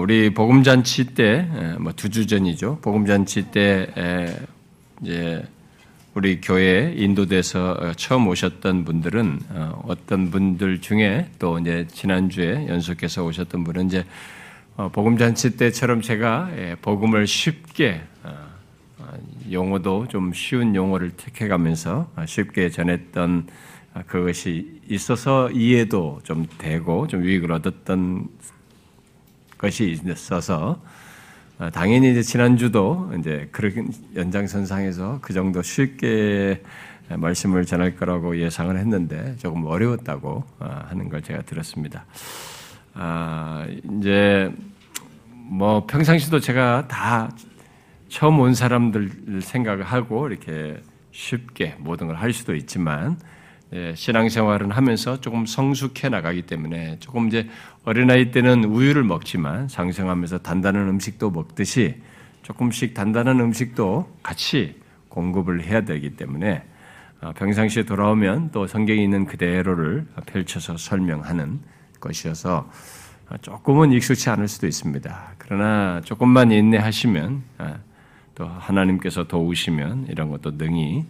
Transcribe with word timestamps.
우리 0.00 0.32
복음잔치 0.32 1.14
때, 1.14 1.46
뭐 1.78 1.92
두 1.92 2.08
주 2.08 2.26
전이죠. 2.26 2.78
복음잔치 2.80 3.50
때 3.50 3.86
이제 5.02 5.42
우리 6.14 6.40
교회 6.40 6.94
인도돼서 6.96 7.92
처음 7.96 8.26
오셨던 8.28 8.84
분들은 8.84 9.40
어, 9.50 9.84
어떤 9.86 10.30
분들 10.30 10.80
중에 10.80 11.28
또 11.38 11.58
이제 11.58 11.86
지난주에 11.92 12.66
연속해서 12.66 13.24
오셨던 13.24 13.62
분은 13.62 13.86
이제 13.86 14.04
어, 14.76 14.88
복음잔치 14.88 15.56
때처럼 15.56 16.00
제가 16.00 16.50
예, 16.56 16.76
복음을 16.80 17.26
쉽게 17.26 18.00
어, 18.24 18.32
용어도 19.52 20.08
좀 20.08 20.32
쉬운 20.32 20.74
용어를 20.74 21.10
택해가면서 21.10 22.10
쉽게 22.26 22.70
전했던 22.70 23.48
그것이 24.06 24.80
있어서 24.88 25.50
이해도 25.50 26.20
좀 26.24 26.46
되고 26.58 27.06
좀 27.06 27.22
유익을 27.22 27.52
얻었던 27.52 28.28
것이 29.60 29.90
있어서 29.90 30.80
당연히 31.74 32.10
이제 32.12 32.22
지난주도 32.22 33.12
이제 33.18 33.48
그런 33.52 33.92
연장선상에서 34.16 35.18
그 35.20 35.34
정도 35.34 35.60
쉽게 35.62 36.62
말씀을 37.10 37.66
전할 37.66 37.96
거라고 37.96 38.38
예상을 38.38 38.74
했는데 38.78 39.36
조금 39.36 39.66
어려웠다고 39.66 40.44
하는 40.58 41.10
걸 41.10 41.20
제가 41.22 41.42
들었습니다. 41.42 42.06
아, 42.94 43.66
이제 43.98 44.50
뭐 45.28 45.84
평상시도 45.86 46.40
제가 46.40 46.88
다 46.88 47.30
처음 48.08 48.40
온 48.40 48.54
사람들 48.54 49.42
생각을 49.42 49.84
하고 49.84 50.28
이렇게 50.28 50.80
쉽게 51.12 51.74
모든 51.78 52.06
걸 52.06 52.16
할 52.16 52.32
수도 52.32 52.54
있지만 52.54 53.18
예, 53.18 53.39
신앙생활은 53.94 54.72
하면서 54.72 55.20
조금 55.20 55.46
성숙해 55.46 56.08
나가기 56.08 56.42
때문에 56.42 56.98
조금 56.98 57.28
이제 57.28 57.48
어린아이 57.84 58.32
때는 58.32 58.64
우유를 58.64 59.04
먹지만 59.04 59.68
상생하면서 59.68 60.38
단단한 60.38 60.88
음식도 60.88 61.30
먹듯이 61.30 61.96
조금씩 62.42 62.94
단단한 62.94 63.38
음식도 63.38 64.16
같이 64.22 64.80
공급을 65.08 65.64
해야 65.64 65.82
되기 65.82 66.16
때문에 66.16 66.64
어, 67.20 67.32
평상시에 67.32 67.84
돌아오면 67.84 68.50
또 68.50 68.66
성경에 68.66 69.02
있는 69.02 69.26
그대로를 69.26 70.06
펼쳐서 70.26 70.76
설명하는 70.76 71.60
것이어서 72.00 72.70
조금은 73.42 73.92
익숙치 73.92 74.30
않을 74.30 74.48
수도 74.48 74.66
있습니다. 74.66 75.34
그러나 75.38 76.00
조금만 76.02 76.50
인내하시면 76.50 77.42
어, 77.58 77.74
또 78.34 78.46
하나님께서 78.46 79.28
도우시면 79.28 80.06
이런 80.08 80.30
것도 80.30 80.52
능히 80.52 81.04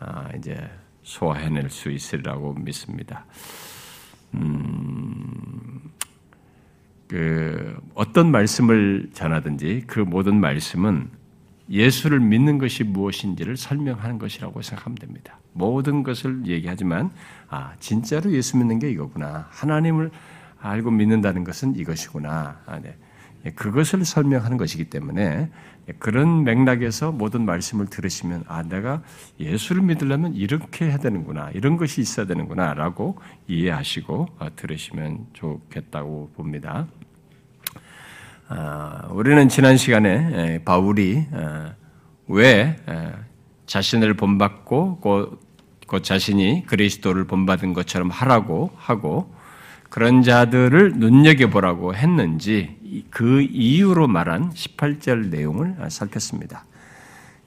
어, 0.00 0.26
이제 0.36 0.68
소화해낼 1.02 1.70
수 1.70 1.90
있으리라고 1.90 2.54
믿습니다. 2.54 3.26
음, 4.34 5.90
그 7.08 7.76
어떤 7.94 8.30
말씀을 8.30 9.10
전하든지 9.12 9.84
그 9.86 10.00
모든 10.00 10.40
말씀은 10.40 11.10
예수를 11.70 12.20
믿는 12.20 12.58
것이 12.58 12.84
무엇인지를 12.84 13.56
설명하는 13.56 14.18
것이라고 14.18 14.62
생각하면 14.62 14.96
됩니다. 14.96 15.38
모든 15.52 16.02
것을 16.02 16.46
얘기하지만 16.46 17.10
아 17.48 17.74
진짜로 17.78 18.32
예수 18.32 18.56
믿는 18.56 18.78
게 18.78 18.90
이거구나. 18.90 19.46
하나님을 19.50 20.10
알고 20.60 20.90
믿는다는 20.90 21.44
것은 21.44 21.76
이것이구나. 21.76 22.60
아, 22.66 22.80
네. 22.80 22.96
그것을 23.56 24.04
설명하는 24.04 24.56
것이기 24.56 24.84
때문에 24.84 25.50
그런 25.98 26.44
맥락에서 26.44 27.10
모든 27.12 27.44
말씀을 27.44 27.86
들으시면 27.86 28.44
아 28.46 28.62
내가 28.62 29.02
예수를 29.40 29.82
믿으려면 29.82 30.34
이렇게 30.34 30.86
해야 30.86 30.98
되는구나 30.98 31.50
이런 31.54 31.76
것이 31.76 32.00
있어야 32.00 32.26
되는구나라고 32.26 33.18
이해하시고 33.48 34.28
어, 34.38 34.48
들으시면 34.54 35.26
좋겠다고 35.32 36.30
봅니다. 36.36 36.86
아, 38.48 39.08
우리는 39.10 39.48
지난 39.48 39.76
시간에 39.76 40.62
바울이 40.64 41.26
어, 41.32 41.74
왜 42.28 42.76
자신을 43.66 44.14
본받고 44.14 44.98
곧 45.00 46.02
자신이 46.02 46.64
그리스도를 46.66 47.24
본받은 47.24 47.74
것처럼 47.74 48.10
하라고 48.10 48.70
하고 48.76 49.34
그런 49.90 50.22
자들을 50.22 50.94
눈여겨보라고 50.94 51.94
했는지 51.94 52.78
그 53.10 53.42
이유로 53.42 54.06
말한 54.06 54.50
18절 54.50 55.28
내용을 55.28 55.76
살폈습니다. 55.88 56.64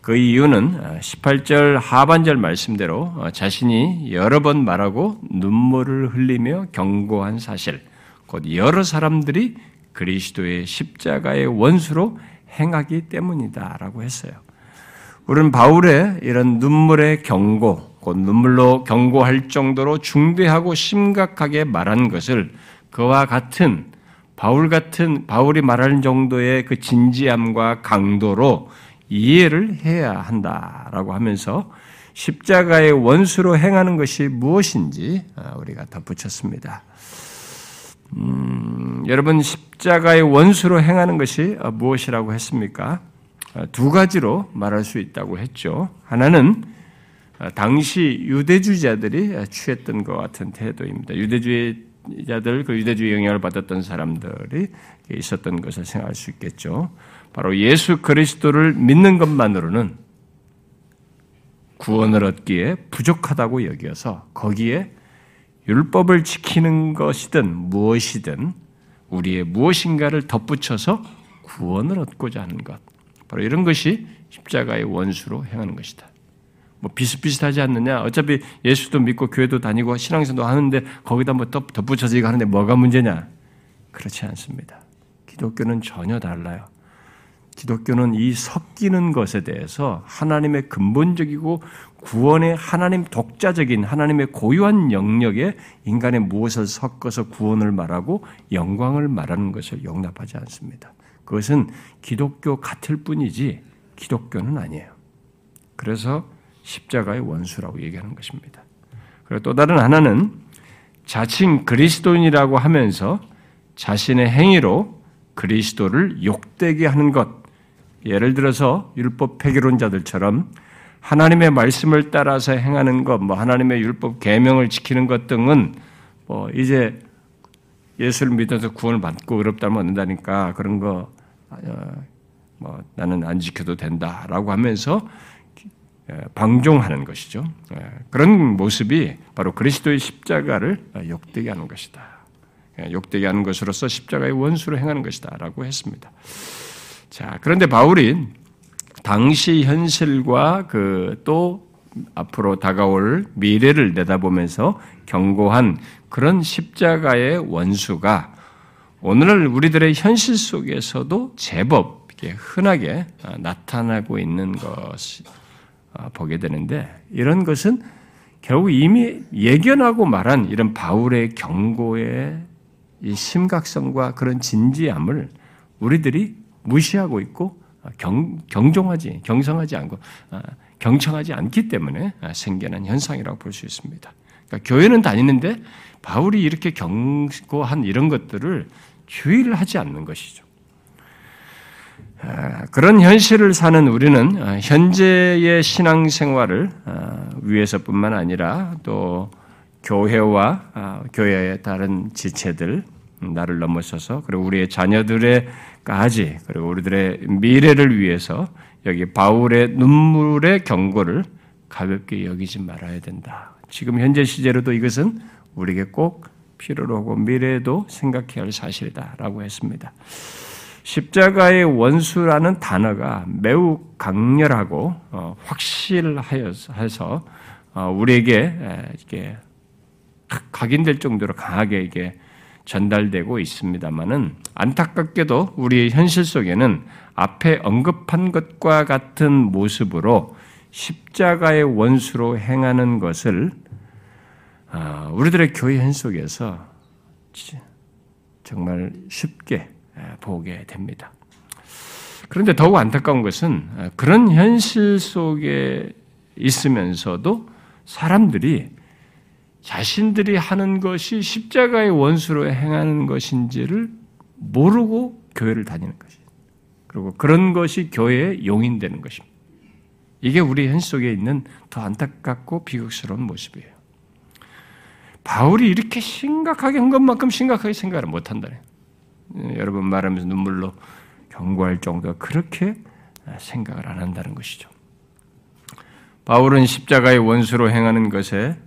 그 0.02 0.16
이유는 0.16 1.00
18절 1.00 1.80
하반절 1.80 2.38
말씀대로 2.38 3.32
자신이 3.34 4.14
여러 4.14 4.40
번 4.40 4.64
말하고 4.64 5.20
눈물을 5.32 6.10
흘리며 6.14 6.68
경고한 6.72 7.40
사실, 7.40 7.82
곧 8.28 8.44
여러 8.54 8.84
사람들이 8.84 9.56
그리스도의 9.94 10.66
십자가의 10.68 11.48
원수로 11.48 12.20
행하기 12.52 13.10
때문이다라고 13.10 14.04
했어요. 14.04 14.34
우리는 15.26 15.52
바울의 15.52 16.20
이런 16.22 16.60
눈물의 16.60 17.24
경고, 17.24 17.96
곧 18.00 18.18
눈물로 18.18 18.84
경고할 18.84 19.48
정도로 19.48 19.98
중대하고 19.98 20.76
심각하게 20.76 21.64
말한 21.64 22.10
것을 22.10 22.54
그와 22.92 23.26
같은 23.26 23.95
바울 24.36 24.70
같은 24.70 25.26
바울이 25.28 25.62
말하는 25.62 26.02
정도의 26.02 26.66
그 26.66 26.80
진지함과 26.80 27.82
강도로 27.82 28.70
이해를 29.10 29.76
해야 29.86 30.20
한다라고 30.20 31.14
하면서 31.14 31.72
십자가의 32.14 32.92
원수로 32.92 33.58
행하는 33.58 33.98
것이 33.98 34.28
무엇인지 34.28 35.26
아, 35.36 35.56
우리가 35.58 35.86
덧붙였습니다. 35.86 36.84
음, 38.18 39.04
여러분 39.08 39.42
십자가의 39.42 40.22
원수로 40.22 40.82
행하는 40.82 41.18
것이 41.18 41.58
무엇이라고 41.74 42.34
했습니까? 42.34 43.02
아, 43.54 43.66
두 43.72 43.90
가지로 43.90 44.50
말할 44.54 44.84
수 44.84 45.00
있다고 45.00 45.40
했죠. 45.40 45.90
하나는 46.06 46.64
아, 47.38 47.50
당시 47.50 48.20
유대주의자들이 48.22 49.34
취했던 49.50 50.04
것 50.06 50.16
같은 50.16 50.52
태도입니다. 50.52 51.16
유대주의 51.16 51.85
자들 52.28 52.64
그 52.64 52.78
유대주의 52.78 53.14
영향을 53.14 53.40
받았던 53.40 53.82
사람들이 53.82 54.68
있었던 55.12 55.62
것을 55.62 55.86
생각할 55.86 56.16
수 56.16 56.32
있겠죠. 56.32 56.92
바로 57.34 57.58
예수 57.58 58.02
그리스도를 58.02 58.74
믿는 58.74 59.18
것만으로는 59.18 59.98
구원을 61.78 62.24
얻기에 62.24 62.76
부족하다고 62.92 63.66
여기어서 63.66 64.30
거기에 64.34 64.92
율법을 65.68 66.24
지키는 66.24 66.94
것이든 66.94 67.54
무엇이든 67.54 68.54
우리의 69.10 69.44
무엇인가를 69.44 70.28
덧붙여서 70.28 71.04
구원을 71.44 72.00
얻고자 72.00 72.42
하는 72.42 72.58
것. 72.64 72.80
바로 73.28 73.44
이런 73.44 73.64
것이 73.64 74.08
십자가의 74.30 74.84
원수로 74.84 75.46
행하는 75.46 75.76
것이다. 75.76 76.08
뭐 76.80 76.92
비슷비슷하지 76.94 77.62
않느냐? 77.62 78.02
어차피 78.02 78.42
예수도 78.64 79.00
믿고 79.00 79.30
교회도 79.30 79.60
다니고 79.60 79.98
신앙생활도 79.98 80.46
하는데 80.46 80.84
거기다 81.04 81.34
뭐 81.34 81.50
덧붙여서 81.50 82.18
이거 82.18 82.28
하는데 82.28 82.46
뭐가 82.46 82.76
문제냐? 82.76 83.28
그렇지 83.92 84.26
않습니다. 84.26 84.82
기독교는 85.26 85.82
전혀 85.82 86.20
달라요. 86.20 86.66
기독교는 87.56 88.16
이 88.16 88.34
섞이는 88.34 89.14
것에 89.14 89.42
대해서 89.42 90.04
하나님의 90.06 90.68
근본적이고 90.68 91.62
구원의 92.02 92.56
하나님 92.56 93.06
독자적인 93.06 93.84
하나님의 93.84 94.28
고유한 94.28 94.92
영역에 94.92 95.56
인간의 95.86 96.20
무엇을 96.22 96.68
섞어서 96.68 97.30
구원을 97.30 97.72
말하고 97.72 98.24
영광을 98.52 99.08
말하는 99.08 99.52
것을 99.52 99.84
용납하지 99.84 100.38
않습니다. 100.38 100.94
그것은 101.24 101.70
기독교 102.02 102.58
같을 102.58 102.98
뿐이지 102.98 103.64
기독교는 103.96 104.58
아니에요. 104.58 104.92
그래서 105.76 106.30
십자가의 106.66 107.22
원수라고 107.22 107.82
얘기하는 107.82 108.16
것입니다. 108.16 108.64
그리고 109.26 109.44
또 109.44 109.54
다른 109.54 109.80
하나는 109.80 110.32
자칭 111.06 111.64
그리스도인이라고 111.64 112.58
하면서 112.58 113.20
자신의 113.76 114.30
행위로 114.30 115.02
그리스도를 115.36 116.24
욕되게 116.24 116.88
하는 116.88 117.12
것. 117.12 117.30
예를 118.06 118.34
들어서 118.34 118.94
율법 118.98 119.38
폐기론자들처럼 119.38 120.52
하나님의 121.02 121.52
말씀을 121.52 122.10
따라서 122.10 122.54
행하는 122.54 123.04
것, 123.04 123.20
뭐 123.20 123.38
하나님의 123.38 123.82
율법 123.82 124.20
계명을 124.20 124.70
지키는 124.70 125.06
것 125.06 125.28
등은 125.28 125.76
뭐 126.26 126.50
이제 126.50 127.00
예수를 128.00 128.34
믿어서 128.36 128.72
구원을 128.72 129.02
받고 129.02 129.38
어렵다면 129.38 129.80
얻는다니까 129.80 130.54
그런 130.54 130.80
거뭐 130.80 131.12
어, 132.62 132.80
나는 132.96 133.24
안 133.24 133.40
지켜도 133.40 133.76
된다라고 133.76 134.52
하면서 134.52 135.08
예, 135.08 135.35
방종하는 136.36 137.04
것이죠. 137.04 137.44
예, 137.76 137.90
그런 138.10 138.30
모습이 138.58 139.16
바로 139.34 139.54
그리스도의 139.54 140.00
십자가를 140.00 140.84
욕되게 141.10 141.50
하는 141.50 141.68
것이다. 141.68 142.02
예, 142.80 142.92
욕되게 142.92 143.26
하는 143.26 143.44
것으로서 143.44 143.88
십자가의 143.88 144.32
원수로 144.32 144.78
행하는 144.78 145.02
것이다 145.02 145.38
라고 145.38 145.66
했습니다. 145.66 146.12
자, 147.10 147.40
그런데 147.42 147.66
바울이 147.66 148.28
당시 149.04 149.64
현실과 149.64 150.68
그 150.68 151.22
또 151.24 151.66
앞으로 152.14 152.58
다가올 152.58 153.26
미래를 153.34 153.94
내다보면서 153.94 154.80
경고한 155.06 155.78
그런 156.10 156.42
십자가의 156.42 157.38
원수가 157.38 158.34
오늘날 159.02 159.48
우리들의 159.48 159.94
현실 159.96 160.38
속에서도 160.38 161.34
제법 161.36 162.06
흔하게 162.38 163.06
어, 163.24 163.36
나타나고 163.38 164.18
있는 164.18 164.56
어, 164.64 164.94
보게 166.14 166.38
되는데 166.38 166.94
이런 167.12 167.44
것은 167.44 167.82
결국 168.42 168.70
이미 168.72 169.22
예견하고 169.34 170.06
말한 170.06 170.50
이런 170.50 170.74
바울의 170.74 171.36
경고의 171.36 172.42
심각성과 173.14 174.14
그런 174.14 174.40
진지함을 174.40 175.30
우리들이 175.80 176.36
무시하고 176.64 177.20
있고 177.22 177.60
경, 177.98 178.40
경종하지, 178.48 179.22
경성하지 179.24 179.76
않고 179.76 180.00
경청하지 180.80 181.34
않기 181.34 181.68
때문에 181.68 182.14
생겨난 182.34 182.86
현상이라고 182.86 183.38
볼 183.38 183.52
수 183.52 183.66
있습니다. 183.66 184.12
그러니까 184.48 184.70
교회는 184.70 185.02
다니는데 185.02 185.62
바울이 186.02 186.42
이렇게 186.42 186.72
경고한 186.72 187.84
이런 187.84 188.10
것들을 188.10 188.68
주의를 189.08 189.56
하지 189.56 189.78
않는 189.80 190.06
것이죠. 190.06 190.45
그런 192.72 193.02
현실을 193.02 193.54
사는 193.54 193.88
우리는 193.88 194.60
현재의 194.62 195.62
신앙생활을 195.62 196.70
위해서뿐만 197.42 198.14
아니라 198.14 198.76
또 198.84 199.30
교회와 199.84 201.04
교회의 201.14 201.62
다른 201.62 202.10
지체들 202.14 202.84
나를 203.20 203.60
넘어서서 203.60 204.24
그리고 204.26 204.44
우리의 204.44 204.70
자녀들의까지 204.70 206.38
그리고 206.48 206.68
우리들의 206.70 207.20
미래를 207.28 208.00
위해서 208.00 208.48
여기 208.86 209.06
바울의 209.06 209.70
눈물의 209.70 210.64
경고를 210.64 211.24
가볍게 211.70 212.26
여기지 212.26 212.60
말아야 212.60 213.00
된다. 213.00 213.56
지금 213.70 214.00
현재 214.00 214.24
시제로도 214.24 214.74
이것은 214.74 215.20
우리에게 215.56 215.86
꼭 215.86 216.28
필요로 216.58 216.98
하고 216.98 217.16
미래에도 217.16 217.86
생각해야 217.90 218.44
할 218.44 218.52
사실이다라고 218.52 219.44
했습니다. 219.44 219.92
십자가의 220.86 221.64
원수라는 221.64 222.60
단어가 222.60 223.26
매우 223.28 223.80
강렬하고 223.98 224.96
어, 225.10 225.36
확실하여서 225.44 227.26
어, 227.74 227.90
우리에게 227.90 228.94
이게 229.00 229.36
각인될 230.52 231.00
정도로 231.00 231.34
강하게 231.34 231.82
이게 231.82 232.14
전달되고 232.66 233.40
있습니다만은 233.40 234.36
안타깝게도 234.54 235.56
우리의 235.58 235.90
현실 235.90 236.24
속에는 236.24 236.86
앞에 237.16 237.62
언급한 237.64 238.32
것과 238.32 238.86
같은 238.86 239.32
모습으로 239.32 240.36
십자가의 240.70 241.64
원수로 241.64 242.38
행하는 242.38 243.00
것을 243.00 243.52
아, 244.70 245.10
우리들의 245.14 245.54
교회 245.54 245.80
현 245.80 245.94
속에서 245.94 246.64
정말 248.44 248.94
쉽게 249.10 249.75
보게 250.20 250.66
됩니다. 250.66 251.12
그런데 252.30 252.56
더욱 252.56 252.76
안타까운 252.76 253.22
것은 253.22 253.92
그런 253.96 254.32
현실 254.32 255.00
속에 255.00 255.94
있으면서도 256.36 257.50
사람들이 257.86 258.70
자신들이 259.62 260.36
하는 260.36 260.80
것이 260.80 261.22
십자가의 261.22 261.90
원수로 261.90 262.50
행하는 262.50 263.06
것인지를 263.06 263.90
모르고 264.36 265.24
교회를 265.36 265.66
다니는 265.66 265.98
것이. 265.98 266.18
그리고 266.88 267.14
그런 267.14 267.54
것이 267.54 267.90
교회의 267.90 268.46
용인되는 268.46 269.02
것입니다. 269.02 269.36
이게 270.22 270.40
우리 270.40 270.68
현실 270.68 270.90
속에 270.90 271.12
있는 271.12 271.44
더 271.70 271.82
안타깝고 271.82 272.64
비극스러운 272.66 273.24
모습이에요. 273.24 273.74
바울이 275.24 275.68
이렇게 275.68 276.00
심각하게 276.00 276.78
한 276.78 276.90
것만큼 276.90 277.30
심각하게 277.30 277.74
생각을 277.74 278.08
못한다네. 278.08 278.60
예, 279.38 279.56
여러분 279.58 279.86
말하면서 279.86 280.28
눈물로 280.28 280.74
경고할 281.30 281.82
정도가 281.82 282.18
그렇게 282.18 282.76
생각을 283.40 283.88
안 283.88 284.00
한다는 284.00 284.36
것이죠. 284.36 284.70
바울은 286.26 286.66
십자가의 286.66 287.20
원수로 287.20 287.70
행하는 287.70 288.10
것에 288.10 288.58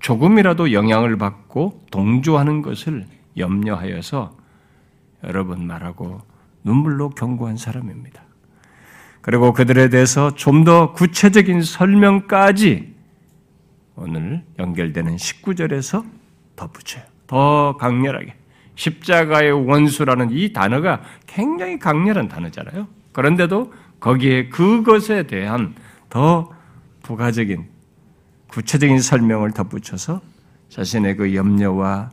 조금이라도 0.00 0.72
영향을 0.72 1.18
받고 1.18 1.86
동조하는 1.90 2.62
것을 2.62 3.06
염려하여서 3.36 4.36
여러 5.24 5.46
번 5.46 5.66
말하고 5.66 6.22
눈물로 6.64 7.10
경고한 7.10 7.56
사람입니다. 7.56 8.22
그리고 9.20 9.52
그들에 9.52 9.90
대해서 9.90 10.34
좀 10.34 10.64
더 10.64 10.92
구체적인 10.92 11.62
설명까지 11.62 12.94
오늘 13.96 14.42
연결되는 14.58 15.16
19절에서 15.16 16.04
덧붙여요. 16.56 17.04
더 17.26 17.76
강렬하게. 17.76 18.34
십자가의 18.80 19.52
원수라는 19.52 20.30
이 20.30 20.54
단어가 20.54 21.02
굉장히 21.26 21.78
강렬한 21.78 22.28
단어잖아요. 22.28 22.88
그런데도 23.12 23.72
거기에 24.00 24.48
그것에 24.48 25.24
대한 25.24 25.74
더 26.08 26.50
부가적인 27.02 27.68
구체적인 28.48 29.00
설명을 29.00 29.52
덧붙여서 29.52 30.22
자신의 30.70 31.16
그 31.16 31.34
염려와 31.34 32.10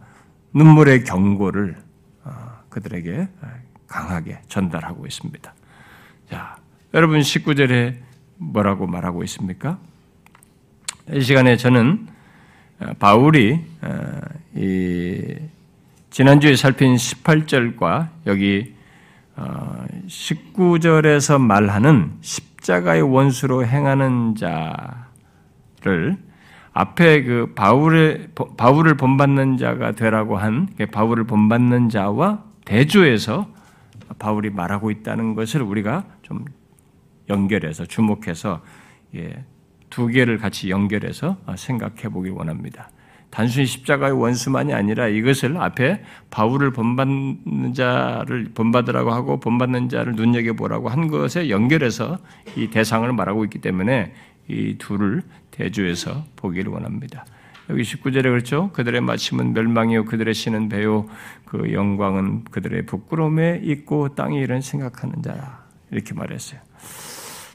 눈물의 0.54 1.06
경고를 1.06 1.78
어, 2.26 2.32
그들에게 2.70 3.30
강하게 3.88 4.40
전달하고 4.50 5.06
있습니다. 5.06 5.54
자, 6.30 6.58
여러분 6.94 7.22
19절에 7.22 7.96
뭐라고 8.36 8.88
말하고 8.88 9.24
있습니까? 9.24 9.80
이 11.14 11.22
시간에 11.22 11.56
저는 11.56 12.08
어, 12.80 12.92
바울이 13.00 13.64
어, 13.82 14.20
지난주에 16.18 16.56
살핀 16.56 16.96
18절과 16.96 18.10
여기 18.26 18.74
19절에서 20.08 21.40
말하는 21.40 22.14
십자가의 22.22 23.04
원수로 23.04 23.68
행하는 23.68 24.34
자를 24.34 26.18
앞에 26.74 27.22
그 27.22 27.54
바울의 27.54 28.30
바울을 28.58 28.98
본받는 28.98 29.58
자가 29.58 29.92
되라고 29.92 30.38
한 30.38 30.68
바울을 30.92 31.26
본받는 31.26 31.90
자와 31.90 32.46
대조해서 32.66 33.54
바울이 34.18 34.50
말하고 34.50 34.90
있다는 34.90 35.36
것을 35.36 35.62
우리가 35.62 36.04
좀 36.24 36.46
연결해서 37.30 37.86
주목해서 37.86 38.64
예, 39.14 39.46
두 39.92 40.08
개를 40.08 40.40
같이 40.40 40.72
연결해서 40.72 41.38
생각해 41.56 42.10
보기 42.10 42.32
원합니다. 42.32 42.90
단순히 43.38 43.68
십자가의 43.68 44.20
원수만이 44.20 44.74
아니라 44.74 45.08
이것을 45.08 45.58
앞에 45.58 46.04
바울을 46.32 46.72
본받는 46.72 47.72
자를 47.76 48.46
본받으라고 48.56 49.12
하고 49.12 49.40
본받는 49.40 49.90
자를 49.90 50.14
눈여겨 50.14 50.54
보라고 50.54 50.90
한 50.90 51.08
것에 51.08 51.52
연결해서 51.52 52.18
이 52.56 52.72
대상을 52.72 53.14
말하고 53.14 53.44
있기 53.44 53.60
때문에 53.60 54.12
이 54.48 54.80
둘을 54.80 55.22
대조해서 55.52 56.26
보기를 56.36 56.72
원합니다. 56.72 57.28
여기 57.70 57.84
19절에 57.84 58.24
그렇죠. 58.24 58.72
그들의 58.74 59.02
마침은 59.02 59.54
멸망이요 59.54 60.06
그들의 60.06 60.34
신은 60.34 60.68
배요 60.68 61.08
그 61.46 61.74
영광은 61.74 62.46
그들의 62.46 62.88
부끄러움에 62.88 63.62
있고 63.64 64.16
땅이 64.16 64.40
이런 64.40 64.62
생각하는 64.62 65.22
자라. 65.22 65.64
이렇게 65.92 66.16
말했어요. 66.16 66.60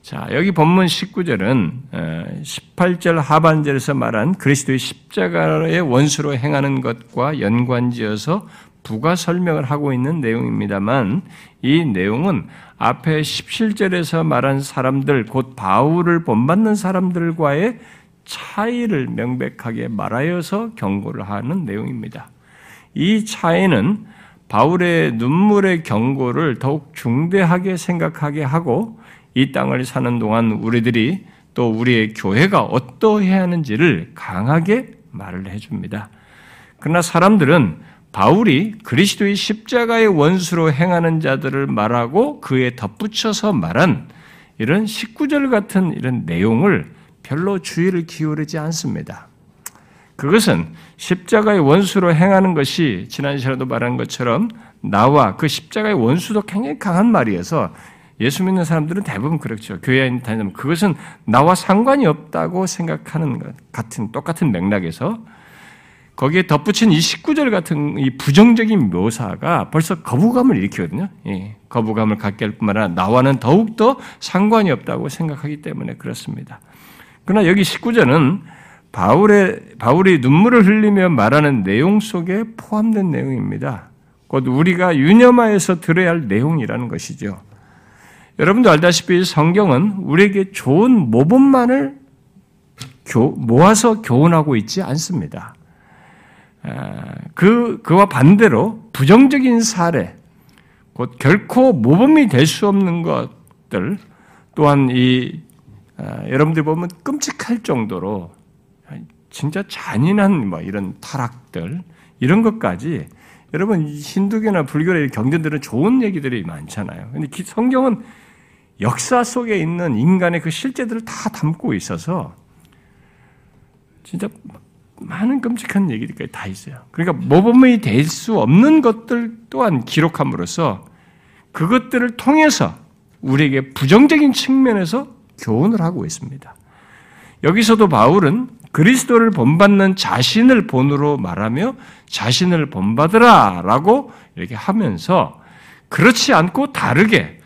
자, 0.03 0.27
여기 0.33 0.51
본문 0.51 0.87
19절은 0.87 2.43
18절 2.43 3.19
하반절에서 3.19 3.95
말한 3.95 4.35
그리스도의 4.35 4.81
십자가의 4.81 5.81
원수로 5.81 6.35
행하는 6.37 6.81
것과 6.81 7.39
연관지어서 7.39 8.49
부가 8.83 9.15
설명을 9.15 9.63
하고 9.63 9.93
있는 9.93 10.21
내용입니다만 10.21 11.23
이 11.63 11.85
내용은 11.85 12.49
앞에 12.79 13.21
17절에서 13.21 14.27
말한 14.27 14.61
사람들, 14.61 15.27
곧 15.27 15.55
바울을 15.55 16.25
본받는 16.25 16.75
사람들과의 16.75 17.79
차이를 18.25 19.07
명백하게 19.07 19.87
말하여서 19.87 20.71
경고를 20.75 21.31
하는 21.31 21.65
내용입니다. 21.65 22.29
이 22.95 23.25
차이는 23.25 24.05
바울의 24.49 25.13
눈물의 25.13 25.85
경고를 25.85 26.59
더욱 26.59 26.91
중대하게 26.93 27.77
생각하게 27.77 28.43
하고 28.43 29.01
이 29.35 29.53
땅을 29.53 29.85
사는 29.85 30.19
동안 30.19 30.53
우리들이 30.53 31.25
또 31.55 31.71
우리의 31.71 32.15
교회가 32.15 32.63
어떠해야 32.63 33.43
하는지를 33.43 34.13
강하게 34.15 34.93
말을 35.11 35.49
해줍니다. 35.49 36.11
그러나 36.81 37.03
사람들은 37.03 37.79
바울이 38.13 38.75
그리스도의 38.85 39.35
십자가의 39.35 40.07
원수로 40.07 40.73
행하는 40.73 41.21
자들을 41.21 41.67
말하고 41.67 42.41
그에 42.41 42.77
덧붙여서 42.77 43.53
말한 43.53 44.09
이런 44.59 44.85
19절 44.85 45.51
같은 45.51 45.93
이런 45.93 46.25
내용을 46.27 46.93
별로 47.23 47.59
주의를 47.59 48.07
기울이지 48.07 48.59
않습니다. 48.59 49.29
그것은 50.17 50.75
십자가의 50.99 51.61
원수로 51.61 52.15
행하는 52.15 52.55
것이 52.55 53.07
지난 53.09 53.39
시간에도 53.39 53.65
말한 53.65 53.97
것처럼 53.97 54.49
나와 54.81 55.37
그 55.37 55.49
십자가의 55.49 55.95
원수도 55.95 56.43
굉장히 56.43 56.79
강한 56.79 57.11
말이어서 57.11 57.73
예수 58.23 58.45
믿는 58.45 58.65
사람들은 58.65 59.03
대부분 59.03 59.39
그렇죠. 59.39 59.81
교회에 59.81 60.21
다니면 60.21 60.53
그것은 60.53 60.95
나와 61.25 61.55
상관이 61.55 62.07
없다고 62.07 62.67
생각하는 62.67 63.39
것 63.39 63.55
같은 63.73 64.13
똑같은 64.13 64.53
맥락에서 64.53 65.19
거기에 66.15 66.47
덧붙인 66.47 66.93
이 66.93 66.99
19절 66.99 67.51
같은 67.51 67.99
이 67.99 68.17
부정적인 68.17 68.91
묘사가 68.91 69.71
벌써 69.71 70.03
거부감을 70.03 70.57
일으키거든요. 70.57 71.09
예, 71.27 71.57
거부감을 71.69 72.19
갖게 72.19 72.45
할 72.45 72.59
뿐만 72.59 72.77
아니라 72.77 72.95
나와는 72.95 73.41
더욱더 73.41 73.97
상관이 74.21 74.71
없다고 74.71 75.09
생각하기 75.09 75.63
때문에 75.63 75.95
그렇습니다. 75.95 76.61
그러나 77.25 77.49
여기 77.49 77.63
19절은 77.63 78.41
바울의, 78.93 79.61
바울이 79.79 80.19
눈물을 80.19 80.67
흘리며 80.67 81.09
말하는 81.09 81.65
내용 81.65 81.99
속에 81.99 82.45
포함된 82.57 83.11
내용입니다. 83.11 83.89
곧 84.29 84.47
우리가 84.47 84.97
유념하여서 84.97 85.81
들어야 85.81 86.11
할 86.11 86.29
내용이라는 86.29 86.89
것이죠. 86.89 87.41
여러분도 88.39 88.71
알다시피 88.71 89.25
성경은 89.25 89.99
우리에게 89.99 90.53
좋은 90.53 90.91
모범만을 91.11 92.01
모아서 93.37 94.01
교훈하고 94.01 94.57
있지 94.57 94.83
않습니다. 94.83 95.55
아, 96.63 97.15
그, 97.35 97.81
그와 97.83 98.07
반대로 98.07 98.89
부정적인 98.93 99.61
사례, 99.61 100.17
곧 100.93 101.17
결코 101.19 101.73
모범이 101.73 102.29
될 102.29 102.47
수 102.47 102.69
없는 102.69 103.03
것들, 103.03 103.99
또한 104.55 104.89
이, 104.91 105.41
아, 105.97 106.27
여러분들 106.29 106.63
보면 106.63 106.89
끔찍할 107.03 107.63
정도로 107.63 108.33
진짜 109.31 109.65
잔인한 109.67 110.49
뭐 110.49 110.61
이런 110.61 110.95
타락들, 111.01 111.83
이런 112.21 112.43
것까지 112.43 113.09
여러분 113.55 113.87
힌두교나 113.87 114.65
불교의 114.65 115.11
경전들은 115.11 115.61
좋은 115.61 116.03
얘기들이 116.03 116.43
많잖아요. 116.45 117.11
근데 117.13 117.29
성경은 117.45 118.03
역사 118.83 119.25
속에 119.25 119.57
있는 119.57 119.97
인간의 119.97 120.43
그 120.43 120.51
실제들을 120.51 121.05
다 121.05 121.31
담고 121.31 121.75
있어서 121.75 122.35
진짜 124.05 124.29
많은 125.01 125.41
끔찍한 125.41 125.91
얘기들까지 125.91 126.31
다 126.31 126.47
있어요. 126.47 126.77
그러니까 126.91 127.27
모범이 127.27 127.81
될 127.81 128.05
수 128.05 128.39
없는 128.39 128.83
것들 128.83 129.37
또한 129.51 129.85
기록함으로써 129.85 130.85
그것들을 131.53 132.17
통해서 132.17 132.75
우리에게 133.21 133.71
부정적인 133.71 134.33
측면에서 134.33 135.09
교훈을 135.41 135.81
하고 135.81 136.05
있습니다. 136.05 136.55
여기서도 137.45 137.89
바울은 137.89 138.51
그리스도를 138.73 139.31
본받는 139.31 139.97
자신을 139.97 140.67
본으로 140.67 141.17
말하며 141.19 141.75
자신을 142.09 142.71
본받으라 142.71 143.63
라고 143.65 144.13
이렇게 144.35 144.55
하면서 144.55 145.41
그렇지 145.89 146.33
않고 146.33 146.73
다르게 146.73 147.39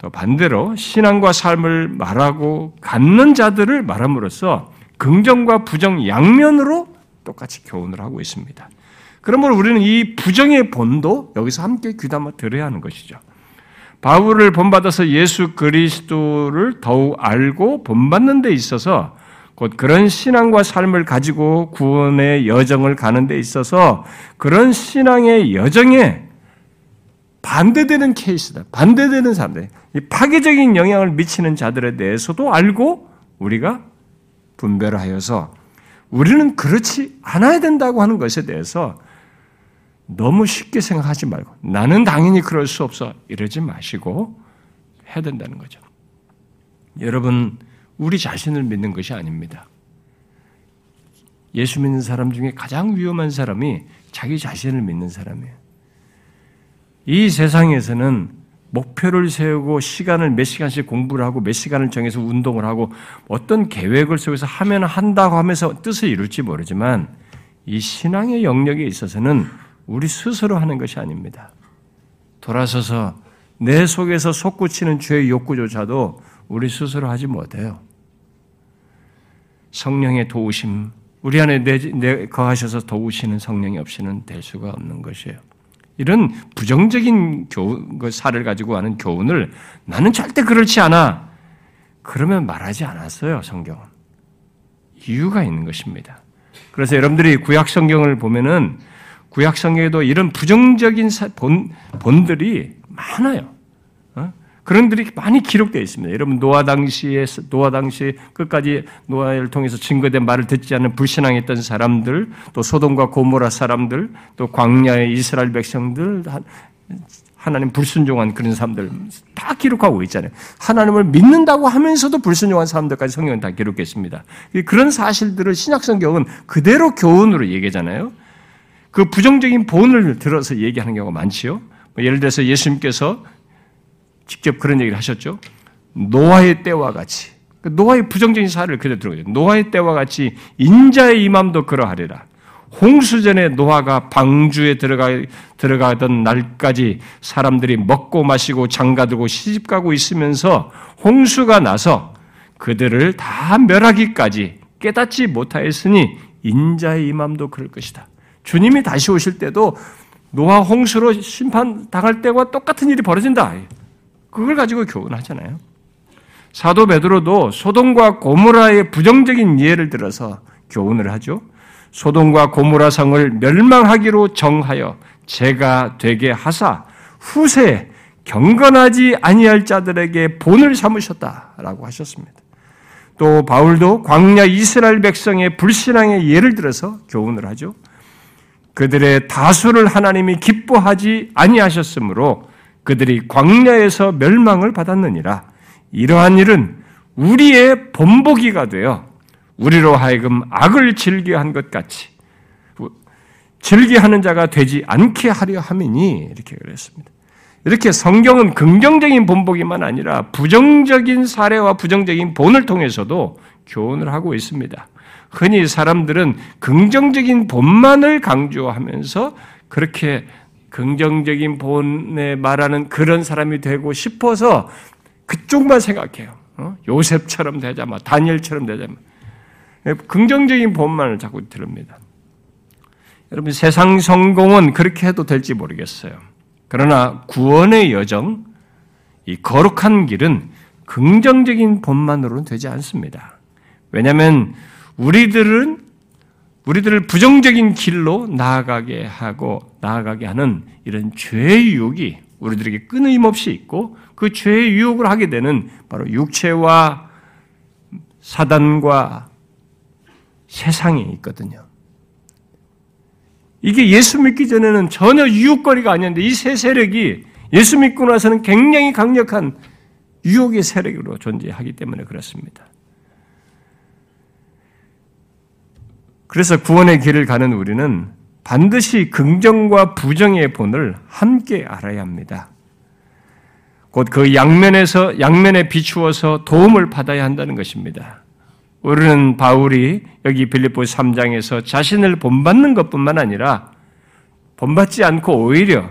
또 0.00 0.08
반대로 0.08 0.74
신앙과 0.76 1.32
삶을 1.32 1.88
말하고 1.88 2.74
갖는 2.80 3.34
자들을 3.34 3.82
말함으로써 3.82 4.72
긍정과 4.96 5.64
부정 5.64 6.06
양면으로 6.06 6.88
똑같이 7.22 7.64
교훈을 7.64 8.00
하고 8.00 8.20
있습니다. 8.20 8.68
그러므로 9.20 9.56
우리는 9.56 9.82
이 9.82 10.16
부정의 10.16 10.70
본도 10.70 11.34
여기서 11.36 11.62
함께 11.62 11.92
귀담아 12.00 12.32
들어야 12.38 12.64
하는 12.64 12.80
것이죠. 12.80 13.18
바울을 14.00 14.52
본받아서 14.52 15.08
예수 15.08 15.52
그리스도를 15.54 16.80
더욱 16.80 17.16
알고 17.18 17.84
본받는 17.84 18.40
데 18.40 18.52
있어서 18.52 19.18
곧 19.54 19.74
그런 19.76 20.08
신앙과 20.08 20.62
삶을 20.62 21.04
가지고 21.04 21.70
구원의 21.72 22.48
여정을 22.48 22.96
가는 22.96 23.26
데 23.26 23.38
있어서 23.38 24.06
그런 24.38 24.72
신앙의 24.72 25.54
여정에 25.54 26.22
반대되는 27.42 28.14
케이스다. 28.14 28.64
반대되는 28.72 29.34
사람들. 29.34 29.68
이 29.94 30.00
파괴적인 30.00 30.76
영향을 30.76 31.10
미치는 31.12 31.56
자들에 31.56 31.96
대해서도 31.96 32.54
알고 32.54 33.08
우리가 33.38 33.84
분별을 34.56 35.00
하여서 35.00 35.54
우리는 36.10 36.56
그렇지 36.56 37.18
않아야 37.22 37.60
된다고 37.60 38.02
하는 38.02 38.18
것에 38.18 38.46
대해서 38.46 39.00
너무 40.06 40.46
쉽게 40.46 40.80
생각하지 40.80 41.26
말고 41.26 41.54
나는 41.60 42.04
당연히 42.04 42.40
그럴 42.40 42.66
수 42.66 42.84
없어 42.84 43.14
이러지 43.28 43.60
마시고 43.60 44.40
해야 45.08 45.22
된다는 45.22 45.58
거죠. 45.58 45.80
여러분 47.00 47.58
우리 47.96 48.18
자신을 48.18 48.62
믿는 48.64 48.92
것이 48.92 49.12
아닙니다. 49.14 49.66
예수 51.54 51.80
믿는 51.80 52.00
사람 52.00 52.32
중에 52.32 52.52
가장 52.54 52.96
위험한 52.96 53.30
사람이 53.30 53.82
자기 54.12 54.38
자신을 54.38 54.82
믿는 54.82 55.08
사람이에요. 55.08 55.54
이 57.06 57.28
세상에서는 57.28 58.39
목표를 58.70 59.30
세우고 59.30 59.80
시간을 59.80 60.30
몇 60.30 60.44
시간씩 60.44 60.86
공부를 60.86 61.24
하고 61.24 61.40
몇 61.40 61.52
시간을 61.52 61.90
정해서 61.90 62.20
운동을 62.20 62.64
하고 62.64 62.90
어떤 63.28 63.68
계획을 63.68 64.18
속에서 64.18 64.46
하면 64.46 64.84
한다고 64.84 65.36
하면서 65.36 65.82
뜻을 65.82 66.08
이룰지 66.08 66.42
모르지만 66.42 67.08
이 67.66 67.80
신앙의 67.80 68.44
영역에 68.44 68.84
있어서는 68.84 69.46
우리 69.86 70.06
스스로 70.08 70.56
하는 70.56 70.78
것이 70.78 70.98
아닙니다. 70.98 71.52
돌아서서 72.40 73.16
내 73.58 73.86
속에서 73.86 74.32
솟구치는 74.32 75.00
죄의 75.00 75.28
욕구조차도 75.28 76.22
우리 76.48 76.68
스스로 76.68 77.08
하지 77.08 77.26
못해요. 77.26 77.80
성령의 79.72 80.28
도우심, 80.28 80.90
우리 81.22 81.40
안에 81.40 81.62
거하셔서 82.30 82.80
도우시는 82.80 83.38
성령이 83.38 83.78
없이는 83.78 84.24
될 84.24 84.42
수가 84.42 84.70
없는 84.70 85.02
것이에요. 85.02 85.38
이런 86.00 86.32
부정적인 86.54 87.48
교훈, 87.50 87.98
그 87.98 88.10
사를 88.10 88.42
가지고 88.42 88.74
하는 88.74 88.96
교훈을 88.96 89.52
나는 89.84 90.14
절대 90.14 90.42
그렇지 90.42 90.80
않아. 90.80 91.28
그러면 92.00 92.46
말하지 92.46 92.86
않았어요, 92.86 93.42
성경은. 93.42 93.82
이유가 95.06 95.44
있는 95.44 95.66
것입니다. 95.66 96.22
그래서 96.72 96.96
여러분들이 96.96 97.36
구약 97.36 97.68
성경을 97.68 98.16
보면은 98.16 98.78
구약 99.28 99.58
성경에도 99.58 100.02
이런 100.02 100.30
부정적인 100.30 101.10
본, 101.36 101.68
본들이 101.98 102.76
많아요. 102.88 103.50
그런 104.70 104.88
들이 104.88 105.04
많이 105.16 105.42
기록되어 105.42 105.82
있습니다. 105.82 106.14
여러분 106.14 106.38
노아 106.38 106.62
당시에 106.62 107.24
노아 107.48 107.72
당시 107.72 108.16
끝까지 108.32 108.84
노아를 109.06 109.48
통해서 109.50 109.76
증거된 109.76 110.24
말을 110.24 110.46
듣지 110.46 110.76
않는 110.76 110.94
불신앙했던 110.94 111.60
사람들, 111.60 112.30
또 112.52 112.62
소돔과 112.62 113.10
고모라 113.10 113.50
사람들, 113.50 114.10
또 114.36 114.46
광야의 114.46 115.12
이스라엘 115.12 115.50
백성들, 115.50 116.22
하나님 117.34 117.70
불순종한 117.70 118.32
그런 118.32 118.54
사람들 118.54 118.92
다 119.34 119.54
기록하고 119.54 120.04
있잖아요. 120.04 120.30
하나님을 120.60 121.02
믿는다고 121.02 121.66
하면서도 121.66 122.18
불순종한 122.18 122.68
사람들까지 122.68 123.12
성경은 123.12 123.40
다 123.40 123.50
기록했습니다. 123.50 124.22
그런 124.66 124.92
사실들을 124.92 125.52
신약 125.52 125.82
성경은 125.82 126.26
그대로 126.46 126.94
교훈으로 126.94 127.48
얘기하잖아요. 127.48 128.12
그 128.92 129.06
부정적인 129.06 129.66
본을 129.66 130.20
들어서 130.20 130.58
얘기하는 130.58 130.94
경우가 130.94 131.12
많지요. 131.12 131.60
뭐 131.96 132.04
예를 132.04 132.20
들어서 132.20 132.44
예수님께서 132.44 133.24
직접 134.30 134.60
그런 134.60 134.80
얘기를 134.80 134.96
하셨죠. 134.96 135.40
노아의 135.92 136.62
때와 136.62 136.92
같이 136.92 137.32
그 137.60 137.68
노아의 137.68 138.08
부정적인 138.08 138.48
사례를 138.48 138.78
그대로 138.78 139.00
들어요. 139.00 139.24
노아의 139.26 139.72
때와 139.72 139.92
같이 139.92 140.36
인자의 140.56 141.24
임함도 141.24 141.66
그러하리라. 141.66 142.26
홍수전에 142.80 143.48
노아가 143.48 144.08
방주에 144.08 144.78
들어가, 144.78 145.08
들어가던 145.56 146.22
날까지 146.22 147.00
사람들이 147.20 147.76
먹고 147.76 148.22
마시고 148.22 148.68
장가들고 148.68 149.26
시집가고 149.26 149.92
있으면서 149.92 150.70
홍수가 151.02 151.58
나서 151.58 152.14
그들을 152.58 153.14
다 153.14 153.58
멸하기까지 153.58 154.60
깨닫지 154.78 155.26
못하였으니 155.26 156.18
인자의 156.44 157.08
임함도 157.08 157.48
그럴 157.50 157.66
것이다. 157.66 158.06
주님이 158.44 158.84
다시 158.84 159.10
오실 159.10 159.38
때도 159.38 159.76
노아 160.30 160.60
홍수로 160.60 161.20
심판 161.20 161.90
당할 161.90 162.22
때와 162.22 162.52
똑같은 162.52 162.88
일이 162.88 163.02
벌어진다. 163.02 163.54
그걸 164.30 164.54
가지고 164.54 164.84
교훈하잖아요. 164.84 165.58
사도 166.52 166.86
베드로도 166.86 167.50
소돔과 167.52 168.18
고모라의 168.18 168.90
부정적인 168.90 169.60
예를 169.60 169.90
들어서 169.90 170.40
교훈을 170.70 171.12
하죠. 171.12 171.42
소돔과 171.92 172.50
고모라 172.50 172.90
성을 172.90 173.30
멸망하기로 173.30 174.34
정하여 174.34 174.96
제가 175.26 175.96
되게 175.98 176.30
하사 176.30 176.84
후세 177.18 177.90
경건하지 178.24 179.16
아니할 179.20 179.64
자들에게 179.64 180.38
본을 180.38 180.74
삼으셨다라고 180.74 181.86
하셨습니다. 181.86 182.32
또 183.18 183.44
바울도 183.44 184.02
광야 184.02 184.44
이스라엘 184.44 185.00
백성의 185.00 185.56
불신앙의 185.56 186.30
예를 186.30 186.54
들어서 186.54 186.98
교훈을 187.08 187.46
하죠. 187.48 187.74
그들의 188.74 189.28
다수를 189.28 189.86
하나님이 189.86 190.36
기뻐하지 190.36 191.30
아니하셨으므로 191.34 192.48
그들이 192.84 193.28
광야에서 193.28 194.12
멸망을 194.12 194.72
받았느니라. 194.72 195.44
이러한 195.92 196.38
일은 196.38 196.76
우리의 197.16 197.92
본보기가 197.92 198.66
되어 198.66 199.08
우리로 199.56 199.94
하여금 199.94 200.42
악을 200.50 200.94
즐겨한 200.94 201.52
것 201.52 201.70
같이 201.70 202.08
즐겨하는 203.60 204.22
자가 204.22 204.46
되지 204.46 204.82
않게 204.86 205.28
하려 205.28 205.60
함이니 205.60 206.30
이렇게 206.32 206.56
그랬습니다. 206.56 207.10
이렇게 207.66 207.92
성경은 207.92 208.54
긍정적인 208.54 209.26
본보기만 209.26 209.82
아니라 209.82 210.30
부정적인 210.32 211.26
사례와 211.26 211.74
부정적인 211.74 212.32
본을 212.32 212.64
통해서도 212.64 213.38
교훈을 213.66 214.12
하고 214.12 214.34
있습니다. 214.34 214.88
흔히 215.30 215.66
사람들은 215.66 216.36
긍정적인 216.58 217.48
본만을 217.48 218.20
강조하면서 218.20 219.36
그렇게 219.68 220.24
긍정적인 220.70 221.58
본에 221.58 222.36
말하는 222.36 222.88
그런 222.88 223.22
사람이 223.22 223.60
되고 223.60 223.92
싶어서 223.92 224.70
그쪽만 225.26 225.80
생각해요. 225.80 226.32
어? 226.56 226.76
요셉처럼 226.88 227.60
되자마, 227.60 227.98
다니엘처럼 227.98 228.66
되자마. 228.66 228.94
긍정적인 230.06 230.72
본만을 230.72 231.18
자꾸 231.18 231.48
들읍니다. 231.48 231.98
여러분 233.32 233.52
세상 233.52 234.00
성공은 234.00 234.72
그렇게 234.72 235.06
해도 235.06 235.24
될지 235.24 235.54
모르겠어요. 235.54 236.18
그러나 236.68 237.22
구원의 237.28 237.92
여정, 237.92 238.44
이 239.26 239.36
거룩한 239.36 240.06
길은 240.06 240.50
긍정적인 240.86 241.82
본만으로는 241.82 242.44
되지 242.44 242.68
않습니다. 242.68 243.38
왜냐하면 243.92 244.54
우리들은 244.96 245.78
우리들을 246.66 247.06
부정적인 247.06 247.74
길로 247.74 248.26
나아가게 248.26 249.04
하고 249.04 249.60
나아가게 249.80 250.26
하는 250.26 250.64
이런 250.84 251.12
죄의 251.14 251.72
유혹이 251.74 252.18
우리들에게 252.38 252.86
끊임없이 252.86 253.50
있고 253.50 253.96
그 254.14 254.32
죄의 254.32 254.72
유혹을 254.74 255.08
하게 255.08 255.30
되는 255.30 255.70
바로 255.88 256.08
육체와 256.08 257.08
사단과 258.20 259.30
세상이 260.48 261.10
있거든요. 261.14 261.66
이게 263.62 263.88
예수 263.90 264.20
믿기 264.20 264.48
전에는 264.48 264.88
전혀 264.90 265.28
유혹거리가 265.28 265.92
아니었는데 265.92 266.22
이 266.26 266.30
세 266.34 266.56
세력이 266.56 267.24
예수 267.52 267.78
믿고 267.78 268.04
나서는 268.06 268.42
굉장히 268.42 268.92
강력한 268.92 269.56
유혹의 270.24 270.62
세력으로 270.62 271.18
존재하기 271.18 271.72
때문에 271.72 272.04
그렇습니다. 272.04 272.69
그래서 276.30 276.62
구원의 276.62 277.00
길을 277.00 277.26
가는 277.26 277.52
우리는 277.52 278.06
반드시 278.44 279.10
긍정과 279.10 279.96
부정의 279.96 280.52
본을 280.52 280.94
함께 281.08 281.64
알아야 281.66 282.02
합니다. 282.02 282.50
곧 283.90 284.08
그 284.08 284.32
양면에서 284.32 285.18
양면에 285.18 285.68
비추어서 285.68 286.44
도움을 286.44 286.88
받아야 286.88 287.24
한다는 287.24 287.56
것입니다. 287.56 288.22
우리는 288.80 289.36
바울이 289.36 290.04
여기 290.24 290.48
빌립보 290.48 290.82
3장에서 290.82 291.66
자신을 291.66 292.20
본받는 292.20 292.74
것뿐만 292.74 293.18
아니라 293.18 293.72
본받지 294.56 295.02
않고 295.02 295.36
오히려 295.36 295.90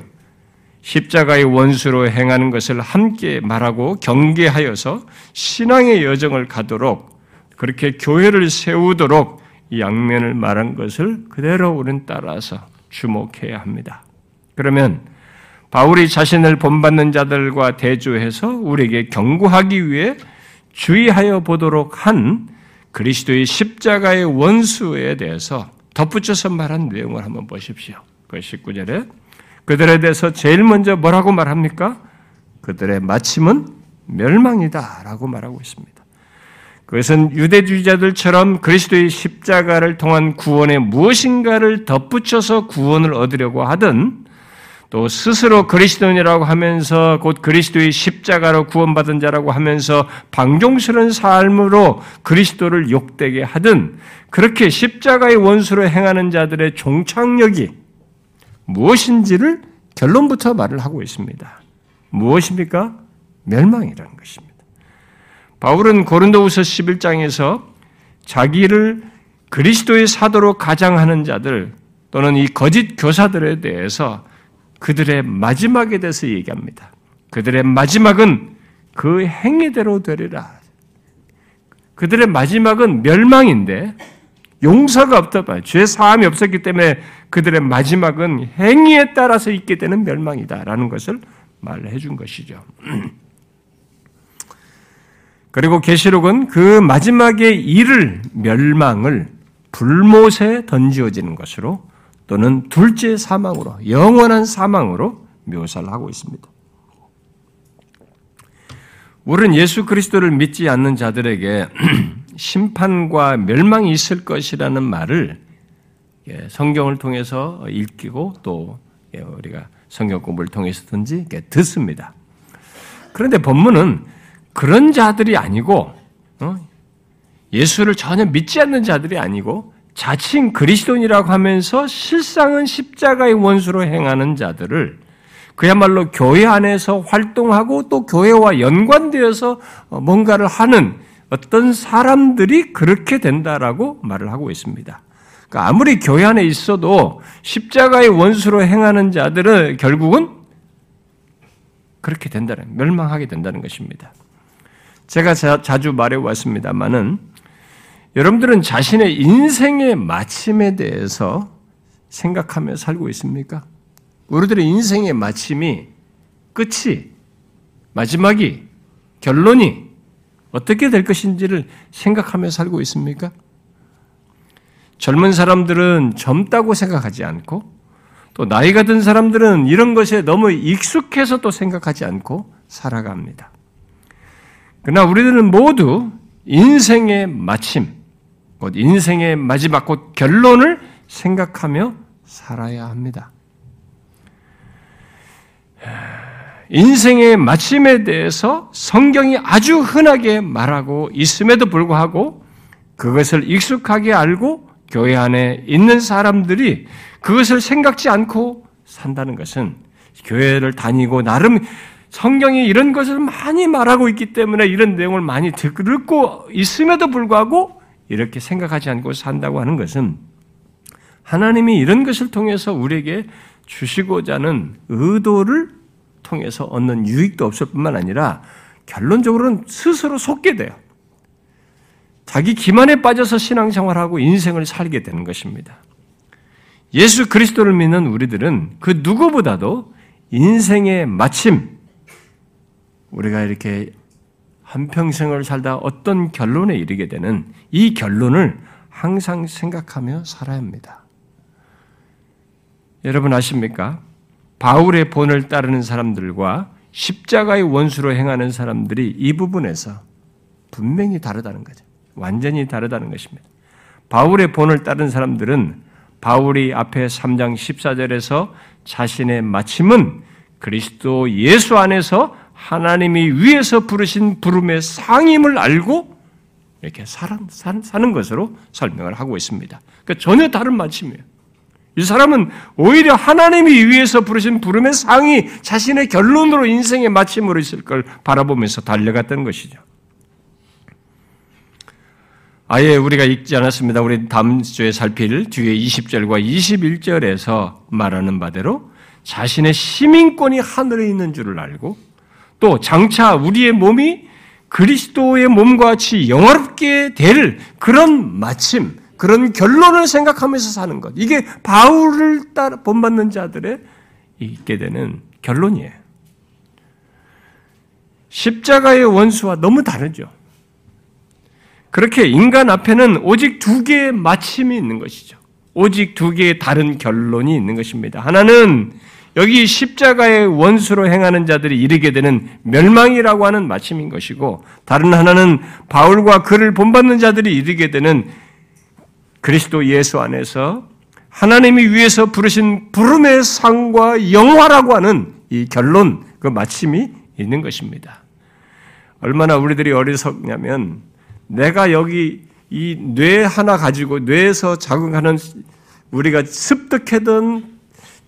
십자가의 0.83 1.43
원수로 1.43 2.09
행하는 2.09 2.49
것을 2.49 2.79
함께 2.79 3.41
말하고 3.41 3.95
경계하여서 3.95 5.01
신앙의 5.33 6.05
여정을 6.05 6.47
가도록 6.47 7.19
그렇게 7.57 7.97
교회를 7.97 8.49
세우도록 8.49 9.38
양면을 9.77 10.33
말한 10.33 10.75
것을 10.75 11.25
그대로 11.29 11.71
우리는 11.71 12.03
따라서 12.05 12.65
주목해야 12.89 13.59
합니다. 13.59 14.03
그러면 14.55 15.01
바울이 15.71 16.09
자신을 16.09 16.57
본받는 16.57 17.11
자들과 17.11 17.77
대조해서 17.77 18.47
우리에게 18.49 19.09
경고하기 19.09 19.89
위해 19.89 20.17
주의하여 20.73 21.41
보도록 21.41 22.07
한 22.07 22.47
그리스도의 22.91 23.45
십자가의 23.45 24.25
원수에 24.25 25.15
대해서 25.15 25.69
덧붙여서 25.93 26.49
말한 26.49 26.89
내용을 26.89 27.23
한번 27.23 27.45
보십시오. 27.45 27.95
그 28.27 28.39
19절에 28.39 29.09
그들에 29.65 29.99
대해서 29.99 30.31
제일 30.31 30.63
먼저 30.63 30.95
뭐라고 30.95 31.31
말합니까? 31.31 32.01
그들의 32.61 33.01
마침은 33.01 33.67
멸망이다 34.07 35.03
라고 35.03 35.27
말하고 35.27 35.59
있습니다. 35.61 35.98
그것은 36.89 37.35
유대주의자들처럼 37.35 38.61
그리스도의 38.61 39.11
십자가를 39.11 39.99
통한 39.99 40.35
구원에 40.35 40.79
무엇인가를 40.79 41.85
덧붙여서 41.85 42.65
구원을 42.65 43.13
얻으려고 43.13 43.63
하든 43.63 44.25
또 44.89 45.07
스스로 45.07 45.67
그리스도인이라고 45.67 46.45
하면서 46.45 47.19
곧 47.21 47.43
그리스도의 47.43 47.91
십자가로 47.91 48.65
구원받은 48.65 49.19
자라고 49.19 49.51
하면서 49.51 50.07
방종스러운 50.31 51.11
삶으로 51.11 52.01
그리스도를 52.23 52.89
욕되게 52.89 53.43
하든 53.43 53.99
그렇게 54.31 54.71
십자가의 54.71 55.35
원수로 55.35 55.87
행하는 55.87 56.31
자들의 56.31 56.73
종착역이 56.73 57.69
무엇인지를 58.65 59.61
결론부터 59.93 60.55
말을 60.55 60.79
하고 60.79 61.03
있습니다. 61.03 61.61
무엇입니까? 62.09 62.97
멸망이라는 63.43 64.17
것입니다. 64.17 64.48
바울은 65.59 66.05
고린도후서 66.05 66.61
11장에서 66.61 67.63
자기를 68.25 69.03
그리스도의 69.49 70.07
사도로 70.07 70.53
가장하는 70.53 71.23
자들 71.23 71.73
또는 72.11 72.35
이 72.35 72.47
거짓 72.47 72.95
교사들에 72.95 73.59
대해서 73.61 74.25
그들의 74.79 75.23
마지막에 75.23 75.99
대해서 75.99 76.27
얘기합니다. 76.27 76.91
그들의 77.31 77.63
마지막은 77.63 78.55
그 78.95 79.25
행위대로 79.25 80.01
되리라. 80.01 80.59
그들의 81.95 82.27
마지막은 82.27 83.03
멸망인데 83.03 83.95
용서가 84.63 85.17
없다 85.17 85.45
봐. 85.45 85.59
죄 85.63 85.85
사함이 85.85 86.25
없었기 86.25 86.61
때문에 86.61 86.99
그들의 87.29 87.61
마지막은 87.61 88.49
행위에 88.57 89.13
따라서 89.13 89.51
있게 89.51 89.77
되는 89.77 90.03
멸망이다라는 90.03 90.89
것을 90.89 91.19
말해 91.59 91.97
준 91.97 92.15
것이죠. 92.15 92.63
그리고 95.51 95.81
계시록은 95.81 96.47
그 96.47 96.79
마지막의 96.79 97.63
일을 97.63 98.21
멸망을 98.33 99.27
불못에 99.71 100.65
던지어지는 100.65 101.35
것으로 101.35 101.83
또는 102.27 102.69
둘째 102.69 103.17
사망으로 103.17 103.77
영원한 103.87 104.45
사망으로 104.45 105.25
묘사를 105.45 105.91
하고 105.91 106.09
있습니다. 106.09 106.47
우리는 109.25 109.55
예수 109.55 109.85
그리스도를 109.85 110.31
믿지 110.31 110.69
않는 110.69 110.95
자들에게 110.95 111.67
심판과 112.37 113.37
멸망이 113.37 113.91
있을 113.91 114.25
것이라는 114.25 114.81
말을 114.81 115.39
예, 116.27 116.47
성경을 116.49 116.97
통해서 116.97 117.65
읽히고 117.67 118.35
또 118.43 118.79
예, 119.15 119.21
우리가 119.21 119.67
성경 119.87 120.21
공부를 120.21 120.49
통해서든지 120.49 121.25
듣습니다. 121.49 122.13
그런데 123.13 123.39
본문은 123.39 124.05
그런 124.59 124.91
자들이 124.91 125.37
아니고 125.37 125.89
어? 126.41 126.55
예수를 127.53 127.95
전혀 127.95 128.25
믿지 128.25 128.59
않는 128.59 128.83
자들이 128.83 129.17
아니고 129.17 129.71
자칭 129.93 130.51
그리스도인이라고 130.51 131.29
하면서 131.29 131.87
실상은 131.87 132.65
십자가의 132.65 133.35
원수로 133.35 133.83
행하는 133.83 134.35
자들을 134.35 134.99
그야말로 135.55 136.11
교회 136.11 136.45
안에서 136.45 136.99
활동하고 136.99 137.87
또 137.87 138.05
교회와 138.05 138.59
연관되어서 138.59 139.61
뭔가를 139.91 140.47
하는 140.47 140.99
어떤 141.29 141.71
사람들이 141.71 142.73
그렇게 142.73 143.19
된다라고 143.19 144.01
말을 144.03 144.29
하고 144.29 144.51
있습니다. 144.51 145.01
그러니까 145.47 145.69
아무리 145.69 145.99
교회 145.99 146.25
안에 146.25 146.43
있어도 146.43 147.21
십자가의 147.43 148.09
원수로 148.09 148.61
행하는 148.63 149.13
자들은 149.13 149.77
결국은 149.77 150.31
그렇게 152.01 152.29
된다는, 152.29 152.75
멸망하게 152.75 153.27
된다는 153.27 153.61
것입니다. 153.61 154.11
제가 155.09 155.33
자, 155.33 155.79
주 155.79 155.91
말해왔습니다만은 155.91 157.17
여러분들은 158.15 158.61
자신의 158.61 159.19
인생의 159.19 159.95
마침에 159.95 160.75
대해서 160.75 161.49
생각하며 162.09 162.75
살고 162.75 163.09
있습니까? 163.09 163.63
우리들의 164.27 164.63
인생의 164.63 165.13
마침이 165.13 165.87
끝이 166.53 167.09
마지막이 167.93 168.67
결론이 169.19 169.89
어떻게 170.51 170.91
될 170.91 171.03
것인지를 171.03 171.67
생각하며 171.89 172.51
살고 172.51 172.79
있습니까? 172.81 173.31
젊은 174.99 175.33
사람들은 175.33 176.17
젊다고 176.17 176.75
생각하지 176.75 177.23
않고 177.23 177.63
또 178.35 178.45
나이가 178.45 178.83
든 178.83 179.01
사람들은 179.01 179.65
이런 179.65 179.95
것에 179.95 180.21
너무 180.21 180.51
익숙해서 180.51 181.37
또 181.37 181.49
생각하지 181.49 182.05
않고 182.05 182.53
살아갑니다. 182.67 183.51
그러나 184.81 185.03
우리들은 185.09 185.51
모두 185.51 186.11
인생의 186.45 187.27
마침, 187.27 187.93
곧 188.57 188.73
인생의 188.75 189.35
마지막, 189.35 189.85
곧 189.85 190.13
결론을 190.15 190.79
생각하며 191.07 191.93
살아야 192.25 192.87
합니다. 192.87 193.31
인생의 196.69 197.37
마침에 197.37 198.03
대해서 198.03 198.69
성경이 198.73 199.37
아주 199.43 199.79
흔하게 199.79 200.39
말하고 200.41 201.09
있음에도 201.13 201.65
불구하고 201.65 202.45
그것을 202.95 203.49
익숙하게 203.49 204.13
알고 204.13 204.69
교회 204.91 205.15
안에 205.15 205.63
있는 205.67 205.99
사람들이 205.99 206.85
그것을 207.21 207.61
생각지 207.61 208.09
않고 208.09 208.65
산다는 208.85 209.35
것은 209.35 209.77
교회를 210.25 210.73
다니고 210.73 211.21
나름 211.21 211.59
성경이 212.09 212.65
이런 212.65 212.91
것을 212.91 213.19
많이 213.19 213.67
말하고 213.67 214.09
있기 214.09 214.33
때문에 214.33 214.65
이런 214.65 214.95
내용을 214.95 215.21
많이 215.21 215.51
듣고 215.51 216.47
있음에도 216.51 217.09
불구하고 217.09 217.81
이렇게 218.07 218.39
생각하지 218.39 218.89
않고 218.89 219.13
산다고 219.13 219.59
하는 219.61 219.77
것은 219.77 220.17
하나님이 221.23 221.77
이런 221.77 222.03
것을 222.03 222.31
통해서 222.31 222.73
우리에게 222.73 223.25
주시고자 223.67 224.35
하는 224.35 224.75
의도를 224.89 225.69
통해서 226.23 226.65
얻는 226.65 227.07
유익도 227.07 227.45
없을 227.45 227.67
뿐만 227.67 227.95
아니라 227.95 228.41
결론적으로는 228.87 229.65
스스로 229.67 230.17
속게 230.17 230.55
돼요. 230.55 230.69
자기 232.25 232.55
기만에 232.55 233.01
빠져서 233.01 233.37
신앙생활하고 233.37 234.19
인생을 234.19 234.65
살게 234.65 235.03
되는 235.03 235.23
것입니다. 235.23 235.77
예수 236.93 237.29
그리스도를 237.29 237.73
믿는 237.73 238.07
우리들은 238.07 238.77
그 238.79 239.01
누구보다도 239.03 239.93
인생의 240.31 241.05
마침, 241.05 241.78
우리가 243.11 243.41
이렇게 243.41 243.91
한평생을 244.63 245.43
살다 245.43 245.77
어떤 245.77 246.31
결론에 246.31 246.75
이르게 246.75 247.07
되는 247.07 247.45
이 247.71 247.93
결론을 247.93 248.59
항상 248.89 249.47
생각하며 249.47 250.25
살아야 250.25 250.57
합니다. 250.57 251.03
여러분 253.05 253.33
아십니까? 253.33 254.01
바울의 254.59 255.09
본을 255.09 255.47
따르는 255.47 255.81
사람들과 255.81 256.71
십자가의 256.91 257.63
원수로 257.63 258.13
행하는 258.13 258.51
사람들이 258.51 259.15
이 259.17 259.33
부분에서 259.33 260.01
분명히 260.71 261.19
다르다는 261.19 261.63
거죠. 261.63 261.85
완전히 262.15 262.67
다르다는 262.67 263.09
것입니다. 263.09 263.47
바울의 264.09 264.51
본을 264.51 264.83
따른 264.83 265.09
사람들은 265.09 265.81
바울이 266.19 266.73
앞에 266.73 267.07
3장 267.07 267.55
14절에서 267.55 268.51
자신의 268.83 269.41
마침은 269.43 270.23
그리스도 270.59 271.31
예수 271.31 271.77
안에서 271.77 272.35
하나님이 272.59 273.31
위에서 273.31 273.79
부르신 273.81 274.41
부름의 274.41 274.81
상임을 274.81 275.57
알고 275.57 276.19
이렇게 276.81 277.03
사는 277.05 278.11
것으로 278.11 278.55
설명을 278.73 279.13
하고 279.13 279.37
있습니다. 279.37 279.79
그러니까 280.03 280.21
전혀 280.21 280.49
다른 280.49 280.75
마침이에요. 280.75 281.17
이 281.95 282.03
사람은 282.03 282.49
오히려 282.75 283.15
하나님이 283.15 283.85
위에서 283.85 284.21
부르신 284.21 284.61
부름의 284.61 284.93
상이 284.93 285.47
자신의 285.61 286.09
결론으로 286.09 286.65
인생의 286.65 287.09
마침으로 287.09 287.59
있을 287.59 287.81
걸 287.81 288.03
바라보면서 288.23 288.81
달려갔다는 288.81 289.43
것이죠. 289.43 289.79
아예 292.67 292.97
우리가 292.97 293.23
읽지 293.23 293.55
않았습니다. 293.55 294.01
우리 294.01 294.29
다음 294.29 294.61
주에 294.61 294.91
살필 294.91 295.49
뒤에 295.49 295.73
20절과 295.73 296.45
21절에서 296.45 297.79
말하는 297.89 298.39
바대로 298.39 298.91
자신의 299.23 299.73
시민권이 299.73 300.59
하늘에 300.59 301.09
있는 301.09 301.33
줄을 301.33 301.59
알고 301.59 302.08
또 302.59 302.79
장차 302.79 303.35
우리의 303.35 303.71
몸이 303.71 304.27
그리스도의 304.67 305.47
몸과 305.47 305.85
같이 305.87 306.29
영화롭게 306.29 307.13
될 307.15 307.59
그런 307.79 308.39
마침, 308.39 308.97
그런 309.17 309.51
결론을 309.51 310.07
생각하면서 310.07 310.69
사는 310.69 311.01
것. 311.01 311.13
이게 311.15 311.45
바울을 311.63 312.53
따라 312.53 312.77
본받는 312.77 313.31
자들의 313.31 313.79
있게 314.39 314.77
되는 314.77 315.21
결론이에요. 315.41 315.91
십자가의 318.29 319.05
원수와 319.05 319.55
너무 319.55 319.83
다르죠. 319.83 320.29
그렇게 321.89 322.27
인간 322.27 322.69
앞에는 322.69 323.21
오직 323.23 323.57
두 323.57 323.83
개의 323.83 324.11
마침이 324.11 324.77
있는 324.77 324.99
것이죠. 324.99 325.37
오직 325.73 326.13
두 326.13 326.31
개의 326.31 326.59
다른 326.59 326.97
결론이 326.97 327.55
있는 327.55 327.75
것입니다. 327.75 328.19
하나는 328.19 328.93
여기 329.39 329.65
십자가의 329.65 330.47
원수로 330.47 331.07
행하는 331.09 331.45
자들이 331.45 331.79
이르게 331.79 332.11
되는 332.11 332.49
멸망이라고 332.63 333.45
하는 333.45 333.69
마침인 333.69 334.09
것이고, 334.09 334.65
다른 334.83 335.13
하나는 335.13 335.59
바울과 335.87 336.43
그를 336.43 336.73
본받는 336.73 337.19
자들이 337.19 337.55
이르게 337.55 337.89
되는 337.89 338.25
그리스도 339.39 339.85
예수 339.85 340.19
안에서 340.19 340.89
하나님이 341.29 341.87
위해서 341.87 342.25
부르신 342.25 342.91
부름의 342.91 343.45
상과 343.45 344.33
영화라고 344.33 344.93
하는 344.93 345.35
이 345.49 345.67
결론, 345.69 346.25
그 346.39 346.47
마침이 346.47 347.09
있는 347.37 347.61
것입니다. 347.61 348.23
얼마나 349.21 349.55
우리들이 349.55 349.93
어리석냐면, 349.93 351.01
내가 351.47 351.93
여기 351.93 352.41
이 352.69 352.97
뇌 353.15 353.43
하나 353.45 353.77
가지고 353.77 354.19
뇌에서 354.19 354.75
자극하는 354.75 355.37
우리가 356.11 356.43
습득해던 356.43 357.78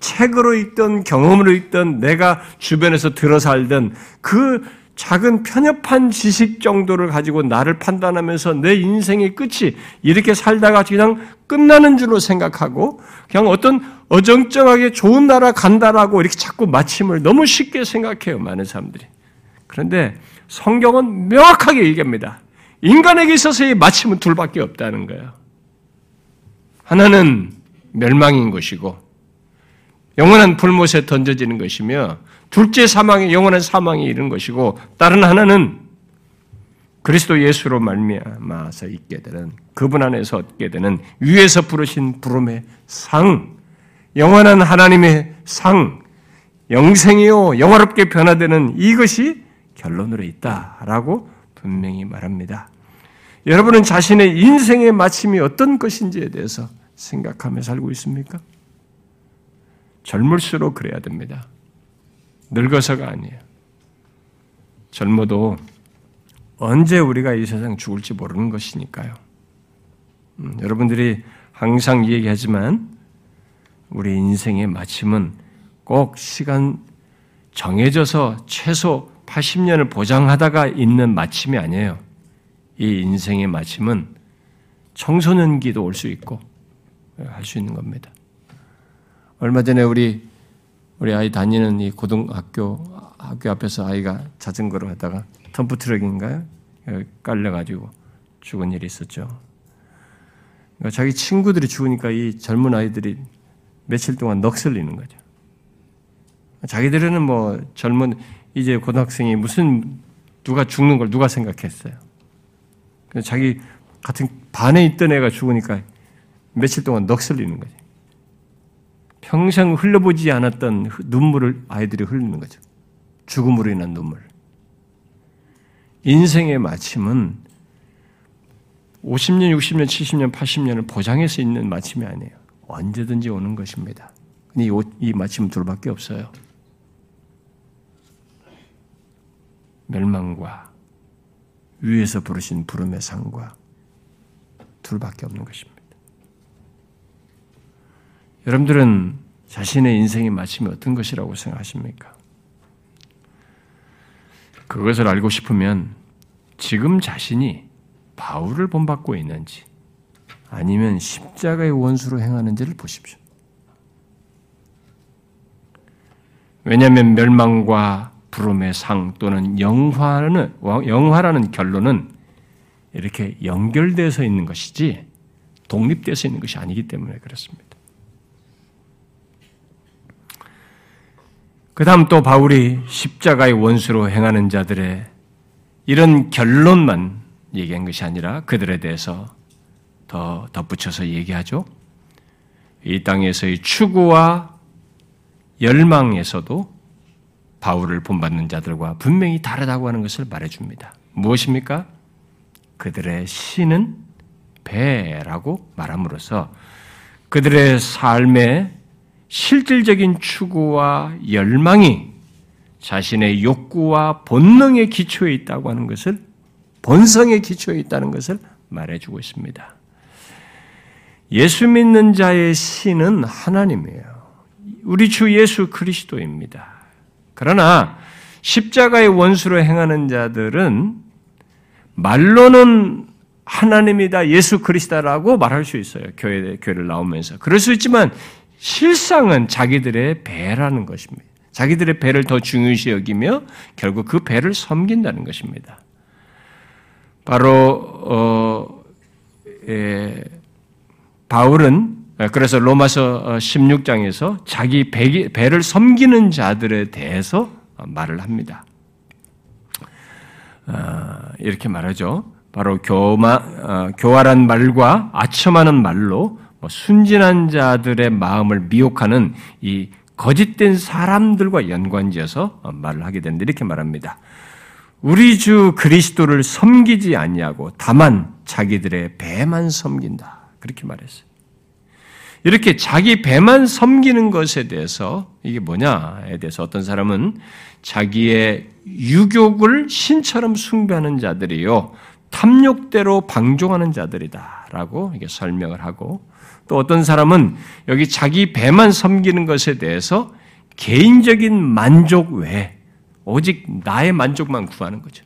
책으로 0.01 0.55
읽던 0.55 1.05
경험으로 1.05 1.51
읽던 1.51 1.99
내가 1.99 2.41
주변에서 2.57 3.13
들어 3.13 3.39
살던 3.39 3.95
그 4.19 4.61
작은 4.95 5.43
편협한 5.43 6.11
지식 6.11 6.61
정도를 6.61 7.07
가지고 7.07 7.41
나를 7.41 7.79
판단하면서 7.79 8.55
내 8.55 8.75
인생의 8.75 9.35
끝이 9.35 9.75
이렇게 10.03 10.33
살다가 10.33 10.83
그냥 10.83 11.27
끝나는 11.47 11.97
줄로 11.97 12.19
생각하고 12.19 12.99
그냥 13.29 13.47
어떤 13.47 13.81
어정쩡하게 14.09 14.91
좋은 14.91 15.25
나라 15.25 15.53
간다라고 15.53 16.21
이렇게 16.21 16.35
자꾸 16.35 16.67
마침을 16.67 17.23
너무 17.23 17.45
쉽게 17.45 17.83
생각해요. 17.83 18.37
많은 18.39 18.65
사람들이. 18.65 19.05
그런데 19.65 20.15
성경은 20.49 21.29
명확하게 21.29 21.85
얘기합니다. 21.85 22.41
인간에게 22.81 23.33
있어서의 23.33 23.75
마침은 23.75 24.19
둘밖에 24.19 24.59
없다는 24.59 25.07
거예요. 25.07 25.33
하나는 26.83 27.51
멸망인 27.93 28.51
것이고 28.51 28.97
영원한 30.17 30.57
불못에 30.57 31.05
던져지는 31.05 31.57
것이며 31.57 32.17
둘째 32.49 32.85
사망이 32.85 33.33
영원한 33.33 33.61
사망이 33.61 34.05
이른 34.05 34.29
것이고 34.29 34.77
다른 34.97 35.23
하나는 35.23 35.79
그리스도 37.01 37.41
예수로 37.41 37.79
말미암아서 37.79 38.87
있게 38.87 39.21
되는 39.21 39.51
그분 39.73 40.03
안에서 40.03 40.37
얻게 40.37 40.69
되는 40.69 40.99
위에서 41.19 41.61
부르신 41.61 42.21
부름의 42.21 42.63
상, 42.85 43.57
영원한 44.15 44.61
하나님의 44.61 45.35
상, 45.45 46.01
영생이요 46.69 47.59
영화롭게 47.59 48.09
변화되는 48.09 48.75
이것이 48.77 49.43
결론으로 49.75 50.23
있다라고 50.23 51.29
분명히 51.55 52.05
말합니다. 52.05 52.69
여러분은 53.47 53.83
자신의 53.83 54.39
인생의 54.39 54.91
마침이 54.91 55.39
어떤 55.39 55.79
것인지에 55.79 56.29
대해서 56.29 56.69
생각하며 56.95 57.63
살고 57.63 57.89
있습니까? 57.91 58.39
젊을수록 60.03 60.75
그래야 60.75 60.99
됩니다. 60.99 61.47
늙어서가 62.51 63.09
아니에요. 63.09 63.39
젊어도 64.91 65.57
언제 66.57 66.99
우리가 66.99 67.33
이 67.33 67.45
세상 67.45 67.77
죽을지 67.77 68.13
모르는 68.13 68.49
것이니까요. 68.49 69.13
음, 70.39 70.57
여러분들이 70.61 71.23
항상 71.51 72.07
얘기하지만 72.07 72.89
우리 73.89 74.15
인생의 74.15 74.67
마침은 74.67 75.33
꼭 75.83 76.17
시간 76.17 76.83
정해져서 77.53 78.45
최소 78.47 79.11
80년을 79.25 79.89
보장하다가 79.89 80.67
있는 80.67 81.13
마침이 81.13 81.57
아니에요. 81.57 81.99
이 82.77 82.99
인생의 83.01 83.47
마침은 83.47 84.15
청소년기도 84.93 85.83
올 85.83 85.93
수 85.93 86.07
있고 86.07 86.39
할 87.17 87.45
수 87.45 87.59
있는 87.59 87.73
겁니다. 87.75 88.11
얼마 89.41 89.63
전에 89.63 89.81
우리 89.81 90.29
우리 90.99 91.15
아이 91.15 91.31
다니는 91.31 91.79
이 91.79 91.89
고등학교 91.89 92.83
학교 93.17 93.49
앞에서 93.49 93.87
아이가 93.87 94.23
자전거로 94.37 94.87
하다가 94.89 95.25
덤프 95.51 95.79
트럭인가요? 95.79 96.45
깔려가지고 97.23 97.89
죽은 98.41 98.71
일이 98.71 98.85
있었죠. 98.85 99.27
자기 100.91 101.11
친구들이 101.11 101.67
죽으니까 101.67 102.11
이 102.11 102.37
젊은 102.37 102.75
아이들이 102.75 103.17
며칠 103.87 104.15
동안 104.15 104.41
넋을리는 104.41 104.95
거죠. 104.95 105.17
자기들은 106.67 107.19
뭐 107.23 107.59
젊은 107.73 108.13
이제 108.53 108.77
고등학생이 108.77 109.37
무슨 109.37 110.01
누가 110.43 110.65
죽는 110.65 110.99
걸 110.99 111.09
누가 111.09 111.27
생각했어요. 111.27 111.95
자기 113.23 113.59
같은 114.03 114.29
반에 114.51 114.85
있던 114.85 115.11
애가 115.11 115.31
죽으니까 115.31 115.81
며칠 116.53 116.83
동안 116.83 117.07
넋을리는 117.07 117.59
거지. 117.59 117.80
평생 119.31 119.75
흘려보지 119.75 120.29
않았던 120.29 120.89
눈물을 121.05 121.63
아이들이 121.69 122.03
흘리는 122.03 122.37
거죠. 122.37 122.59
죽음으로 123.27 123.71
인한 123.71 123.93
눈물. 123.93 124.21
인생의 126.03 126.59
마침은 126.59 127.37
50년, 129.05 129.55
60년, 129.55 129.85
70년, 129.85 130.33
80년을 130.33 130.85
보장해서 130.85 131.41
있는 131.41 131.69
마침이 131.69 132.05
아니에요. 132.05 132.31
언제든지 132.67 133.29
오는 133.29 133.55
것입니다. 133.55 134.11
이, 134.57 134.69
이 134.99 135.13
마침은 135.13 135.49
둘밖에 135.49 135.89
없어요. 135.89 136.29
멸망과 139.87 140.73
위에서 141.79 142.19
부르신 142.19 142.65
부름의 142.65 142.99
상과 142.99 143.55
둘밖에 144.81 145.25
없는 145.25 145.45
것입니다. 145.45 145.70
여러분들은 148.47 149.19
자신의 149.47 149.97
인생의 149.97 150.29
마침이 150.29 150.69
어떤 150.69 150.95
것이라고 150.95 151.35
생각하십니까? 151.35 152.15
그것을 154.67 155.07
알고 155.07 155.29
싶으면 155.29 155.93
지금 156.57 156.99
자신이 156.99 157.69
바울을 158.15 158.67
본받고 158.67 159.15
있는지, 159.15 159.63
아니면 160.49 160.99
십자가의 160.99 161.71
원수로 161.71 162.21
행하는지를 162.21 162.75
보십시오. 162.75 163.17
왜냐하면 166.63 167.15
멸망과 167.15 168.13
부름의 168.31 168.73
상 168.73 169.13
또는 169.19 169.59
영화는 169.59 170.55
영화라는 170.63 171.51
결론은 171.51 172.11
이렇게 172.93 173.37
연결돼서 173.43 174.23
있는 174.23 174.45
것이지 174.45 175.05
독립돼서 175.67 176.27
있는 176.27 176.39
것이 176.39 176.57
아니기 176.57 176.87
때문에 176.87 177.17
그렇습니다. 177.19 177.70
그 181.73 181.85
다음 181.85 182.07
또 182.07 182.21
바울이 182.21 182.79
십자가의 182.87 183.53
원수로 183.53 184.09
행하는 184.09 184.49
자들의 184.49 185.05
이런 185.85 186.29
결론만 186.29 187.21
얘기한 187.53 187.85
것이 187.85 188.03
아니라 188.03 188.41
그들에 188.41 188.79
대해서 188.79 189.33
더 190.07 190.47
덧붙여서 190.51 191.07
얘기하죠. 191.07 191.65
이 192.83 193.03
땅에서의 193.03 193.59
추구와 193.59 194.57
열망에서도 195.61 196.73
바울을 197.61 198.01
본받는 198.01 198.49
자들과 198.49 198.97
분명히 198.97 199.41
다르다고 199.41 199.87
하는 199.87 200.01
것을 200.01 200.25
말해줍니다. 200.29 200.93
무엇입니까? 201.13 201.87
그들의 202.77 203.27
신은 203.27 203.95
배라고 204.63 205.71
말함으로써 205.75 206.51
그들의 207.29 207.79
삶의 207.79 208.80
실질적인 209.31 210.19
추구와 210.19 211.13
열망이 211.31 212.11
자신의 212.81 213.43
욕구와 213.43 214.23
본능의 214.23 214.89
기초에 214.89 215.33
있다고 215.35 215.69
하는 215.69 215.87
것을 215.87 216.19
본성의 216.81 217.41
기초에 217.41 217.79
있다는 217.79 218.11
것을 218.11 218.39
말해주고 218.67 219.19
있습니다. 219.19 219.75
예수 221.31 221.65
믿는 221.65 222.11
자의 222.11 222.53
신은 222.53 223.23
하나님이에요. 223.23 224.03
우리 224.83 225.09
주 225.09 225.33
예수 225.33 225.69
그리스도입니다. 225.69 226.67
그러나 227.33 227.97
십자가의 228.41 229.07
원수로 229.07 229.63
행하는 229.63 230.09
자들은 230.09 230.95
말로는 231.95 233.07
하나님이다, 233.45 234.27
예수 234.27 234.59
그리스도라고 234.59 235.37
말할 235.37 235.63
수 235.63 235.77
있어요. 235.77 236.03
교회, 236.17 236.57
교회를 236.61 236.87
나오면서. 236.87 237.37
그럴 237.37 237.59
수 237.59 237.71
있지만 237.73 238.11
실상은 238.61 239.47
자기들의 239.47 240.23
배라는 240.23 240.85
것입니다. 240.85 241.25
자기들의 241.51 241.99
배를 241.99 242.25
더 242.25 242.39
중요시 242.39 242.91
여기며 242.91 243.41
결국 243.75 244.05
그 244.05 244.19
배를 244.19 244.53
섬긴다는 244.53 245.23
것입니다. 245.23 245.79
바로 247.25 247.81
어, 248.05 248.83
예, 249.67 250.23
바울은 251.27 251.97
그래서 252.31 252.59
로마서 252.59 253.37
16장에서 253.39 254.45
자기 254.45 254.91
배, 254.91 255.27
배를 255.29 255.63
섬기는 255.63 256.29
자들에 256.29 256.91
대해서 256.91 257.49
말을 257.83 258.21
합니다. 258.21 258.63
어, 260.67 261.17
이렇게 261.39 261.67
말하죠. 261.67 262.31
바로 262.51 262.77
교마, 262.77 263.33
어, 263.33 263.89
교활한 263.97 264.45
말과 264.45 265.09
아첨하는 265.13 265.81
말로 265.81 266.29
뭐 266.29 266.50
순진한 266.69 267.49
자들의 267.49 268.09
마음을 268.09 268.61
미혹하는 268.61 269.33
이 269.61 269.89
거짓된 270.15 270.77
사람들과 270.77 271.69
연관지어서 271.69 272.61
말을 272.73 273.05
하게 273.05 273.21
되는데 273.21 273.43
이렇게 273.43 273.63
말합니다. 273.63 274.19
우리 275.01 275.39
주 275.39 275.73
그리스도를 275.75 276.43
섬기지 276.43 277.15
아니하고 277.15 277.71
다만 277.77 278.33
자기들의 278.45 279.17
배만 279.17 279.69
섬긴다. 279.71 280.41
그렇게 280.59 280.85
말했어요. 280.85 281.25
이렇게 282.43 282.75
자기 282.75 283.21
배만 283.21 283.67
섬기는 283.67 284.31
것에 284.31 284.67
대해서 284.67 285.31
이게 285.43 285.59
뭐냐에 285.59 286.37
대해서 286.37 286.63
어떤 286.63 286.83
사람은 286.83 287.37
자기의 287.81 288.67
유욕을 288.87 289.89
신처럼 289.89 290.55
숭배하는 290.55 291.19
자들이요 291.19 291.93
탐욕대로 292.31 293.21
방종하는 293.21 293.91
자들이다라고 293.91 295.13
이게 295.15 295.27
설명을 295.27 295.83
하고 295.83 296.21
또 296.71 296.77
어떤 296.77 297.03
사람은 297.03 297.57
여기 297.89 298.07
자기 298.07 298.53
배만 298.53 298.93
섬기는 298.93 299.45
것에 299.45 299.77
대해서 299.77 300.33
개인적인 300.77 301.61
만족 301.61 302.31
외에 302.31 302.77
오직 303.25 303.65
나의 303.83 304.13
만족만 304.13 304.67
구하는 304.67 305.01
거죠. 305.01 305.25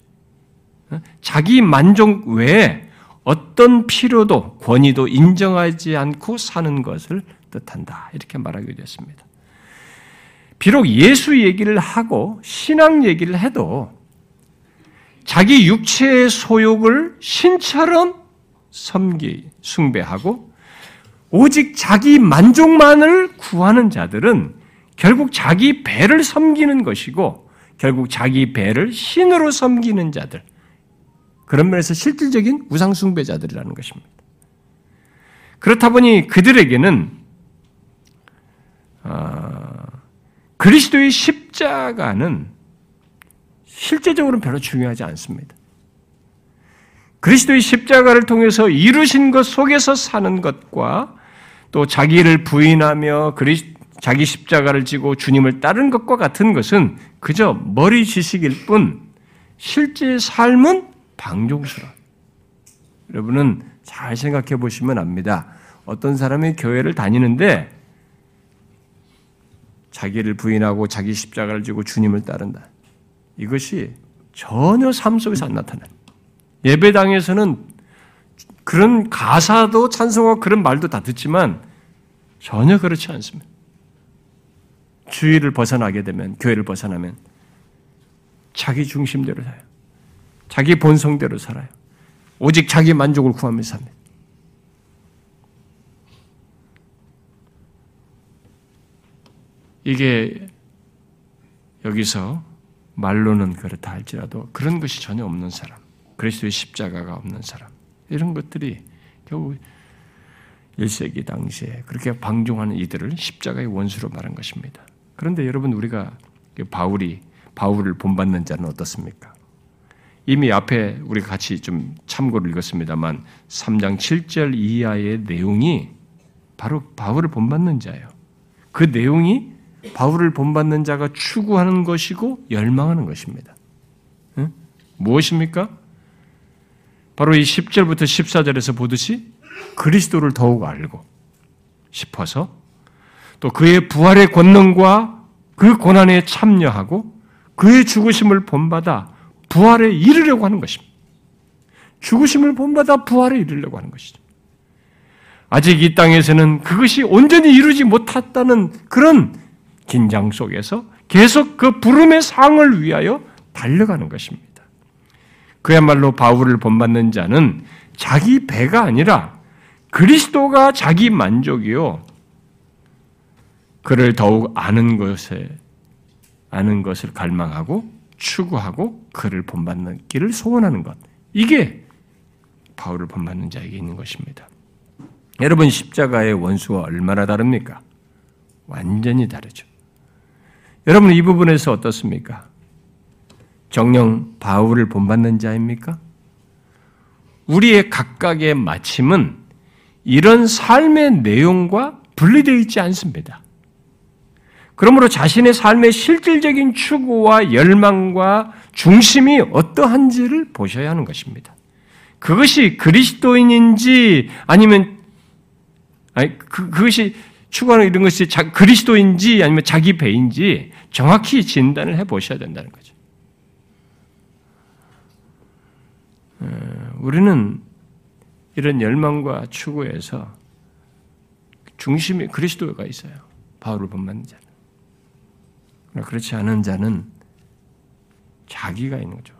어? 0.89 0.99
자기 1.21 1.61
만족 1.61 2.27
외에 2.27 2.89
어떤 3.23 3.85
필요도 3.85 4.57
권위도 4.57 5.07
인정하지 5.07 5.95
않고 5.95 6.39
사는 6.39 6.81
것을 6.81 7.21
뜻한다. 7.51 8.09
이렇게 8.13 8.39
말하게 8.39 8.73
되었습니다. 8.73 9.23
비록 10.57 10.87
예수 10.87 11.39
얘기를 11.39 11.77
하고 11.77 12.39
신앙 12.43 13.05
얘기를 13.05 13.37
해도 13.37 13.91
자기 15.25 15.67
육체의 15.67 16.31
소욕을 16.31 17.17
신처럼 17.19 18.15
섬기, 18.71 19.51
숭배하고 19.61 20.54
오직 21.29 21.75
자기 21.75 22.19
만족만을 22.19 23.37
구하는 23.37 23.89
자들은 23.89 24.55
결국 24.95 25.31
자기 25.31 25.83
배를 25.83 26.23
섬기는 26.23 26.83
것이고 26.83 27.49
결국 27.77 28.09
자기 28.09 28.53
배를 28.53 28.93
신으로 28.93 29.51
섬기는 29.51 30.11
자들. 30.11 30.43
그런 31.45 31.69
면에서 31.69 31.93
실질적인 31.93 32.67
우상숭배자들이라는 32.69 33.73
것입니다. 33.73 34.09
그렇다 35.59 35.89
보니 35.89 36.27
그들에게는 36.27 37.11
어, 39.03 39.73
그리스도의 40.57 41.11
십자가는 41.11 42.47
실제적으로는 43.65 44.39
별로 44.41 44.57
중요하지 44.59 45.03
않습니다. 45.03 45.55
그리스도의 47.25 47.59
십자가를 47.59 48.27
통해서 48.27 48.69
이루신 48.69 49.31
것 49.31 49.47
속에서 49.47 49.95
사는 49.95 50.41
것과 50.41 51.15
또 51.71 51.87
자기를 51.87 52.43
부인하며 52.43 53.33
그리스, 53.33 53.65
자기 53.99 54.25
십자가를 54.25 54.85
지고 54.85 55.15
주님을 55.15 55.59
따른 55.59 55.89
것과 55.89 56.17
같은 56.17 56.53
것은 56.53 56.99
그저 57.19 57.59
머리 57.65 58.05
지식일 58.05 58.67
뿐 58.67 59.01
실제 59.57 60.19
삶은 60.19 60.89
방종스러워. 61.17 61.91
여러분은 63.11 63.63
잘 63.81 64.15
생각해 64.15 64.57
보시면 64.57 64.99
압니다. 64.99 65.47
어떤 65.85 66.17
사람이 66.17 66.57
교회를 66.57 66.93
다니는데 66.93 67.71
자기를 69.89 70.35
부인하고 70.35 70.85
자기 70.85 71.15
십자가를 71.15 71.63
지고 71.63 71.81
주님을 71.81 72.21
따른다. 72.21 72.67
이것이 73.35 73.95
전혀 74.31 74.91
삶 74.91 75.17
속에서 75.17 75.47
안 75.47 75.53
나타나요. 75.55 75.94
예배당에서는 76.65 77.63
그런 78.63 79.09
가사도 79.09 79.89
찬송하고 79.89 80.39
그런 80.39 80.63
말도 80.63 80.87
다 80.87 81.01
듣지만 81.01 81.61
전혀 82.39 82.79
그렇지 82.79 83.11
않습니다. 83.11 83.47
주의를 85.09 85.51
벗어나게 85.51 86.03
되면, 86.03 86.35
교회를 86.35 86.63
벗어나면 86.63 87.15
자기 88.53 88.85
중심대로 88.85 89.43
살아요. 89.43 89.61
자기 90.49 90.79
본성대로 90.79 91.37
살아요. 91.37 91.67
오직 92.39 92.67
자기 92.67 92.93
만족을 92.93 93.33
구하면서 93.33 93.77
삽니다. 93.77 93.91
이게 99.83 100.47
여기서 101.83 102.43
말로는 102.95 103.53
그렇다 103.53 103.91
할지라도 103.91 104.49
그런 104.51 104.79
것이 104.79 105.01
전혀 105.01 105.23
없는 105.23 105.51
사람, 105.51 105.77
그리스도의 106.17 106.51
십자가가 106.51 107.15
없는 107.15 107.41
사람, 107.41 107.69
이런 108.09 108.33
것들이 108.33 108.83
결국 109.25 109.57
1세기 110.77 111.25
당시에 111.25 111.83
그렇게 111.85 112.19
방종하는 112.19 112.75
이들을 112.75 113.11
십자가의 113.17 113.67
원수로 113.67 114.09
말한 114.09 114.35
것입니다. 114.35 114.85
그런데 115.15 115.45
여러분 115.47 115.73
우리가 115.73 116.17
바울이 116.69 117.21
바울을 117.55 117.97
본받는 117.97 118.45
자는 118.45 118.65
어떻습니까? 118.65 119.33
이미 120.25 120.51
앞에 120.51 120.99
우리가 121.03 121.27
같이 121.27 121.59
좀 121.61 121.95
참고를 122.07 122.49
읽었습니다만 122.51 123.23
3장 123.47 123.97
7절 123.97 124.55
이하의 124.55 125.19
내용이 125.21 125.91
바로 126.57 126.83
바울을 126.95 127.29
본받는 127.29 127.79
자예요. 127.79 128.09
그 128.71 128.85
내용이 128.85 129.53
바울을 129.93 130.33
본받는 130.33 130.83
자가 130.83 131.09
추구하는 131.13 131.83
것이고 131.83 132.45
열망하는 132.49 133.05
것입니다. 133.05 133.55
응? 134.39 134.51
무엇입니까? 134.97 135.77
바로 137.15 137.35
이 137.35 137.41
10절부터 137.41 138.03
14절에서 138.03 138.75
보듯이 138.75 139.31
그리스도를 139.75 140.33
더욱 140.33 140.63
알고 140.63 141.03
싶어서 141.91 142.55
또 143.39 143.49
그의 143.49 143.87
부활의 143.87 144.31
권능과 144.31 145.23
그 145.55 145.77
고난에 145.77 146.25
참여하고 146.25 147.13
그의 147.55 147.85
죽으심을 147.85 148.45
본받아 148.45 149.09
부활에 149.49 149.91
이르려고 149.91 150.45
하는 150.45 150.59
것입니다. 150.59 150.93
죽으심을 152.01 152.55
본받아 152.55 153.05
부활에 153.05 153.39
이르려고 153.39 153.77
하는 153.77 153.89
것이죠. 153.91 154.19
아직 155.49 155.81
이 155.81 155.95
땅에서는 155.95 156.61
그것이 156.61 157.03
온전히 157.03 157.53
이루지 157.55 157.85
못했다는 157.85 158.73
그런 158.89 159.35
긴장 159.87 160.31
속에서 160.31 160.85
계속 161.07 161.55
그 161.55 161.79
부름의 161.79 162.21
상을 162.21 162.81
위하여 162.81 163.21
달려가는 163.53 164.09
것입니다. 164.09 164.54
그야말로 165.65 166.11
바울을 166.11 166.57
본받는 166.57 167.11
자는 167.11 167.65
자기 167.97 168.45
배가 168.45 168.83
아니라 168.83 169.39
그리스도가 169.89 170.71
자기 170.73 171.09
만족이요. 171.09 172.05
그를 173.81 174.13
더욱 174.13 174.51
아는 174.53 174.97
것에 174.97 175.49
아는 176.51 176.83
것을 176.83 177.13
갈망하고 177.15 177.83
추구하고 178.15 179.07
그를 179.11 179.41
본받는 179.41 180.01
길을 180.07 180.33
소원하는 180.33 180.83
것. 180.83 180.95
이게 181.33 181.83
바울을 182.75 183.07
본받는 183.07 183.49
자에게 183.49 183.75
있는 183.75 183.95
것입니다. 183.95 184.47
여러분 185.41 185.71
십자가의 185.71 186.33
원수와 186.33 186.83
얼마나 186.83 187.25
다릅니까? 187.25 187.79
완전히 188.67 189.27
다르죠. 189.27 189.65
여러분 190.85 191.11
이 191.11 191.23
부분에서 191.23 191.71
어떻습니까? 191.71 192.49
정령 193.75 194.35
바울을 194.39 194.87
본받는 194.87 195.37
자입니까? 195.37 195.99
우리의 197.45 197.89
각각의 197.89 198.55
마침은 198.55 199.35
이런 200.05 200.47
삶의 200.47 201.23
내용과 201.23 201.99
분리되어 202.15 202.55
있지 202.59 202.79
않습니다. 202.79 203.41
그러므로 204.75 205.09
자신의 205.09 205.53
삶의 205.53 205.91
실질적인 205.91 206.73
추구와 206.73 207.51
열망과 207.51 208.53
중심이 208.71 209.41
어떠한지를 209.41 210.53
보셔야 210.53 210.91
하는 210.91 211.03
것입니다. 211.03 211.53
그것이 212.19 212.77
그리스도인인지 212.77 214.29
아니면 214.47 214.99
아니 216.13 216.37
그, 216.37 216.69
그것이 216.69 217.13
추구하는 217.49 217.87
이런 217.87 218.03
것이 218.03 218.29
자, 218.29 218.53
그리스도인지 218.53 219.43
아니면 219.43 219.65
자기 219.65 219.97
배인지 219.97 220.71
정확히 220.91 221.43
진단을 221.43 221.97
해 221.97 222.05
보셔야 222.05 222.39
된다는 222.39 222.71
거죠. 222.71 222.94
우리는 226.99 227.61
이런 228.55 228.81
열망과 228.81 229.47
추구에서 229.49 230.33
중심이 231.77 232.27
그리스도가 232.27 232.85
있어요. 232.85 233.13
바울을 233.59 233.87
본받는 233.87 234.23
자는. 234.25 234.45
그렇지 236.03 236.35
않은 236.35 236.61
자는 236.63 237.09
자기가 238.47 238.97
있는 238.97 239.15
거죠. 239.17 239.33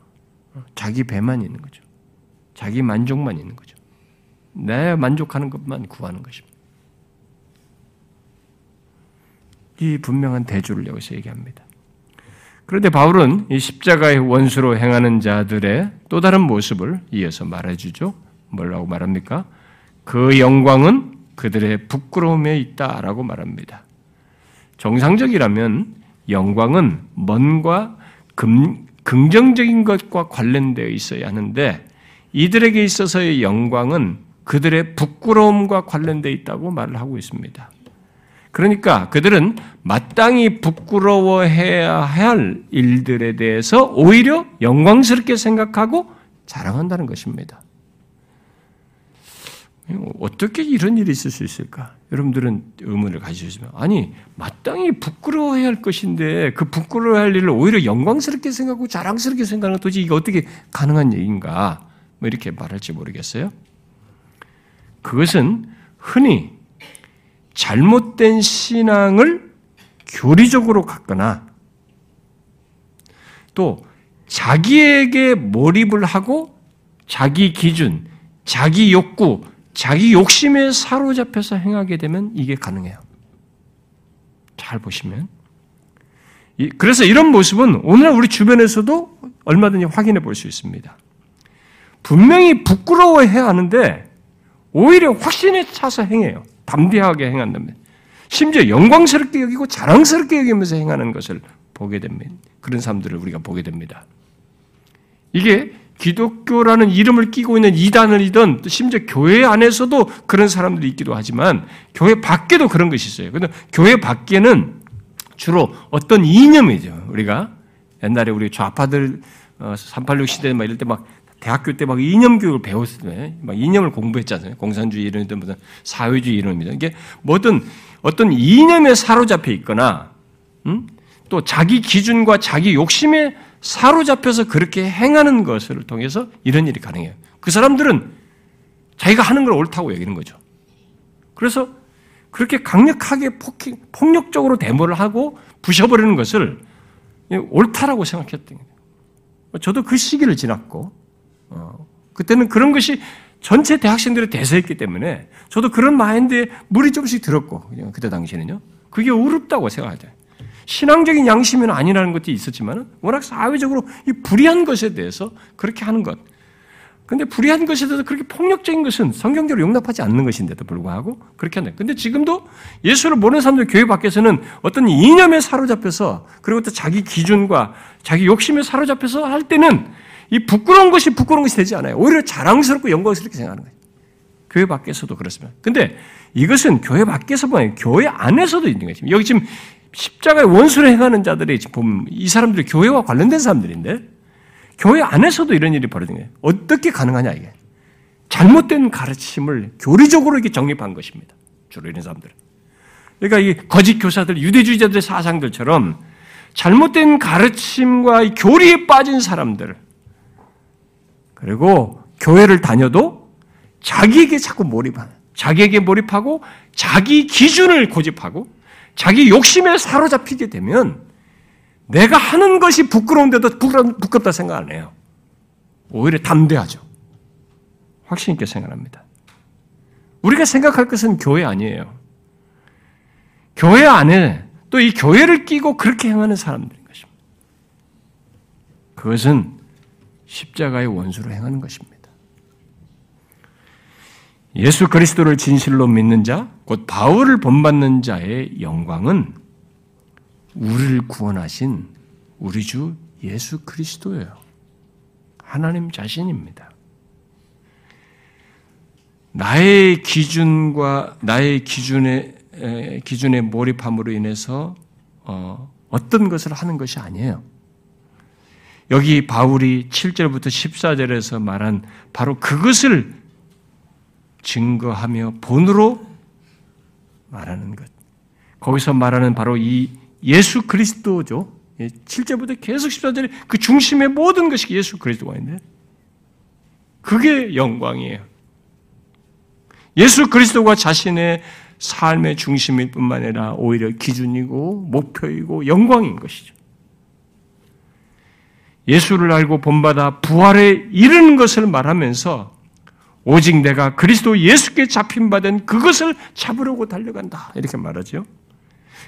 어, 0.53 0.63
자기 0.73 1.03
배만 1.03 1.41
있는 1.41 1.61
거죠. 1.61 1.83
자기 2.53 2.81
만족만 2.81 3.37
있는 3.37 3.55
거죠. 3.55 3.75
내 4.53 4.95
만족하는 4.95 5.49
것만 5.49 5.87
구하는 5.87 6.23
것입니다. 6.23 6.55
이 9.79 9.97
분명한 9.97 10.45
대조를 10.45 10.87
여기서 10.87 11.15
얘기합니다. 11.15 11.64
그런데 12.65 12.89
바울은 12.89 13.45
이 13.49 13.60
십자가의 13.60 14.17
원수로 14.19 14.78
행하는 14.78 15.19
자들의 15.19 15.91
또 16.10 16.19
다른 16.19 16.41
모습을 16.41 16.99
이어서 17.12 17.45
말해주죠. 17.45 18.15
뭐라고 18.49 18.88
말합니까? 18.88 19.45
그 20.04 20.39
영광은 20.39 21.13
그들의 21.36 21.88
부끄러움에 21.88 22.58
있다라고 22.58 23.23
말합니다. 23.23 23.84
정상적이라면 24.78 25.95
영광은 26.30 27.01
뭔가 27.13 27.97
금, 28.34 28.88
긍정적인 29.04 29.84
것과 29.84 30.30
관련되어 30.30 30.88
있어야 30.88 31.28
하는데 31.28 31.86
이들에게 32.34 32.84
있어서의 32.84 33.43
영광은 33.43 34.17
그들의 34.43 34.95
부끄러움과 34.95 35.86
관련되어 35.86 36.32
있다고 36.32 36.71
말을 36.71 36.99
하고 36.99 37.17
있습니다. 37.17 37.69
그러니까 38.55 39.09
그들은 39.09 39.57
마땅히 39.81 40.61
부끄러워해야 40.61 41.93
할 41.99 42.63
일들에 42.71 43.35
대해서 43.35 43.83
오히려 43.83 44.45
영광스럽게 44.61 45.35
생각하고 45.35 46.09
자랑한다는 46.45 47.05
것입니다. 47.05 47.61
어떻게 50.21 50.63
이런 50.63 50.97
일이 50.97 51.11
있을 51.11 51.31
수 51.31 51.43
있을까? 51.43 51.95
여러분들은 52.13 52.63
의문을 52.79 53.19
가지시면 53.19 53.71
아니 53.73 54.13
마땅히 54.35 55.01
부끄러워해야 55.01 55.67
할 55.67 55.81
것인데 55.81 56.53
그 56.53 56.69
부끄러워할 56.69 57.35
일을 57.35 57.49
오히려 57.49 57.83
영광스럽게 57.83 58.51
생각하고 58.51 58.87
자랑스럽게 58.87 59.43
생각하는 59.43 59.79
도대체 59.79 59.99
이게 59.99 60.13
어떻게 60.13 60.47
가능한 60.71 61.11
얘기인가? 61.11 61.85
뭐 62.19 62.27
이렇게 62.27 62.51
말할지 62.51 62.93
모르겠어요. 62.93 63.51
그것은 65.01 65.65
흔히 65.97 66.54
잘못된 67.55 68.41
신앙을 68.41 69.51
교리적으로 70.07 70.83
갖거나 70.83 71.47
또 73.55 73.85
자기에게 74.27 75.35
몰입을 75.35 76.03
하고 76.05 76.59
자기 77.07 77.53
기준, 77.53 78.07
자기 78.43 78.91
욕구, 78.91 79.41
자기 79.73 80.13
욕심에 80.13 80.71
사로잡혀서 80.71 81.55
행하게 81.57 81.97
되면 81.97 82.31
이게 82.35 82.55
가능해요. 82.55 82.99
잘 84.57 84.79
보시면. 84.79 85.27
그래서 86.77 87.03
이런 87.03 87.27
모습은 87.31 87.81
오늘날 87.83 88.13
우리 88.13 88.27
주변에서도 88.27 89.19
얼마든지 89.45 89.85
확인해 89.85 90.19
볼 90.21 90.35
수 90.35 90.47
있습니다. 90.47 90.97
분명히 92.03 92.63
부끄러워해야 92.63 93.47
하는데 93.47 94.09
오히려 94.71 95.11
확신에 95.13 95.65
차서 95.65 96.03
행해요. 96.03 96.43
담대하게 96.65 97.28
행한다면 97.28 97.75
심지어 98.28 98.67
영광스럽게 98.67 99.41
여기고 99.41 99.67
자랑스럽게 99.67 100.39
여기면서 100.39 100.75
행하는 100.75 101.12
것을 101.12 101.41
보게 101.73 101.99
됩니다. 101.99 102.32
그런 102.62 102.82
사람들을 102.82 103.17
우리가 103.17 103.39
보게 103.39 103.62
됩니다. 103.62 104.06
이게 105.34 105.73
기독교라는 105.97 106.89
이름을 106.89 107.32
끼고 107.32 107.58
있는 107.58 107.75
이단을이든 107.75 108.62
심지어 108.67 109.01
교회 109.08 109.45
안에서도 109.45 110.10
그런 110.25 110.47
사람들이 110.47 110.89
있기도 110.89 111.15
하지만 111.15 111.65
교회 111.93 112.19
밖에도 112.19 112.67
그런 112.67 112.89
것이 112.89 113.08
있어요. 113.08 113.32
근데 113.32 113.47
교회 113.71 113.95
밖에는 113.95 114.82
주로 115.36 115.73
어떤 115.91 116.25
이념이죠. 116.25 117.08
우리가 117.10 117.51
옛날에 118.04 118.32
우리 118.32 118.49
좌파들 118.49 119.21
386 119.60 120.23
어, 120.23 120.25
시대 120.25 120.54
막 120.54 120.63
이럴 120.65 120.78
때 120.78 120.86
막 120.86 121.06
대학교 121.45 121.77
때 121.77 121.86
막 121.86 122.01
이념 122.01 122.39
교육을 122.39 122.63
배웠을 122.63 123.01
때, 123.01 123.36
막 123.43 123.55
이념을 123.55 123.91
공부했잖아요. 123.91 124.55
공산주의 124.55 125.05
이론이든 125.05 125.39
무슨 125.39 125.53
사회주의 125.84 126.38
이론입니다. 126.38 126.71
이게 126.71 126.95
뭐든 127.21 127.63
어떤 128.01 128.34
이념에 128.34 128.95
사로잡혀 128.95 129.51
있거나, 129.51 130.12
음? 130.65 130.88
또 131.29 131.43
자기 131.43 131.81
기준과 131.81 132.39
자기 132.39 132.73
욕심에 132.73 133.36
사로잡혀서 133.62 134.47
그렇게 134.47 134.89
행하는 134.89 135.43
것을 135.43 135.84
통해서 135.84 136.29
이런 136.43 136.65
일이 136.65 136.79
가능해요. 136.79 137.13
그 137.39 137.51
사람들은 137.51 138.12
자기가 138.97 139.21
하는 139.21 139.45
걸 139.45 139.53
옳다고 139.53 139.93
여기는 139.93 140.15
거죠. 140.15 140.36
그래서 141.36 141.69
그렇게 142.31 142.63
강력하게 142.63 143.38
폭행, 143.38 143.77
폭력적으로 143.91 144.58
데모를 144.58 144.95
하고 144.95 145.38
부셔버리는 145.62 146.15
것을 146.15 146.58
옳다라고 147.29 148.03
생각했던 148.03 148.58
거예요. 148.58 148.71
저도 149.62 149.84
그 149.84 149.95
시기를 149.95 150.36
지났고, 150.36 150.91
어, 150.91 151.04
그때는 152.13 152.49
그런 152.49 152.71
것이 152.71 153.01
전체 153.41 153.77
대학생들의 153.77 154.29
대세였기 154.29 154.75
때문에 154.75 155.29
저도 155.49 155.69
그런 155.69 155.97
마인드에 155.97 156.49
물이 156.69 156.91
조금씩 156.91 157.21
들었고 157.21 157.69
그때 157.93 158.10
당시에는요. 158.10 158.62
그게 158.89 159.12
어렵다고 159.12 159.69
생각하죠. 159.69 160.08
신앙적인 160.65 161.27
양심은 161.27 161.69
아니라는 161.69 162.12
것도 162.13 162.31
있었지만 162.31 162.88
워낙 163.01 163.23
사회적으로 163.23 163.86
이 164.08 164.13
불의한 164.23 164.65
것에 164.65 164.93
대해서 164.93 165.31
그렇게 165.55 165.86
하는 165.86 166.01
것. 166.01 166.17
근데 167.05 167.23
불의한 167.23 167.67
것에 167.67 167.86
대해서 167.86 168.03
그렇게 168.03 168.23
폭력적인 168.23 168.81
것은 168.81 169.12
성경적으로 169.12 169.62
용납하지 169.62 170.01
않는 170.01 170.25
것인데도 170.25 170.65
불구하고 170.65 171.19
그렇게 171.37 171.60
한다. 171.60 171.75
근데 171.77 171.93
지금도 171.93 172.48
예수를 172.83 173.17
모르는 173.17 173.41
사람들 173.41 173.67
교회 173.67 173.85
밖에서는 173.85 174.41
어떤 174.63 174.89
이념에 174.89 175.39
사로잡혀서 175.39 176.25
그리고 176.41 176.62
또 176.62 176.71
자기 176.71 177.04
기준과 177.04 177.75
자기 178.02 178.25
욕심에 178.25 178.63
사로잡혀서 178.63 179.23
할 179.25 179.43
때는 179.43 179.85
이 180.30 180.46
부끄러운 180.46 180.92
것이 180.92 181.12
부끄러운 181.12 181.44
것이 181.44 181.56
되지 181.56 181.76
않아요. 181.76 181.96
오히려 181.98 182.21
자랑스럽고 182.23 182.90
영광스럽게 182.90 183.36
생각하는 183.36 183.63
거예요. 183.63 183.76
교회 184.50 184.65
밖에서도 184.65 185.15
그렇습니다. 185.15 185.54
근데 185.62 185.98
이것은 186.34 186.82
교회 186.82 187.04
밖에서뿐 187.04 187.60
아니라 187.60 187.76
교회 187.78 188.08
안에서도 188.08 188.67
있는 188.67 188.88
거죠. 188.88 189.06
여기 189.10 189.23
지금 189.26 189.46
십자가의 189.94 190.46
원수를 190.46 190.90
행하는 190.90 191.23
자들이 191.23 191.60
지금 191.60 192.06
이 192.10 192.28
사람들이 192.28 192.65
교회와 192.65 193.04
관련된 193.04 193.40
사람들인데 193.40 194.00
교회 194.78 195.02
안에서도 195.02 195.54
이런 195.54 195.73
일이 195.73 195.88
벌어진 195.88 196.15
거예요. 196.15 196.30
어떻게 196.42 196.92
가능하냐 196.92 197.32
이게. 197.32 197.52
잘못된 198.30 198.92
가르침을 198.92 199.73
교리적으로 199.80 200.36
이렇게 200.36 200.50
정립한 200.50 200.94
것입니다. 200.94 201.34
주로 201.69 201.90
이런 201.90 202.02
사람들은. 202.02 202.34
그러니까 203.19 203.40
이 203.40 203.67
거짓 203.67 204.00
교사들, 204.00 204.38
유대주의자들의 204.38 205.02
사상들처럼 205.02 206.00
잘못된 206.54 207.19
가르침과 207.19 208.34
교리에 208.36 208.88
빠진 208.88 209.19
사람들, 209.19 209.76
그리고 211.36 212.02
교회를 212.19 212.62
다녀도 212.62 213.29
자기에게 213.81 214.40
자꾸 214.40 214.63
몰입하는 214.63 215.13
자기에게 215.36 215.79
몰입하고 215.81 216.42
자기 216.73 217.27
기준을 217.27 217.90
고집하고 217.90 218.48
자기 218.96 219.29
욕심에 219.29 219.77
사로잡히게 219.77 220.50
되면 220.50 221.06
내가 221.88 222.17
하는 222.17 222.60
것이 222.60 222.90
부끄러운데도 222.90 223.60
부끄럽다 223.60 224.31
생각 224.31 224.58
안 224.58 224.71
해요. 224.71 224.92
오히려 225.92 226.17
담대하죠. 226.19 226.79
확신 228.08 228.33
있게 228.33 228.46
생각합니다. 228.46 229.04
우리가 230.23 230.46
생각할 230.46 230.88
것은 230.88 231.17
교회 231.17 231.44
아니에요. 231.44 231.94
교회 233.56 233.86
안에 233.86 234.46
또 234.69 234.79
이 234.79 234.94
교회를 234.94 235.46
끼고 235.46 235.77
그렇게 235.77 236.10
행하는 236.10 236.36
사람들인 236.36 236.83
것입니다. 236.86 237.21
그것은 238.96 239.54
십자가의 240.26 240.88
원수로 240.88 241.32
행하는 241.32 241.60
것입니다. 241.60 241.96
예수 244.56 244.88
그리스도를 244.88 245.38
진실로 245.38 245.86
믿는 245.88 246.23
자, 246.23 246.50
곧 246.65 246.86
바울을 246.88 247.40
본받는 247.40 248.02
자의 248.02 248.62
영광은 248.62 249.34
우리를 250.56 251.08
구원하신 251.08 251.90
우리 252.40 252.63
주 252.63 252.96
예수 253.23 253.65
그리스도예요. 253.65 254.38
하나님 255.44 255.92
자신입니다. 255.92 256.71
나의 259.34 260.02
기준과 260.02 261.17
나의 261.21 261.65
기준에 261.65 262.36
기준에 263.04 263.42
몰입함으로 263.42 264.13
인해서 264.13 264.76
어, 265.26 265.69
어떤 265.90 266.30
것을 266.30 266.54
하는 266.54 266.78
것이 266.78 267.00
아니에요. 267.00 267.44
여기 268.92 269.25
바울이 269.25 269.90
7절부터 269.90 270.48
14절에서 270.48 271.42
말한 271.42 271.83
바로 272.13 272.40
그것을 272.40 273.13
증거하며 274.44 275.36
본으로 275.42 276.06
말하는 277.29 277.75
것. 277.75 277.86
거기서 278.60 278.94
말하는 278.94 279.36
바로 279.36 279.58
이 279.58 279.90
예수 280.23 280.63
그리스도죠. 280.63 281.52
7절부터 281.79 282.62
계속 282.62 282.88
14절에 282.88 283.29
그 283.48 283.58
중심의 283.58 284.10
모든 284.10 284.50
것이 284.50 284.73
예수 284.73 284.98
그리스도가 284.98 285.36
있는데 285.38 285.63
그게 287.02 287.56
영광이에요. 287.56 288.23
예수 289.98 290.29
그리스도가 290.29 290.75
자신의 290.75 291.42
삶의 291.79 292.38
중심일 292.38 292.92
뿐만 292.92 293.23
아니라 293.23 293.54
오히려 293.54 293.90
기준이고 293.90 294.88
목표이고 294.90 295.67
영광인 295.67 296.15
것이죠. 296.15 296.54
예수를 298.88 299.31
알고 299.31 299.62
본받아 299.62 300.19
부활에 300.19 300.88
이르는 300.92 301.36
것을 301.36 301.67
말하면서 301.67 302.54
오직 303.23 303.58
내가 303.62 303.96
그리스도 303.96 304.38
예수께 304.38 304.88
잡힌 304.88 305.29
바 305.29 305.40
된 305.40 305.65
그것을 305.65 306.13
잡으려고 306.36 306.86
달려간다. 306.86 307.52
이렇게 307.56 307.75
말하죠. 307.77 308.25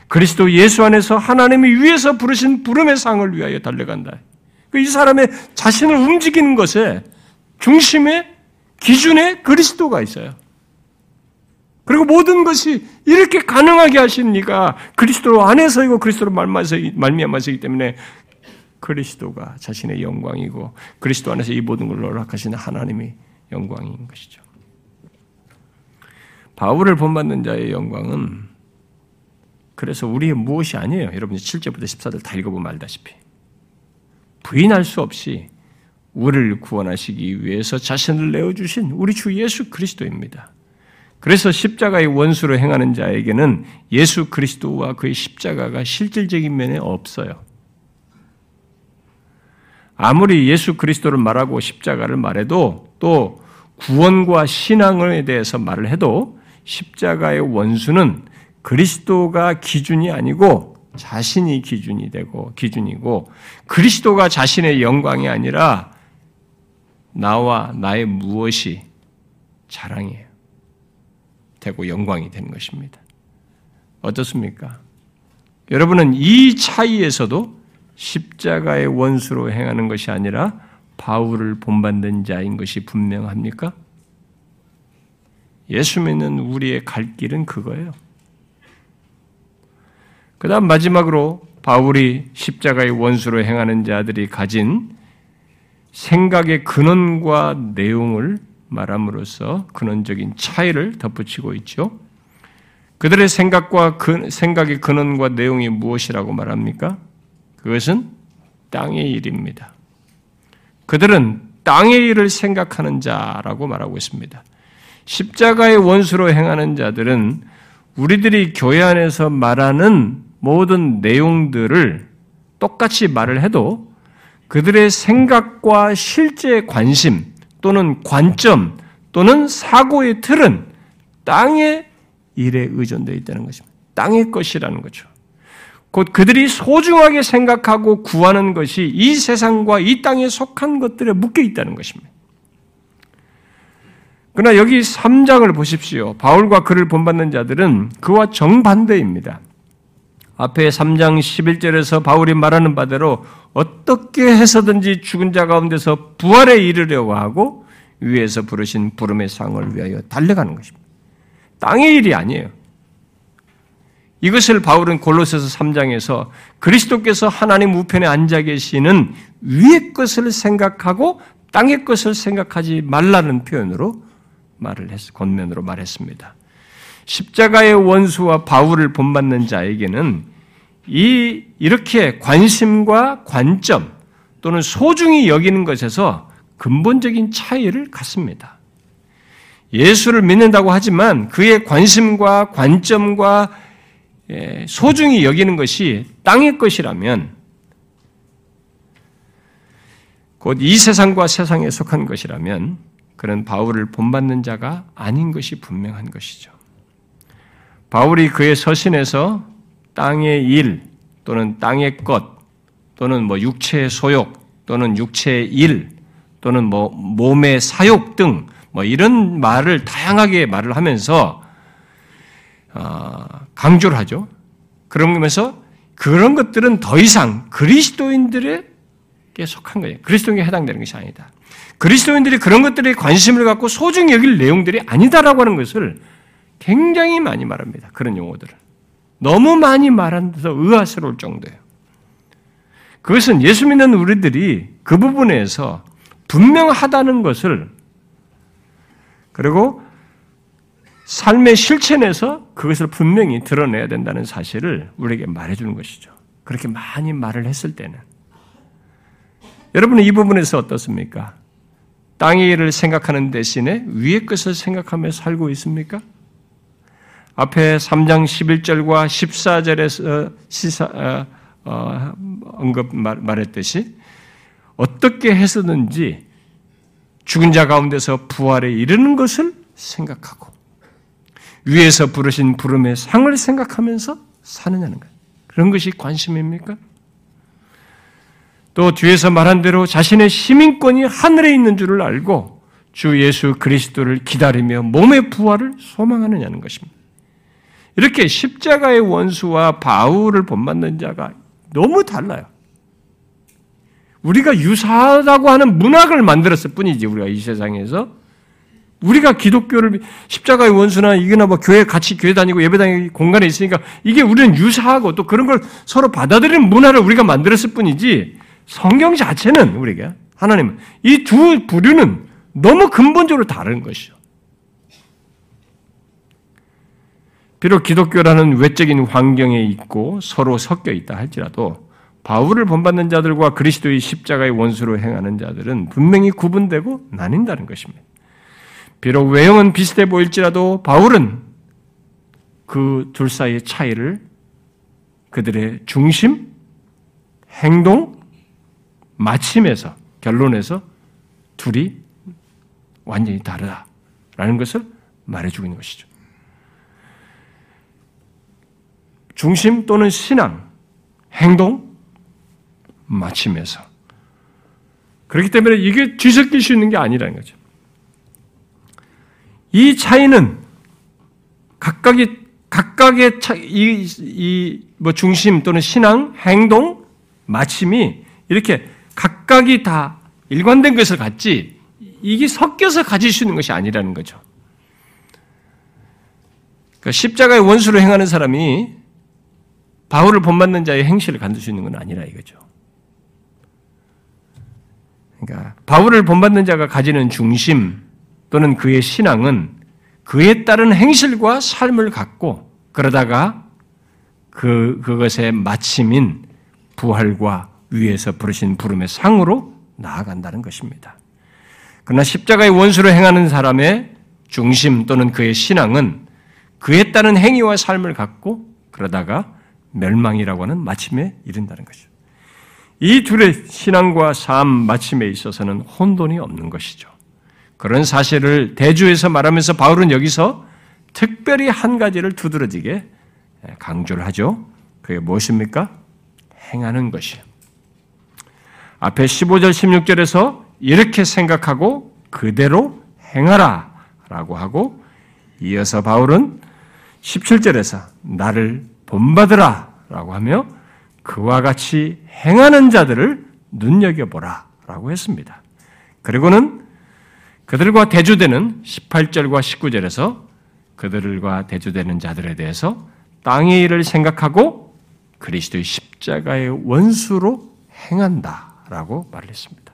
그리스도 0.08 0.52
예수 0.52 0.84
안에서 0.84 1.18
하나님이 1.18 1.70
위에서 1.70 2.18
부르신 2.18 2.64
부름의 2.64 2.98
상을 2.98 3.36
위하여 3.36 3.60
달려간다. 3.60 4.18
이 4.76 4.86
사람의 4.86 5.30
자신을 5.54 5.96
움직이는 5.96 6.56
것에 6.56 7.04
중심에 7.60 8.28
기준에 8.80 9.42
그리스도가 9.42 10.02
있어요. 10.02 10.36
그리고 11.86 12.04
모든 12.04 12.44
것이 12.44 12.86
이렇게 13.06 13.40
가능하게 13.40 14.00
하신 14.00 14.36
이가 14.36 14.76
그리스도 14.96 15.44
안에서이고 15.44 16.00
그리스도로 16.00 16.32
말미암아서이기 16.32 17.60
때문에 17.62 17.96
그리스도가 18.80 19.56
자신의 19.60 20.02
영광이고 20.02 20.74
그리스도 21.00 21.32
안에서 21.32 21.54
이 21.54 21.62
모든 21.62 21.88
걸 21.88 22.00
노력하시는 22.00 22.58
하나님이 22.58 23.14
영광인 23.52 24.08
것이죠. 24.08 24.42
바울을 26.56 26.96
본받는 26.96 27.44
자의 27.44 27.72
영광은 27.72 28.48
그래서 29.76 30.08
우리의 30.08 30.34
무엇이 30.34 30.76
아니에요. 30.76 31.12
여러분이 31.14 31.40
7절부터 31.40 31.84
14절 31.84 32.24
다 32.24 32.36
읽어보면 32.36 32.72
알다시피. 32.74 33.14
부인할 34.42 34.84
수 34.84 35.02
없이 35.02 35.50
우리를 36.14 36.60
구원하시기 36.62 37.46
위해서 37.46 37.78
자신을 37.78 38.32
내어주신 38.32 38.92
우리 38.92 39.14
주 39.14 39.34
예수 39.36 39.70
그리스도입니다. 39.70 40.52
그래서 41.20 41.52
십자가의 41.52 42.08
원수로 42.08 42.58
행하는 42.58 42.94
자에게는 42.96 43.66
예수 43.92 44.30
그리스도와 44.30 44.94
그의 44.94 45.14
십자가가 45.14 45.84
실질적인 45.84 46.56
면에 46.56 46.78
없어요. 46.80 47.44
아무리 49.98 50.48
예수 50.48 50.78
그리스도를 50.78 51.18
말하고 51.18 51.60
십자가를 51.60 52.18
말해도 52.18 52.94
또 53.00 53.44
구원과 53.78 54.46
신앙에 54.46 55.26
대해서 55.26 55.58
말을 55.58 55.90
해도 55.90 56.40
십자가의 56.64 57.40
원수는 57.40 58.26
그리스도가 58.62 59.60
기준이 59.60 60.12
아니고 60.12 60.78
자신이 60.96 61.62
기준이 61.62 62.12
되고 62.12 62.54
기준이고 62.56 63.32
그리스도가 63.66 64.30
자신의 64.30 64.82
영광이 64.82 65.28
아니라 65.28 65.92
나와 67.14 67.72
나의 67.76 68.06
무엇이 68.06 68.84
자랑이에요. 69.68 70.28
되고 71.60 71.88
영광이 71.88 72.30
되는 72.32 72.52
것입니다. 72.52 73.00
어떻습니까? 74.02 74.80
여러분은 75.72 76.14
이 76.14 76.56
차이에서도 76.56 77.57
십자가의 77.98 78.88
원수로 78.88 79.52
행하는 79.52 79.88
것이 79.88 80.12
아니라 80.12 80.54
바울을 80.98 81.56
본받는 81.60 82.24
자인 82.24 82.56
것이 82.56 82.86
분명합니까? 82.86 83.74
예수 85.70 86.00
믿는 86.00 86.40
우리의 86.40 86.86
갈 86.86 87.18
길은 87.18 87.46
그거예요. 87.46 87.92
그 90.38 90.48
다음 90.48 90.68
마지막으로 90.68 91.42
바울이 91.64 92.30
십자가의 92.34 92.92
원수로 92.92 93.44
행하는 93.44 93.84
자들이 93.84 94.28
가진 94.28 94.96
생각의 95.92 96.64
근원과 96.64 97.72
내용을 97.74 98.38
말함으로써 98.70 99.66
근원적인 99.74 100.36
차이를 100.38 101.00
덧붙이고 101.00 101.54
있죠. 101.56 102.00
그들의 103.00 103.28
생각과 103.28 103.98
그, 103.98 104.30
생각의 104.30 104.82
근원과 104.82 105.30
내용이 105.30 105.70
무엇이라고 105.70 106.32
말합니까? 106.34 106.98
그것은 107.68 108.12
땅의 108.70 109.12
일입니다. 109.12 109.74
그들은 110.86 111.42
땅의 111.66 111.98
일을 111.98 112.30
생각하는 112.30 113.02
자라고 113.02 113.68
말하고 113.68 113.98
있습니다. 113.98 114.42
십자가의 115.04 115.76
원수로 115.76 116.32
행하는 116.32 116.78
자들은 116.78 117.42
우리들이 117.98 118.54
교회 118.54 118.82
안에서 118.82 119.30
말하는 119.30 120.24
모든 120.40 121.02
내용들을 121.02 122.08
똑같이 122.60 123.10
말을 123.10 123.42
해도 123.42 123.92
그들의 124.48 124.90
생각과 124.90 125.94
실제 125.94 126.66
관심, 126.66 127.34
또는 127.60 128.02
관점 128.04 128.78
또는 129.12 129.50
사고의 129.50 130.22
틀은 130.22 130.68
땅의 131.26 131.86
일에 132.36 132.70
의존되어 132.72 133.14
있다는 133.16 133.46
것입니다. 133.46 133.76
땅의 133.94 134.32
것이라는 134.32 134.82
거죠. 134.82 135.07
곧 135.98 136.10
그들이 136.14 136.48
소중하게 136.48 137.24
생각하고 137.24 138.04
구하는 138.04 138.54
것이 138.54 138.86
이 138.94 139.16
세상과 139.16 139.80
이 139.80 140.04
땅에 140.04 140.30
속한 140.30 140.78
것들에 140.78 141.12
묶여 141.14 141.42
있다는 141.42 141.74
것입니다. 141.74 142.12
그러나 144.36 144.58
여기 144.58 144.80
3장을 144.80 145.56
보십시오. 145.56 146.14
바울과 146.14 146.64
그를 146.66 146.88
본받는 146.88 147.32
자들은 147.32 147.94
그와 148.00 148.30
정반대입니다. 148.30 149.40
앞에 150.38 150.70
3장 150.70 151.18
11절에서 151.18 152.04
바울이 152.04 152.36
말하는 152.36 152.76
바대로 152.76 153.26
어떻게 153.54 154.22
해서든지 154.22 155.02
죽은 155.02 155.34
자 155.34 155.48
가운데서 155.48 156.12
부활에 156.20 156.58
이르려고 156.58 157.16
하고 157.16 157.66
위에서 158.02 158.44
부르신 158.44 158.92
부름의 158.96 159.30
상을 159.30 159.76
위하여 159.76 160.02
달려가는 160.02 160.54
것입니다. 160.54 160.86
땅의 161.58 161.96
일이 161.96 162.14
아니에요. 162.14 162.57
이것을 164.22 164.62
바울은 164.62 165.00
골로새서 165.00 165.48
3장에서 165.58 166.30
그리스도께서 166.60 167.28
하나님 167.28 167.76
우편에 167.76 168.06
앉아 168.08 168.44
계시는 168.44 169.14
위의 169.42 169.94
것을 169.94 170.32
생각하고 170.32 171.22
땅의 171.52 171.86
것을 171.86 172.16
생각하지 172.16 172.82
말라는 172.84 173.46
표현으로 173.46 174.04
말을 174.58 174.92
했, 174.92 175.14
권면으로 175.14 175.62
말했습니다. 175.62 176.36
십자가의 177.06 177.74
원수와 177.74 178.44
바울을 178.44 178.94
본받는 178.94 179.48
자에게는 179.48 180.26
이 180.88 181.44
이렇게 181.60 182.20
관심과 182.20 183.24
관점 183.24 183.92
또는 184.42 184.62
소중히 184.62 185.28
여기는 185.30 185.64
것에서 185.64 186.30
근본적인 186.58 187.32
차이를 187.32 187.92
갖습니다. 187.92 188.58
예수를 189.74 190.22
믿는다고 190.22 190.72
하지만 190.72 191.28
그의 191.30 191.66
관심과 191.66 192.52
관점과 192.52 193.50
예, 193.50 193.67
소중히 194.68 195.24
여기는 195.24 195.56
것이 195.56 196.06
땅의 196.24 196.58
것이라면 196.58 197.36
곧 200.38 200.62
이 200.62 200.78
세상과 200.78 201.28
세상에 201.28 201.70
속한 201.70 202.06
것이라면 202.06 202.78
그런 203.16 203.46
바울을 203.46 203.88
본받는 203.92 204.44
자가 204.44 204.86
아닌 204.96 205.32
것이 205.32 205.60
분명한 205.60 206.12
것이죠. 206.12 206.52
바울이 207.90 208.30
그의 208.30 208.56
서신에서 208.56 209.44
땅의 209.94 210.46
일 210.46 210.84
또는 211.24 211.58
땅의 211.60 211.98
것 211.98 212.38
또는 212.96 213.24
뭐 213.24 213.40
육체의 213.40 213.90
소욕 213.90 214.66
또는 214.66 214.98
육체의 214.98 215.48
일 215.48 215.90
또는 216.42 216.66
뭐 216.66 216.90
몸의 216.90 217.62
사욕 217.62 218.16
등 218.16 218.48
뭐 218.78 218.84
이런 218.84 219.40
말을 219.40 219.86
다양하게 219.86 220.46
말을 220.46 220.76
하면서 220.76 221.42
어, 221.42 221.47
강조를 223.56 223.98
하죠. 223.98 224.28
그러면서 224.88 225.62
그런 225.96 226.36
것들은 226.36 226.80
더 226.80 226.98
이상 226.98 227.50
그리스도인들에게 227.50 228.66
속한 229.46 229.82
거예요. 229.82 229.98
그리스도인에 230.04 230.44
해당되는 230.46 230.80
것이 230.80 230.96
아니다. 230.96 231.32
그리스도인들이 231.78 232.38
그런 232.38 232.62
것들에 232.62 232.94
관심을 232.94 233.46
갖고 233.46 233.68
소중히 233.68 234.14
여길 234.14 234.38
내용들이 234.38 234.82
아니다라고 234.86 235.42
하는 235.42 235.56
것을 235.56 236.00
굉장히 236.60 237.20
많이 237.20 237.46
말합니다. 237.46 237.90
그런 237.94 238.18
용어들을. 238.18 238.54
너무 239.20 239.56
많이 239.56 239.90
말한데서 239.90 240.50
의아스러울 240.50 241.18
정도예요. 241.18 241.58
그것은 243.02 243.42
예수 243.42 243.68
믿는 243.68 243.94
우리들이 243.94 244.70
그 244.84 244.98
부분에서 244.98 245.84
분명하다는 246.28 247.24
것을 247.24 247.70
그리고 249.32 249.82
삶의 251.08 251.56
실천에서 251.56 252.46
그것을 252.54 252.88
분명히 252.88 253.42
드러내야 253.42 253.88
된다는 253.88 254.26
사실을 254.26 254.92
우리에게 254.98 255.26
말해주는 255.26 255.74
것이죠. 255.74 256.12
그렇게 256.44 256.68
많이 256.68 257.14
말을 257.14 257.46
했을 257.46 257.78
때는. 257.78 257.98
여러분은 259.74 260.04
이 260.04 260.12
부분에서 260.12 260.58
어떻습니까? 260.58 261.34
땅의 262.18 262.50
일을 262.50 262.74
생각하는 262.74 263.32
대신에 263.32 263.86
위의 263.88 264.26
것을 264.26 264.54
생각하며 264.54 265.12
살고 265.12 265.50
있습니까? 265.52 266.02
앞에 267.36 267.78
3장 267.78 268.26
11절과 268.26 269.08
14절에서 269.08 270.34
시사, 270.50 270.86
어, 270.94 271.26
어, 271.64 272.14
언급 272.58 272.94
말, 272.94 273.16
말했듯이 273.16 273.96
어떻게 274.76 275.34
해서든지 275.34 276.26
죽은 277.24 277.54
자 277.54 277.66
가운데서 277.66 278.28
부활에 278.28 278.74
이르는 278.74 279.16
것을 279.16 279.54
생각하고 279.76 280.57
위에서 281.68 282.08
부르신 282.08 282.56
부름의 282.58 282.96
상을 282.96 283.36
생각하면서 283.36 284.18
사느냐는 284.42 285.00
것. 285.00 285.08
그런 285.48 285.70
것이 285.70 285.92
관심입니까? 285.92 286.78
또 288.74 288.92
뒤에서 288.94 289.30
말한 289.32 289.62
대로 289.62 289.86
자신의 289.86 290.30
시민권이 290.30 291.04
하늘에 291.04 291.54
있는 291.54 291.78
줄을 291.78 292.02
알고 292.02 292.62
주 292.94 293.22
예수 293.22 293.56
그리스도를 293.60 294.24
기다리며 294.24 294.84
몸의 294.84 295.30
부활을 295.30 295.74
소망하느냐는 295.80 296.62
것입니다. 296.62 296.96
이렇게 297.96 298.28
십자가의 298.28 299.00
원수와 299.00 299.80
바울을 299.80 300.46
본받는 300.46 301.00
자가 301.00 301.34
너무 301.74 302.06
달라요. 302.06 302.46
우리가 304.22 304.56
유사하다고 304.56 305.50
하는 305.50 305.80
문학을 305.80 306.22
만들었을 306.22 306.72
뿐이지, 306.76 307.06
우리가 307.08 307.28
이 307.28 307.40
세상에서. 307.40 308.17
우리가 309.02 309.34
기독교를 309.34 310.02
십자가의 310.28 310.72
원수나 310.72 311.16
이거나 311.16 311.46
뭐 311.46 311.58
교회 311.58 311.84
같이 311.84 312.18
교회 312.18 312.34
다니고 312.34 312.64
예배 312.64 312.78
다니고 312.78 313.14
공간에 313.14 313.46
있으니까 313.46 313.80
이게 314.04 314.22
우리는 314.22 314.56
유사하고 314.56 315.14
또 315.16 315.26
그런 315.26 315.46
걸 315.46 315.62
서로 315.86 316.12
받아들이는 316.12 316.70
문화를 316.70 317.00
우리가 317.02 317.24
만들었을 317.24 317.74
뿐이지 317.74 318.38
성경 318.66 319.16
자체는 319.16 319.76
우리가 319.76 320.14
하나님 320.36 320.78
이두 321.04 321.68
부류는 321.68 322.28
너무 322.54 322.90
근본적으로 322.90 323.46
다른 323.46 323.82
것이죠. 323.82 324.16
비록 327.60 327.84
기독교라는 327.84 328.58
외적인 328.58 329.06
환경에 329.06 329.64
있고 329.64 330.20
서로 330.22 330.58
섞여 330.58 330.92
있다 330.92 331.16
할지라도 331.16 331.88
바울을 332.24 332.66
본받는 332.66 333.10
자들과 333.10 333.54
그리스도의 333.54 334.00
십자가의 334.00 334.52
원수로 334.52 335.00
행하는 335.00 335.38
자들은 335.38 335.90
분명히 335.90 336.30
구분되고 336.30 337.08
나뉜다는 337.12 337.66
것입니다. 337.66 338.02
비록 339.02 339.30
외형은 339.30 339.74
비슷해 339.74 340.06
보일지라도 340.08 340.84
바울은 340.84 341.42
그 342.66 343.12
둘 343.14 343.30
사이의 343.30 343.64
차이를 343.64 344.22
그들의 345.32 345.82
중심, 345.86 346.54
행동, 347.50 348.22
마침에서 349.18 349.96
결론에서 350.22 350.84
둘이 351.58 351.98
완전히 353.06 353.40
다르다라는 353.40 354.58
것을 354.58 354.86
말해주고 355.26 355.66
있는 355.66 355.78
것이죠. 355.78 356.08
중심 359.36 359.86
또는 359.86 360.10
신앙, 360.10 360.70
행동, 361.34 361.96
마침에서. 363.06 363.82
그렇기 365.28 365.50
때문에 365.52 365.76
이게 365.78 366.18
뒤섞일 366.18 366.62
수 366.62 366.74
있는 366.74 366.90
게 366.90 366.98
아니라는 366.98 367.36
거죠. 367.36 367.57
이 369.72 369.96
차이는 369.96 370.60
각각의 371.80 372.48
각각의 372.70 373.40
차, 373.40 373.56
이, 373.56 374.06
이, 374.20 374.88
뭐 374.98 375.14
중심 375.14 375.64
또는 375.64 375.80
신앙, 375.80 376.34
행동, 376.46 377.06
마침이 377.46 378.26
이렇게 378.50 378.90
각각이 379.16 379.84
다 379.84 380.20
일관된 380.50 380.96
것을 380.96 381.18
갖지 381.18 381.80
이게 382.22 382.48
섞여서 382.48 383.04
가질 383.04 383.32
수 383.32 383.44
있는 383.44 383.56
것이 383.56 383.72
아니라는 383.72 384.14
거죠. 384.14 384.42
그러니까 387.00 387.12
십자가의 387.12 387.62
원수를 387.62 388.02
행하는 388.02 388.26
사람이 388.26 388.96
바울을 390.10 390.42
본받는 390.42 390.86
자의 390.86 391.04
행실을 391.06 391.40
간둘 391.40 391.62
수 391.62 391.70
있는 391.70 391.84
건 391.84 391.96
아니라 391.96 392.24
이거죠. 392.24 392.58
그러니까 395.40 395.76
바울을 395.86 396.26
본받는 396.26 396.66
자가 396.66 396.88
가지는 396.88 397.30
중심 397.30 398.07
또는 398.50 398.76
그의 398.76 399.02
신앙은 399.02 399.78
그에 400.24 400.66
따른 400.66 400.94
행실과 400.94 401.60
삶을 401.60 402.10
갖고 402.10 402.72
그러다가 402.92 403.66
그 404.50 405.00
그것의 405.04 405.52
마침인 405.52 406.46
부활과 406.96 407.70
위에서 407.92 408.34
부르신 408.34 408.76
부름의 408.76 409.08
상으로 409.08 409.74
나아간다는 409.96 410.62
것입니다. 410.62 411.18
그러나 412.04 412.24
십자가의 412.24 412.70
원수를 412.70 413.14
행하는 413.14 413.50
사람의 413.50 414.16
중심 414.48 415.06
또는 415.06 415.32
그의 415.32 415.54
신앙은 415.54 416.28
그에 416.80 417.12
따른 417.12 417.38
행위와 417.38 417.78
삶을 417.78 418.14
갖고 418.14 418.66
그러다가 418.92 419.54
멸망이라고 419.92 420.64
하는 420.64 420.78
마침에 420.80 421.36
이른다는 421.46 421.86
것이죠. 421.86 422.10
이 423.00 423.24
둘의 423.24 423.68
신앙과 423.68 424.34
삶 424.34 424.68
마침에 424.68 425.28
있어서는 425.28 425.82
혼돈이 425.82 426.40
없는 426.40 426.70
것이죠. 426.70 427.10
그런 427.78 428.04
사실을 428.04 428.76
대주에서 428.76 429.30
말하면서 429.30 429.74
바울은 429.74 430.12
여기서 430.12 430.66
특별히 431.14 431.70
한 431.70 431.98
가지를 431.98 432.34
두드러지게 432.34 433.06
강조를 433.80 434.26
하죠. 434.28 434.66
그게 435.02 435.20
무엇입니까? 435.20 435.90
행하는 436.74 437.12
것이에요. 437.12 437.44
앞에 439.00 439.26
15절, 439.26 439.72
16절에서 439.72 440.64
이렇게 440.80 441.24
생각하고 441.24 442.16
그대로 442.30 443.02
행하라 443.36 443.92
라고 444.30 444.58
하고 444.58 445.04
이어서 445.62 446.02
바울은 446.02 446.60
17절에서 447.22 448.02
나를 448.22 448.86
본받으라 449.06 449.94
라고 450.10 450.34
하며 450.34 450.66
그와 451.24 451.62
같이 451.62 452.22
행하는 452.30 452.90
자들을 452.90 453.46
눈여겨보라 453.72 454.66
라고 454.88 455.12
했습니다. 455.12 455.62
그리고는 456.22 456.87
그들과 457.68 458.08
대조되는 458.08 458.82
18절과 458.84 459.60
19절에서 459.60 460.38
그들과 460.96 461.68
대조되는 461.68 462.18
자들에 462.18 462.56
대해서 462.56 463.06
땅의 463.44 463.82
일을 463.82 464.06
생각하고 464.06 464.96
그리스도의 465.38 465.84
십자가의 465.84 466.70
원수로 466.86 467.70
행한다라고 468.10 469.28
말 469.32 469.44
했습니다. 469.50 469.92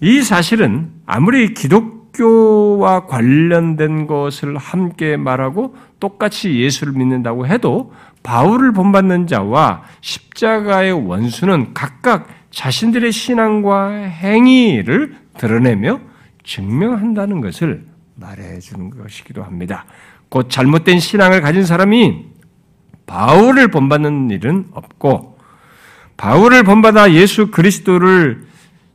이 0.00 0.22
사실은 0.22 0.90
아무리 1.06 1.54
기독교와 1.54 3.06
관련된 3.06 4.08
것을 4.08 4.56
함께 4.56 5.16
말하고 5.16 5.76
똑같이 6.00 6.58
예수를 6.58 6.94
믿는다고 6.94 7.46
해도 7.46 7.92
바울을 8.24 8.72
본받는 8.72 9.28
자와 9.28 9.84
십자가의 10.00 10.92
원수는 11.06 11.74
각각 11.74 12.26
자신들의 12.50 13.12
신앙과 13.12 13.90
행위를 13.90 15.16
드러내며 15.38 16.00
증명한다는 16.46 17.42
것을 17.42 17.84
말해 18.14 18.58
주는 18.60 18.88
것이기도 18.88 19.42
합니다. 19.42 19.84
곧 20.30 20.48
잘못된 20.48 21.00
신앙을 21.00 21.42
가진 21.42 21.66
사람이 21.66 22.24
바울을 23.06 23.68
본받는 23.68 24.30
일은 24.30 24.66
없고 24.72 25.38
바울을 26.16 26.64
본받아 26.64 27.12
예수 27.12 27.50
그리스도를 27.50 28.46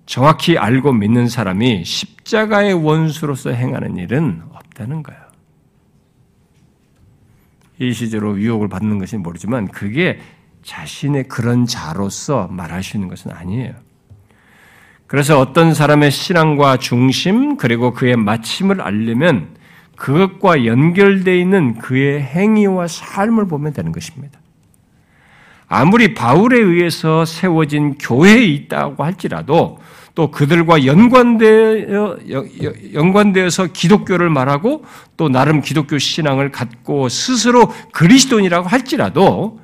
정확히 0.05 0.57
알고 0.57 0.93
믿는 0.93 1.27
사람이 1.27 1.85
십자가의 1.85 2.73
원수로서 2.73 3.51
행하는 3.51 3.97
일은 3.97 4.41
없다는 4.51 5.03
거예요. 5.03 5.21
일시적으로 7.77 8.39
유혹을 8.39 8.67
받는 8.67 8.97
것이 8.99 9.17
모르지만 9.17 9.67
그게 9.67 10.19
자신의 10.63 11.27
그런 11.27 11.65
자로서 11.65 12.47
말할 12.47 12.83
수 12.83 12.97
있는 12.97 13.07
것은 13.07 13.31
아니에요. 13.31 13.73
그래서 15.11 15.37
어떤 15.41 15.73
사람의 15.73 16.09
신앙과 16.09 16.77
중심 16.77 17.57
그리고 17.57 17.91
그의 17.91 18.15
마침을 18.15 18.79
알려면 18.79 19.49
그것과 19.97 20.65
연결되어 20.65 21.35
있는 21.35 21.77
그의 21.79 22.21
행위와 22.21 22.87
삶을 22.87 23.49
보면 23.49 23.73
되는 23.73 23.91
것입니다. 23.91 24.39
아무리 25.67 26.13
바울에 26.13 26.57
의해서 26.57 27.25
세워진 27.25 27.97
교회에 27.97 28.45
있다고 28.45 29.03
할지라도 29.03 29.79
또 30.15 30.31
그들과 30.31 30.85
연관되어, 30.85 32.19
연관되어서 32.93 33.67
기독교를 33.73 34.29
말하고 34.29 34.85
또 35.17 35.27
나름 35.27 35.59
기독교 35.59 35.97
신앙을 35.97 36.53
갖고 36.53 37.09
스스로 37.09 37.69
그리스도인이라고 37.91 38.69
할지라도 38.69 39.59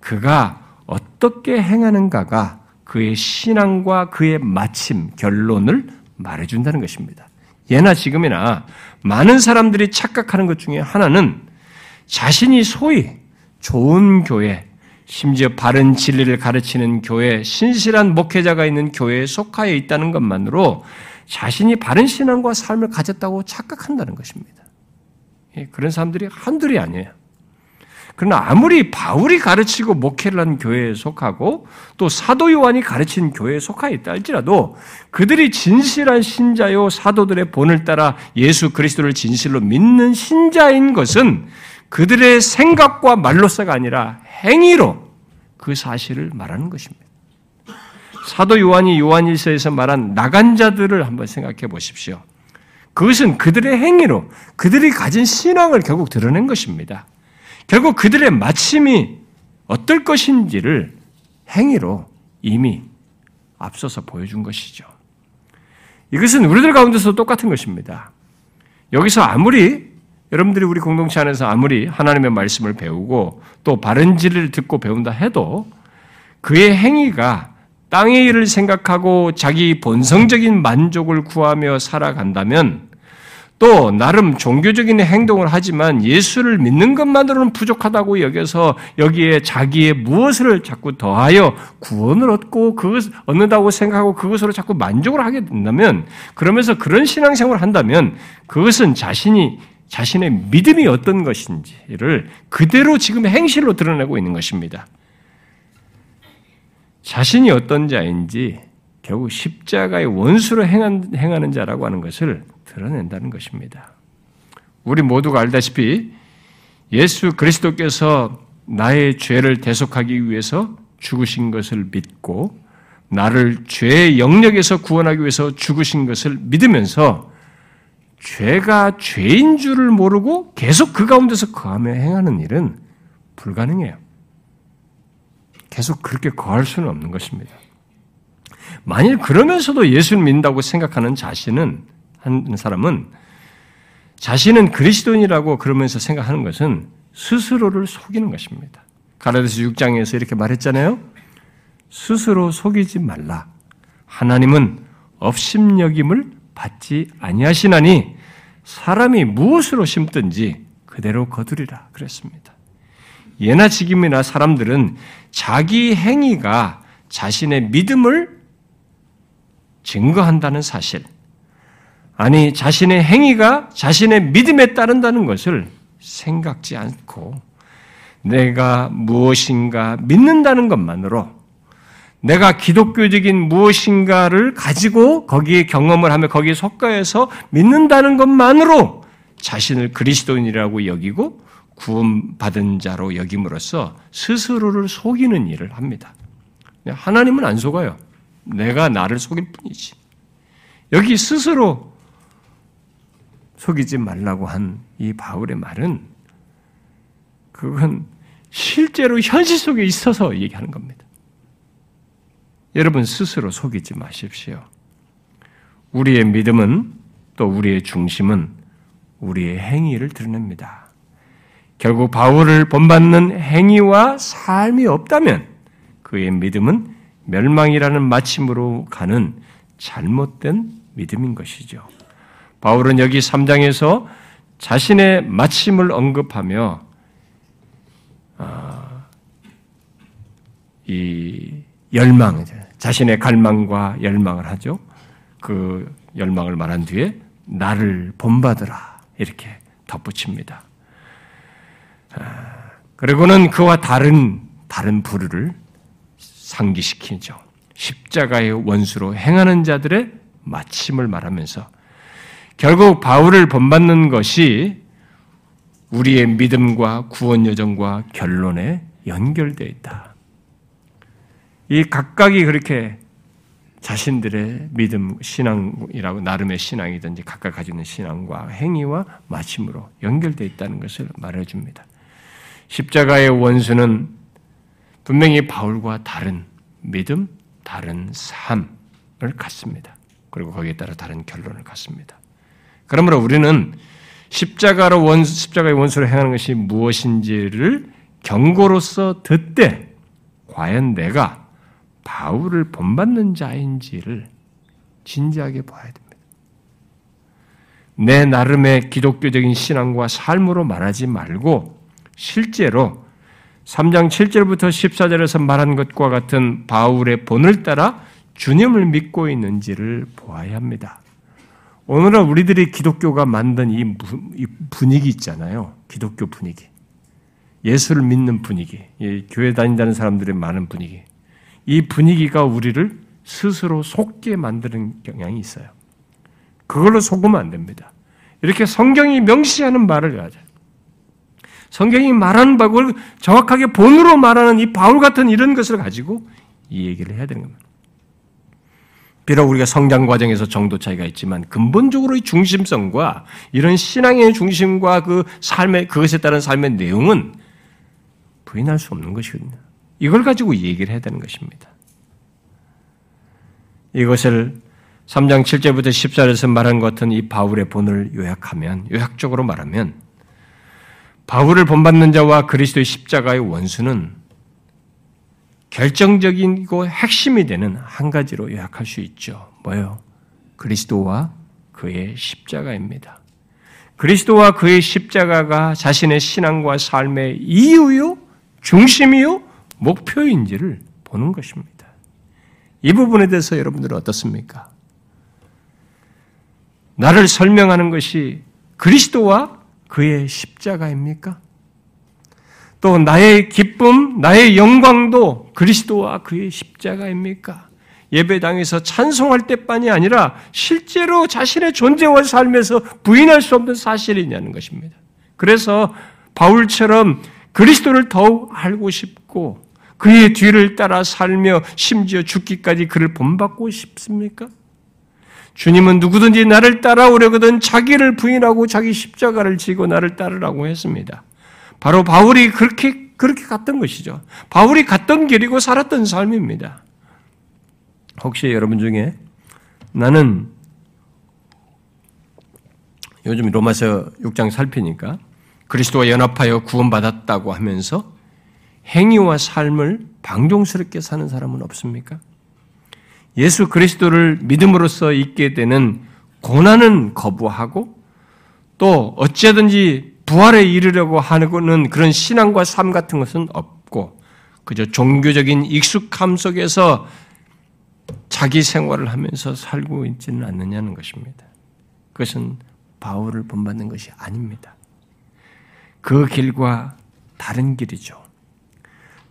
그가 0.00 0.62
어떻게 0.86 1.60
행하는가가 1.60 2.63
그의 2.84 3.14
신앙과 3.14 4.10
그의 4.10 4.38
마침, 4.38 5.10
결론을 5.16 5.86
말해준다는 6.16 6.80
것입니다. 6.80 7.28
예나 7.70 7.94
지금이나 7.94 8.66
많은 9.02 9.38
사람들이 9.38 9.90
착각하는 9.90 10.46
것 10.46 10.58
중에 10.58 10.78
하나는 10.78 11.40
자신이 12.06 12.62
소위 12.62 13.10
좋은 13.60 14.24
교회, 14.24 14.68
심지어 15.06 15.48
바른 15.48 15.94
진리를 15.94 16.38
가르치는 16.38 17.02
교회, 17.02 17.42
신실한 17.42 18.14
목회자가 18.14 18.66
있는 18.66 18.92
교회에 18.92 19.26
속하여 19.26 19.74
있다는 19.74 20.12
것만으로 20.12 20.84
자신이 21.26 21.76
바른 21.76 22.06
신앙과 22.06 22.52
삶을 22.52 22.90
가졌다고 22.90 23.44
착각한다는 23.44 24.14
것입니다. 24.14 24.62
예, 25.56 25.66
그런 25.66 25.90
사람들이 25.90 26.28
한둘이 26.30 26.78
아니에요. 26.78 27.10
그러나 28.16 28.44
아무리 28.48 28.90
바울이 28.90 29.38
가르치고 29.38 29.94
목회를 29.94 30.38
한 30.38 30.58
교회에 30.58 30.94
속하고 30.94 31.66
또 31.96 32.08
사도 32.08 32.52
요한이 32.52 32.80
가르친 32.80 33.32
교회에 33.32 33.58
속하여 33.58 33.92
있다 33.92 34.12
할지라도 34.12 34.76
그들이 35.10 35.50
진실한 35.50 36.22
신자요 36.22 36.90
사도들의 36.90 37.50
본을 37.50 37.84
따라 37.84 38.16
예수 38.36 38.70
그리스도를 38.70 39.14
진실로 39.14 39.60
믿는 39.60 40.14
신자인 40.14 40.92
것은 40.92 41.46
그들의 41.88 42.40
생각과 42.40 43.16
말로서가 43.16 43.72
아니라 43.72 44.20
행위로 44.44 45.10
그 45.56 45.74
사실을 45.74 46.30
말하는 46.34 46.70
것입니다. 46.70 47.04
사도 48.26 48.58
요한이 48.58 48.98
요한일서에서 49.00 49.70
말한 49.70 50.14
나간 50.14 50.56
자들을 50.56 51.04
한번 51.06 51.26
생각해 51.26 51.66
보십시오. 51.68 52.22
그것은 52.94 53.38
그들의 53.38 53.76
행위로 53.76 54.30
그들이 54.56 54.90
가진 54.90 55.24
신앙을 55.24 55.80
결국 55.80 56.10
드러낸 56.10 56.46
것입니다. 56.46 57.06
결국 57.66 57.96
그들의 57.96 58.30
마침이 58.30 59.18
어떨 59.66 60.04
것인지를 60.04 60.92
행위로 61.50 62.06
이미 62.42 62.82
앞서서 63.58 64.02
보여준 64.02 64.42
것이죠. 64.42 64.84
이것은 66.10 66.44
우리들 66.44 66.72
가운데서 66.72 67.12
똑같은 67.12 67.48
것입니다. 67.48 68.10
여기서 68.92 69.22
아무리 69.22 69.92
여러분들이 70.32 70.64
우리 70.64 70.80
공동체 70.80 71.20
안에서 71.20 71.46
아무리 71.46 71.86
하나님의 71.86 72.30
말씀을 72.30 72.74
배우고 72.74 73.42
또 73.62 73.80
바른 73.80 74.16
진리를 74.16 74.50
듣고 74.50 74.78
배운다 74.78 75.10
해도 75.10 75.66
그의 76.40 76.76
행위가 76.76 77.54
땅의 77.88 78.24
일을 78.26 78.46
생각하고 78.46 79.32
자기 79.32 79.80
본성적인 79.80 80.60
만족을 80.60 81.24
구하며 81.24 81.78
살아간다면 81.78 82.88
또 83.58 83.92
나름 83.92 84.36
종교적인 84.36 85.00
행동을 85.00 85.46
하지만 85.48 86.04
예수를 86.04 86.58
믿는 86.58 86.94
것만으로는 86.94 87.52
부족하다고 87.52 88.20
여겨서 88.20 88.76
여기에 88.98 89.40
자기의 89.40 89.94
무엇을 89.94 90.62
자꾸 90.62 90.98
더하여 90.98 91.54
구원을 91.78 92.30
얻고 92.30 92.74
그것 92.74 93.04
얻는다고 93.26 93.70
생각하고 93.70 94.14
그것으로 94.14 94.52
자꾸 94.52 94.74
만족을 94.74 95.24
하게 95.24 95.44
된다면 95.44 96.04
그러면서 96.34 96.76
그런 96.76 97.04
신앙생활을 97.04 97.62
한다면 97.62 98.16
그것은 98.46 98.94
자신이 98.94 99.58
자신의 99.86 100.30
믿음이 100.50 100.88
어떤 100.88 101.22
것인지를 101.22 102.28
그대로 102.48 102.98
지금 102.98 103.26
행실로 103.26 103.74
드러내고 103.74 104.18
있는 104.18 104.32
것입니다. 104.32 104.86
자신이 107.02 107.50
어떤 107.52 107.86
자인지 107.86 108.60
결국 109.02 109.30
십자가의 109.30 110.06
원수로 110.06 110.66
행하는 110.66 111.52
자라고 111.52 111.86
하는 111.86 112.00
것을 112.00 112.42
드러낸다는 112.74 113.30
것입니다. 113.30 113.92
우리 114.82 115.02
모두가 115.02 115.40
알다시피 115.40 116.12
예수 116.92 117.32
그리스도께서 117.32 118.42
나의 118.66 119.18
죄를 119.18 119.60
대속하기 119.60 120.28
위해서 120.28 120.76
죽으신 120.98 121.50
것을 121.50 121.88
믿고 121.90 122.58
나를 123.08 123.64
죄의 123.66 124.18
영역에서 124.18 124.80
구원하기 124.80 125.20
위해서 125.20 125.54
죽으신 125.54 126.06
것을 126.06 126.38
믿으면서 126.40 127.32
죄가 128.20 128.96
죄인 128.98 129.58
줄을 129.58 129.90
모르고 129.90 130.54
계속 130.54 130.92
그 130.92 131.06
가운데서 131.06 131.52
거하며 131.52 131.92
행하는 131.92 132.40
일은 132.40 132.78
불가능해요. 133.36 133.98
계속 135.68 136.02
그렇게 136.02 136.30
거할 136.30 136.64
수는 136.64 136.88
없는 136.88 137.10
것입니다. 137.10 137.52
만일 138.84 139.18
그러면서도 139.18 139.88
예수를 139.90 140.22
믿는다고 140.22 140.62
생각하는 140.62 141.14
자신은 141.14 141.93
한 142.24 142.56
사람은 142.56 143.08
자신은 144.16 144.70
그리스도인이라고 144.72 145.58
그러면서 145.58 145.98
생각하는 145.98 146.42
것은 146.42 146.88
스스로를 147.12 147.86
속이는 147.86 148.30
것입니다. 148.30 148.82
가라데스 149.18 149.62
6장에서 149.62 150.14
이렇게 150.14 150.34
말했잖아요. 150.34 150.98
스스로 151.90 152.50
속이지 152.50 152.98
말라. 152.98 153.46
하나님은 154.06 154.80
업심여김을 155.18 156.32
받지 156.54 157.08
아니하시나니 157.20 158.16
사람이 158.64 159.24
무엇으로 159.26 159.84
심든지 159.84 160.64
그대로 160.86 161.28
거두리라 161.28 161.88
그랬습니다. 161.92 162.54
예나 163.40 163.68
지금이나 163.68 164.22
사람들은 164.22 164.96
자기 165.30 165.94
행위가 165.94 166.82
자신의 167.08 167.68
믿음을 167.70 168.40
증거한다는 169.82 170.62
사실, 170.62 171.04
아니 172.16 172.54
자신의 172.54 173.02
행위가 173.02 173.70
자신의 173.74 174.24
믿음에 174.30 174.74
따른다는 174.74 175.26
것을 175.26 175.68
생각지 176.00 176.76
않고 176.76 177.40
내가 178.22 178.88
무엇인가 178.90 179.96
믿는다는 180.00 180.68
것만으로 180.68 181.28
내가 182.20 182.56
기독교적인 182.56 183.48
무엇인가를 183.48 184.54
가지고 184.54 185.26
거기에 185.26 185.66
경험을 185.66 186.10
하며 186.10 186.28
거기에 186.28 186.54
속가해서 186.54 187.30
믿는다는 187.50 188.16
것만으로 188.16 189.04
자신을 189.40 189.92
그리스도인이라고 189.92 190.86
여기고 190.86 191.44
구원받은 191.74 192.78
자로 192.78 193.16
여김으로써 193.16 193.96
스스로를 194.10 194.88
속이는 194.88 195.48
일을 195.48 195.74
합니다. 195.74 196.14
하나님은 196.86 197.44
안 197.44 197.58
속아요. 197.58 197.98
내가 198.44 198.88
나를 198.88 199.18
속일 199.18 199.52
뿐이지. 199.52 199.94
여기 200.92 201.18
스스로 201.18 201.93
속이지 203.56 203.98
말라고 203.98 204.46
한 204.46 204.84
이 204.98 205.12
바울의 205.12 205.56
말은 205.56 206.00
그건 207.52 208.06
실제로 208.50 209.18
현실 209.20 209.58
속에 209.58 209.84
있어서 209.84 210.36
얘기하는 210.36 210.70
겁니다. 210.70 211.04
여러분 212.76 213.04
스스로 213.04 213.50
속이지 213.50 213.98
마십시오. 213.98 214.62
우리의 215.92 216.24
믿음은 216.24 216.92
또 217.36 217.46
우리의 217.46 217.82
중심은 217.82 218.50
우리의 219.20 219.58
행위를 219.58 220.08
드러냅니다. 220.08 220.88
결국 221.78 222.10
바울을 222.10 222.68
본받는 222.68 223.38
행위와 223.38 224.18
삶이 224.18 224.86
없다면 224.86 225.46
그의 226.02 226.30
믿음은 226.30 226.94
멸망이라는 227.24 228.02
마침으로 228.02 228.86
가는 228.90 229.40
잘못된 229.78 230.72
믿음인 230.94 231.34
것이죠. 231.34 231.86
바울은 232.64 232.98
여기 232.98 233.18
3장에서 233.18 234.06
자신의 234.56 235.26
마침을 235.26 235.92
언급하며 235.92 236.80
아, 238.38 239.04
이 240.86 241.62
열망, 241.92 242.42
자신의 242.78 243.18
갈망과 243.18 243.98
열망을 244.00 244.46
하죠. 244.46 244.78
그 245.42 245.94
열망을 246.16 246.56
말한 246.56 246.86
뒤에 246.86 247.20
나를 247.44 248.14
본받으라 248.16 248.98
이렇게 249.18 249.58
덧붙입니다. 249.86 250.62
아, 252.14 252.70
그리고는 252.96 253.50
그와 253.50 253.76
다른 253.76 254.40
다른 254.68 255.02
부류를 255.02 255.52
상기시키죠. 256.16 257.38
십자가의 257.74 258.52
원수로 258.66 259.14
행하는 259.14 259.64
자들의 259.64 260.12
마침을 260.44 261.08
말하면서 261.08 261.73
결국 262.56 263.00
바울을 263.00 263.48
본받는 263.48 264.08
것이 264.08 264.82
우리의 265.90 266.26
믿음과 266.26 267.08
구원 267.08 267.46
여정과 267.46 268.04
결론에 268.12 268.84
연결되어 269.06 269.66
있다. 269.66 270.14
이 271.68 271.84
각각이 271.84 272.44
그렇게 272.44 272.98
자신들의 273.80 274.70
믿음, 274.70 275.18
신앙이라고 275.20 276.20
나름의 276.22 276.58
신앙이든지 276.58 277.22
각각 277.22 277.54
가지고 277.54 277.76
있는 277.76 277.84
신앙과 277.84 278.48
행위와 278.48 279.04
마침으로 279.28 279.90
연결되어 280.02 280.46
있다는 280.46 280.80
것을 280.80 281.08
말해줍니다. 281.16 281.84
십자가의 282.68 283.28
원수는 283.28 284.08
분명히 285.04 285.46
바울과 285.46 286.02
다른 286.02 286.46
믿음, 286.80 287.28
다른 287.62 288.08
삶을 288.12 289.36
갖습니다. 289.36 289.96
그리고 290.30 290.50
거기에 290.52 290.76
따라 290.76 290.94
다른 290.94 291.24
결론을 291.26 291.62
갖습니다. 291.62 292.16
그러므로 292.94 293.18
우리는 293.18 293.72
십자가로 294.28 295.02
원 295.02 295.24
십자가의 295.24 295.74
원수를 295.74 296.08
행하는 296.08 296.30
것이 296.30 296.54
무엇인지를 296.54 297.90
경고로서 298.22 299.24
듣되 299.24 299.92
과연 300.46 300.94
내가 300.94 301.48
바울을 302.04 302.70
본받는 302.70 303.34
자인지를 303.34 304.28
진지하게 305.02 305.62
봐야 305.62 305.82
됩니다. 305.82 306.16
내 307.96 308.24
나름의 308.26 308.90
기독교적인 308.90 309.54
신앙과 309.54 310.06
삶으로 310.06 310.62
말하지 310.62 311.08
말고 311.08 311.76
실제로 312.14 313.04
3장 313.64 314.06
7절부터 314.06 314.68
14절에서 314.68 315.42
말한 315.42 315.74
것과 315.74 316.10
같은 316.10 316.68
바울의 316.68 317.24
본을 317.24 317.64
따라 317.64 318.04
주님을 318.34 318.86
믿고 318.86 319.28
있는지를 319.28 320.06
보아야 320.14 320.54
합니다. 320.54 321.00
오늘은 321.86 322.22
우리들이 322.28 322.70
기독교가 322.70 323.26
만든 323.26 323.70
이 323.70 323.94
분위기 324.70 325.08
있잖아요. 325.10 325.74
기독교 325.86 326.26
분위기. 326.26 326.66
예수를 327.64 328.02
믿는 328.02 328.42
분위기. 328.42 328.80
교회 329.30 329.52
다닌다는 329.52 329.92
사람들의 329.92 330.34
많은 330.34 330.68
분위기. 330.68 331.02
이 331.66 331.82
분위기가 331.82 332.44
우리를 332.44 332.98
스스로 333.24 333.82
속게 333.82 334.36
만드는 334.36 335.02
경향이 335.02 335.38
있어요. 335.38 335.68
그걸로 336.66 337.00
속으면 337.00 337.38
안 337.38 337.50
됩니다. 337.50 337.92
이렇게 338.42 338.66
성경이 338.66 339.20
명시하는 339.20 339.86
말을 339.86 340.16
가져. 340.16 340.38
성경이 341.70 342.12
말하는 342.12 342.56
바를 342.56 342.94
정확하게 343.18 343.66
본으로 343.68 344.16
말하는 344.16 344.58
이 344.58 344.72
바울 344.72 345.00
같은 345.00 345.28
이런 345.28 345.54
것을 345.54 345.76
가지고 345.76 346.26
이 346.70 346.86
얘기를 346.86 347.16
해야 347.16 347.26
되는 347.26 347.42
겁니다. 347.42 347.63
비록 349.26 349.48
우리가 349.48 349.64
성장 349.64 350.06
과정에서 350.06 350.46
정도 350.46 350.78
차이가 350.78 351.04
있지만 351.04 351.44
근본적으로 351.48 352.16
이 352.16 352.20
중심성과 352.20 353.24
이런 353.52 353.76
신앙의 353.76 354.34
중심과 354.34 355.02
그 355.02 355.24
삶의 355.40 355.88
그것에 355.88 356.18
따른 356.18 356.40
삶의 356.40 356.72
내용은 356.72 357.34
부인할 358.44 358.78
수 358.78 358.92
없는 358.92 359.14
것이거든요. 359.14 359.56
이걸 359.98 360.22
가지고 360.22 360.54
얘기를 360.54 360.90
해야 360.92 361.00
되는 361.00 361.18
것입니다. 361.18 361.70
이것을 363.94 364.60
3장 365.06 365.42
7절부터 365.42 365.88
14절에서 365.88 366.50
말한 366.50 366.78
것 366.78 366.94
같은 366.94 367.12
이 367.12 367.28
바울의 367.28 367.68
본을 367.68 368.12
요약하면 368.14 368.86
요약적으로 368.90 369.44
말하면 369.44 369.94
바울을 371.26 371.64
본받는 371.64 372.12
자와 372.12 372.46
그리스도의 372.46 372.84
십자가의 372.84 373.40
원수는 373.40 374.23
결정적이고 375.74 376.86
핵심이 376.86 377.46
되는 377.46 377.76
한 377.76 378.10
가지로 378.10 378.52
요약할 378.52 378.86
수 378.86 379.00
있죠. 379.00 379.50
뭐요? 379.64 379.98
그리스도와 380.54 381.34
그의 381.72 382.14
십자가입니다. 382.16 383.18
그리스도와 383.96 384.52
그의 384.52 384.80
십자가가 384.80 385.74
자신의 385.74 386.20
신앙과 386.20 386.78
삶의 386.78 387.38
이유요, 387.38 388.18
중심이요, 388.62 389.42
목표인지를 389.78 390.80
보는 391.02 391.32
것입니다. 391.32 391.88
이 392.80 392.92
부분에 392.92 393.26
대해서 393.26 393.58
여러분들은 393.58 393.96
어떻습니까? 393.96 394.70
나를 396.94 397.26
설명하는 397.26 397.90
것이 397.90 398.44
그리스도와 398.76 399.58
그의 399.88 400.28
십자가입니까? 400.28 401.40
또 402.84 402.98
나의 402.98 403.48
기쁨, 403.48 404.20
나의 404.20 404.58
영광도 404.58 405.52
그리스도와 405.54 406.22
그의 406.22 406.50
십자가입니까? 406.50 407.66
예배당에서 408.12 408.82
찬송할 408.82 409.46
때뿐이 409.46 409.90
아니라 409.90 410.34
실제로 410.52 411.26
자신의 411.26 411.72
존재와 411.72 412.24
삶에서 412.24 412.80
부인할 413.02 413.40
수 413.40 413.54
없는 413.54 413.74
사실이냐는 413.74 414.52
것입니다. 414.52 414.98
그래서 415.36 415.94
바울처럼 416.34 417.22
그리스도를 417.52 418.10
더욱 418.10 418.50
알고 418.52 418.90
싶고 418.90 419.66
그의 419.96 420.34
뒤를 420.34 420.76
따라 420.76 421.04
살며 421.04 421.62
심지어 421.76 422.20
죽기까지 422.20 422.86
그를 422.88 423.14
본받고 423.14 423.70
싶습니까? 423.70 424.48
주님은 425.54 426.00
누구든지 426.00 426.44
나를 426.44 426.82
따라오려거든 426.82 427.60
자기를 427.60 428.16
부인하고 428.16 428.66
자기 428.66 428.92
십자가를 428.92 429.56
지고 429.56 429.86
나를 429.86 430.16
따르라고 430.16 430.66
했습니다. 430.66 431.22
바로 431.84 432.02
바울이 432.02 432.50
그렇게 432.50 433.10
그렇게 433.18 433.42
갔던 433.42 433.78
것이죠. 433.78 434.22
바울이 434.48 434.86
갔던 434.86 435.26
길이고 435.26 435.60
살았던 435.60 436.06
삶입니다. 436.06 436.82
혹시 438.22 438.50
여러분 438.50 438.78
중에 438.78 439.14
나는 439.92 440.48
요즘 443.26 443.50
로마서 443.50 444.06
6장 444.22 444.50
살피니까 444.50 445.18
그리스도와 445.68 446.08
연합하여 446.08 446.60
구원받았다고 446.60 447.52
하면서 447.52 448.10
행위와 448.86 449.36
삶을 449.36 450.06
방종스럽게 450.22 451.02
사는 451.02 451.28
사람은 451.28 451.60
없습니까? 451.60 452.18
예수 453.36 453.68
그리스도를 453.68 454.38
믿음으로써 454.40 455.12
있게 455.12 455.52
되는 455.52 456.00
고난은 456.40 457.12
거부하고 457.12 457.94
또 458.78 459.12
어찌든지 459.18 460.13
부활에 460.26 460.62
이르려고 460.62 461.20
하는 461.20 461.90
그런 461.90 462.12
신앙과 462.12 462.64
삶 462.64 462.92
같은 462.92 463.20
것은 463.20 463.48
없고 463.52 464.20
그저 464.64 464.86
종교적인 464.86 465.66
익숙함 465.66 466.36
속에서 466.36 467.06
자기 468.28 468.62
생활을 468.62 469.08
하면서 469.08 469.54
살고 469.54 470.06
있지는 470.06 470.44
않느냐는 470.44 470.94
것입니다. 470.94 471.44
그것은 472.12 472.58
바울을 473.00 473.44
본받는 473.46 473.88
것이 473.88 474.10
아닙니다. 474.16 474.74
그 476.00 476.26
길과 476.26 476.96
다른 477.36 477.76
길이죠. 477.76 478.22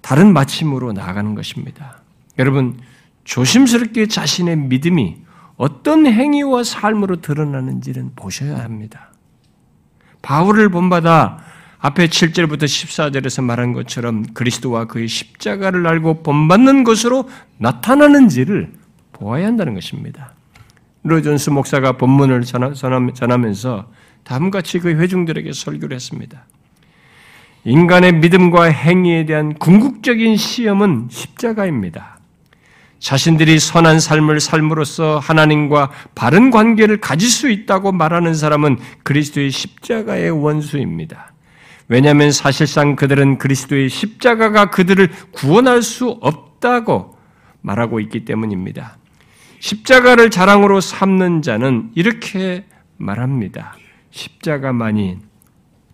다른 0.01 0.33
마침으로 0.33 0.93
나아가는 0.93 1.33
것입니다. 1.33 2.01
여러분, 2.37 2.79
조심스럽게 3.23 4.07
자신의 4.07 4.57
믿음이 4.57 5.23
어떤 5.55 6.05
행위와 6.05 6.63
삶으로 6.63 7.21
드러나는지는 7.21 8.13
보셔야 8.15 8.59
합니다. 8.59 9.12
바울을 10.23 10.69
본받아 10.69 11.37
앞에 11.79 12.07
7절부터 12.07 12.63
14절에서 12.63 13.43
말한 13.43 13.73
것처럼 13.73 14.23
그리스도와 14.33 14.85
그의 14.85 15.07
십자가를 15.07 15.85
알고 15.85 16.23
본받는 16.23 16.85
것으로 16.85 17.29
나타나는지를 17.57 18.71
보아야 19.11 19.45
한다는 19.45 19.75
것입니다. 19.75 20.33
로존스 21.03 21.49
목사가 21.49 21.97
본문을 21.97 22.43
전하면서 22.43 23.91
다음같이 24.23 24.79
그 24.79 24.89
회중들에게 24.89 25.51
설교를 25.51 25.93
했습니다. 25.93 26.45
인간의 27.65 28.13
믿음과 28.13 28.63
행위에 28.63 29.25
대한 29.25 29.53
궁극적인 29.55 30.37
시험은 30.37 31.09
십자가입니다. 31.11 32.12
자신들이 33.03 33.59
선한 33.59 33.99
삶을 33.99 34.39
삶으로써 34.39 35.19
하나님과 35.19 35.91
바른 36.15 36.51
관계를 36.51 37.01
가질 37.01 37.29
수 37.29 37.49
있다고 37.49 37.91
말하는 37.91 38.33
사람은 38.33 38.77
그리스도의 39.03 39.51
십자가의 39.51 40.31
원수입니다. 40.31 41.33
왜냐하면 41.89 42.31
사실상 42.31 42.95
그들은 42.95 43.39
그리스도의 43.39 43.89
십자가가 43.89 44.69
그들을 44.69 45.11
구원할 45.33 45.81
수 45.81 46.17
없다고 46.21 47.17
말하고 47.59 47.99
있기 47.99 48.23
때문입니다. 48.23 48.97
십자가를 49.59 50.29
자랑으로 50.29 50.79
삼는 50.79 51.41
자는 51.41 51.91
이렇게 51.95 52.63
말합니다. 52.95 53.75
십자가만이 54.11 55.17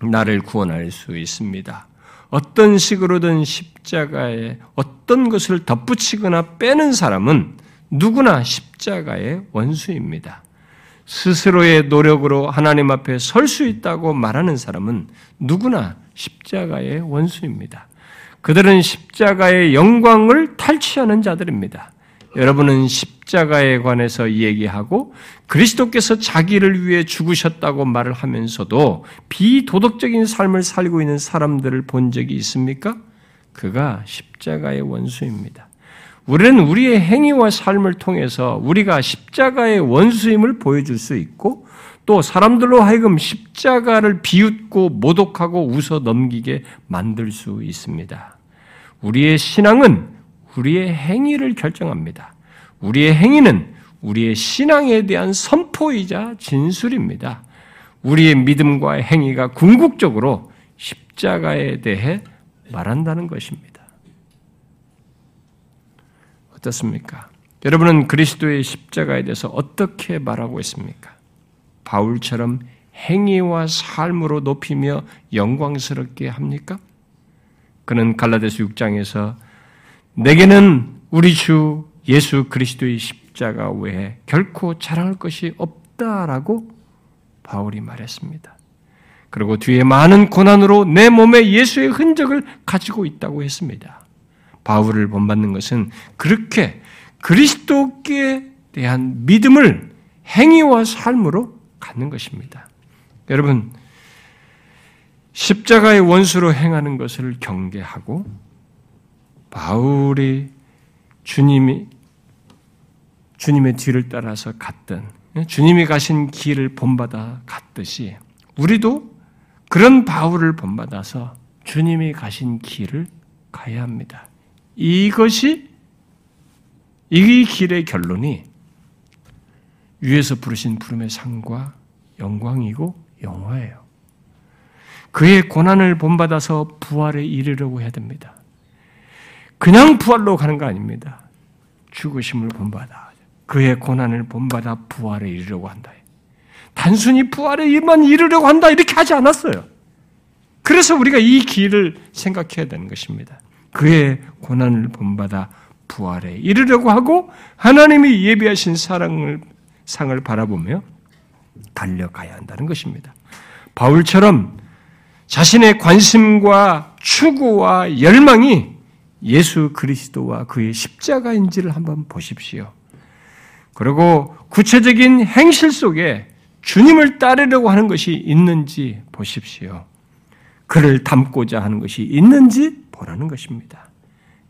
나를 0.04 0.42
구원할 0.42 0.92
수 0.92 1.18
있습니다. 1.18 1.89
어떤 2.30 2.78
식으로든 2.78 3.44
십자가에 3.44 4.58
어떤 4.76 5.30
것을 5.30 5.66
덧붙이거나 5.66 6.58
빼는 6.58 6.94
사람은 6.94 7.58
누구나 7.90 8.44
십자가의 8.44 9.42
원수입니다. 9.52 10.44
스스로의 11.06 11.88
노력으로 11.88 12.50
하나님 12.52 12.92
앞에 12.92 13.18
설 13.18 13.48
수 13.48 13.66
있다고 13.66 14.14
말하는 14.14 14.58
사람은 14.58 15.08
누구나 15.40 15.96
십자가의 16.14 17.02
원수입니다. 17.02 17.88
그들은 18.42 18.82
십자가의 18.84 19.74
영광을 19.74 20.56
탈취하는 20.56 21.24
자들입니다. 21.24 21.92
여러분은 22.36 22.88
십자가에 22.88 23.80
관해서 23.80 24.32
얘기하고 24.32 25.14
그리스도께서 25.50 26.20
자기를 26.20 26.86
위해 26.86 27.04
죽으셨다고 27.04 27.84
말을 27.84 28.14
하면서도 28.14 29.04
비도덕적인 29.30 30.28
삶을 30.28 30.62
살고 30.62 31.02
있는 31.02 31.18
사람들을 31.18 31.82
본 31.88 32.12
적이 32.12 32.36
있습니까? 32.36 32.96
그가 33.52 34.04
십자가의 34.06 34.82
원수입니다. 34.82 35.68
우리는 36.28 36.60
우리의 36.60 37.02
행위와 37.02 37.50
삶을 37.50 37.96
통해서 37.96 38.62
우리가 38.64 39.02
십자가의 39.02 39.80
원수임을 39.80 40.60
보여줄 40.60 41.00
수 41.00 41.16
있고 41.16 41.66
또 42.06 42.22
사람들로 42.22 42.82
하여금 42.84 43.18
십자가를 43.18 44.22
비웃고 44.22 44.90
모독하고 44.90 45.68
웃어 45.68 46.02
넘기게 46.04 46.64
만들 46.86 47.32
수 47.32 47.64
있습니다. 47.64 48.38
우리의 49.02 49.40
신앙은 49.40 50.10
우리의 50.56 50.94
행위를 50.94 51.56
결정합니다. 51.56 52.36
우리의 52.82 53.16
행위는 53.16 53.79
우리의 54.02 54.36
신앙에 54.36 55.06
대한 55.06 55.34
선포이자 55.34 56.36
진술입니다. 56.40 57.44
우리의 58.04 58.36
믿음과 58.36 58.94
행위가 58.94 59.52
궁극적으로 59.52 60.52
십자가에 60.78 61.82
대해 61.82 62.24
말한다는 62.72 63.28
것입니다. 63.28 63.82
어떻습니까? 66.56 67.30
여러분은 67.66 68.08
그리스도의 68.08 68.64
십자가에 68.64 69.24
대해서 69.24 69.50
어떻게 69.50 70.18
말하고 70.18 70.60
있습니까? 70.62 71.16
바울처럼 71.84 72.60
행위와 72.96 73.68
삶으로 73.68 74.42
높이며 74.42 75.04
영광스럽게 75.34 76.28
합니까? 76.28 76.80
그는 77.86 78.16
갈라데스 78.16 78.66
6장에서 78.66 79.36
내게는 80.14 81.00
우리 81.10 81.34
주 81.34 81.90
예수 82.08 82.46
그리스도의 82.50 82.98
십자가 83.00 83.29
외에 83.48 84.20
결코 84.26 84.78
자랑할 84.78 85.16
것이 85.16 85.54
없다라고 85.58 86.70
바울이 87.44 87.82
말했습니다. 87.82 88.58
그리고 89.30 89.58
뒤에 89.58 89.84
많은 89.84 90.30
고난으로 90.30 90.86
내 90.86 91.10
몸에 91.10 91.52
예수의 91.52 91.90
흔적을 91.90 92.44
가지고 92.66 93.06
있다고 93.06 93.44
했습니다. 93.44 94.06
바울을 94.64 95.08
본받는 95.08 95.54
것은 95.54 95.92
그렇게 96.18 96.82
그리스도께 97.22 98.52
대한 98.72 99.26
믿음을 99.26 99.92
행위와 100.28 100.86
삶으로 100.86 101.60
갖는 101.80 102.10
것입니다. 102.10 102.68
여러분, 103.30 103.72
십자가의 105.34 106.02
원수로 106.02 106.54
행하는 106.54 106.98
것을 106.98 107.38
경계하고 107.40 108.26
바울이 109.50 110.50
주님이 111.24 111.88
주님의 113.40 113.74
뒤를 113.78 114.10
따라서 114.10 114.52
갔던 114.60 115.10
주님이 115.48 115.86
가신 115.86 116.30
길을 116.30 116.76
본받아 116.76 117.42
갔듯이 117.46 118.16
우리도 118.58 119.18
그런 119.70 120.04
바울을 120.04 120.56
본받아서 120.56 121.38
주님이 121.64 122.12
가신 122.12 122.60
길을 122.60 123.08
가야 123.52 123.82
합니다. 123.82 124.28
이것이 124.76 125.70
이 127.10 127.46
길의 127.46 127.86
결론이 127.86 128.44
위에서 130.02 130.36
부르신 130.36 130.78
부름의 130.78 131.10
상과 131.10 131.74
영광이고 132.20 132.96
영화예요. 133.24 133.80
그의 135.12 135.48
고난을 135.48 135.98
본받아서 135.98 136.78
부활에 136.80 137.26
이르려고 137.26 137.82
해야 137.82 137.90
됩니다. 137.90 138.36
그냥 139.58 139.98
부활로 139.98 140.36
가는 140.36 140.58
거 140.58 140.66
아닙니다. 140.66 141.22
죽으심을 141.92 142.50
본받아. 142.50 143.09
그의 143.50 143.80
고난을 143.80 144.28
본받아 144.28 144.78
부활에 144.90 145.28
이르려고 145.28 145.70
한다. 145.70 145.92
단순히 146.76 147.32
부활에만 147.32 148.04
이르려고 148.04 148.46
한다. 148.48 148.70
이렇게 148.70 148.94
하지 148.94 149.16
않았어요. 149.16 149.66
그래서 150.62 150.96
우리가 150.96 151.18
이 151.18 151.40
길을 151.40 151.98
생각해야 152.12 152.70
되는 152.70 152.88
것입니다. 152.88 153.42
그의 153.74 154.22
고난을 154.42 154.90
본받아 154.90 155.50
부활에 155.88 156.34
이르려고 156.36 156.92
하고 156.92 157.32
하나님이 157.56 158.24
예비하신 158.24 158.76
사랑을 158.76 159.42
상을 159.86 160.22
바라보며 160.22 160.84
달려가야 161.74 162.36
한다는 162.36 162.68
것입니다. 162.68 163.16
바울처럼 163.74 164.60
자신의 165.26 165.80
관심과 165.80 166.98
추구와 167.00 168.00
열망이 168.00 168.76
예수 169.24 169.72
그리스도와 169.74 170.44
그의 170.44 170.72
십자가인지를 170.72 171.76
한번 171.76 172.06
보십시오. 172.08 172.74
그리고 173.80 174.36
구체적인 174.50 175.26
행실 175.26 175.72
속에 175.72 176.28
주님을 176.62 177.18
따르려고 177.18 177.70
하는 177.70 177.88
것이 177.88 178.12
있는지 178.12 179.02
보십시오. 179.14 179.86
그를 180.68 181.06
닮고자 181.06 181.62
하는 181.62 181.80
것이 181.80 182.04
있는지 182.04 182.76
보라는 182.92 183.30
것입니다. 183.30 183.88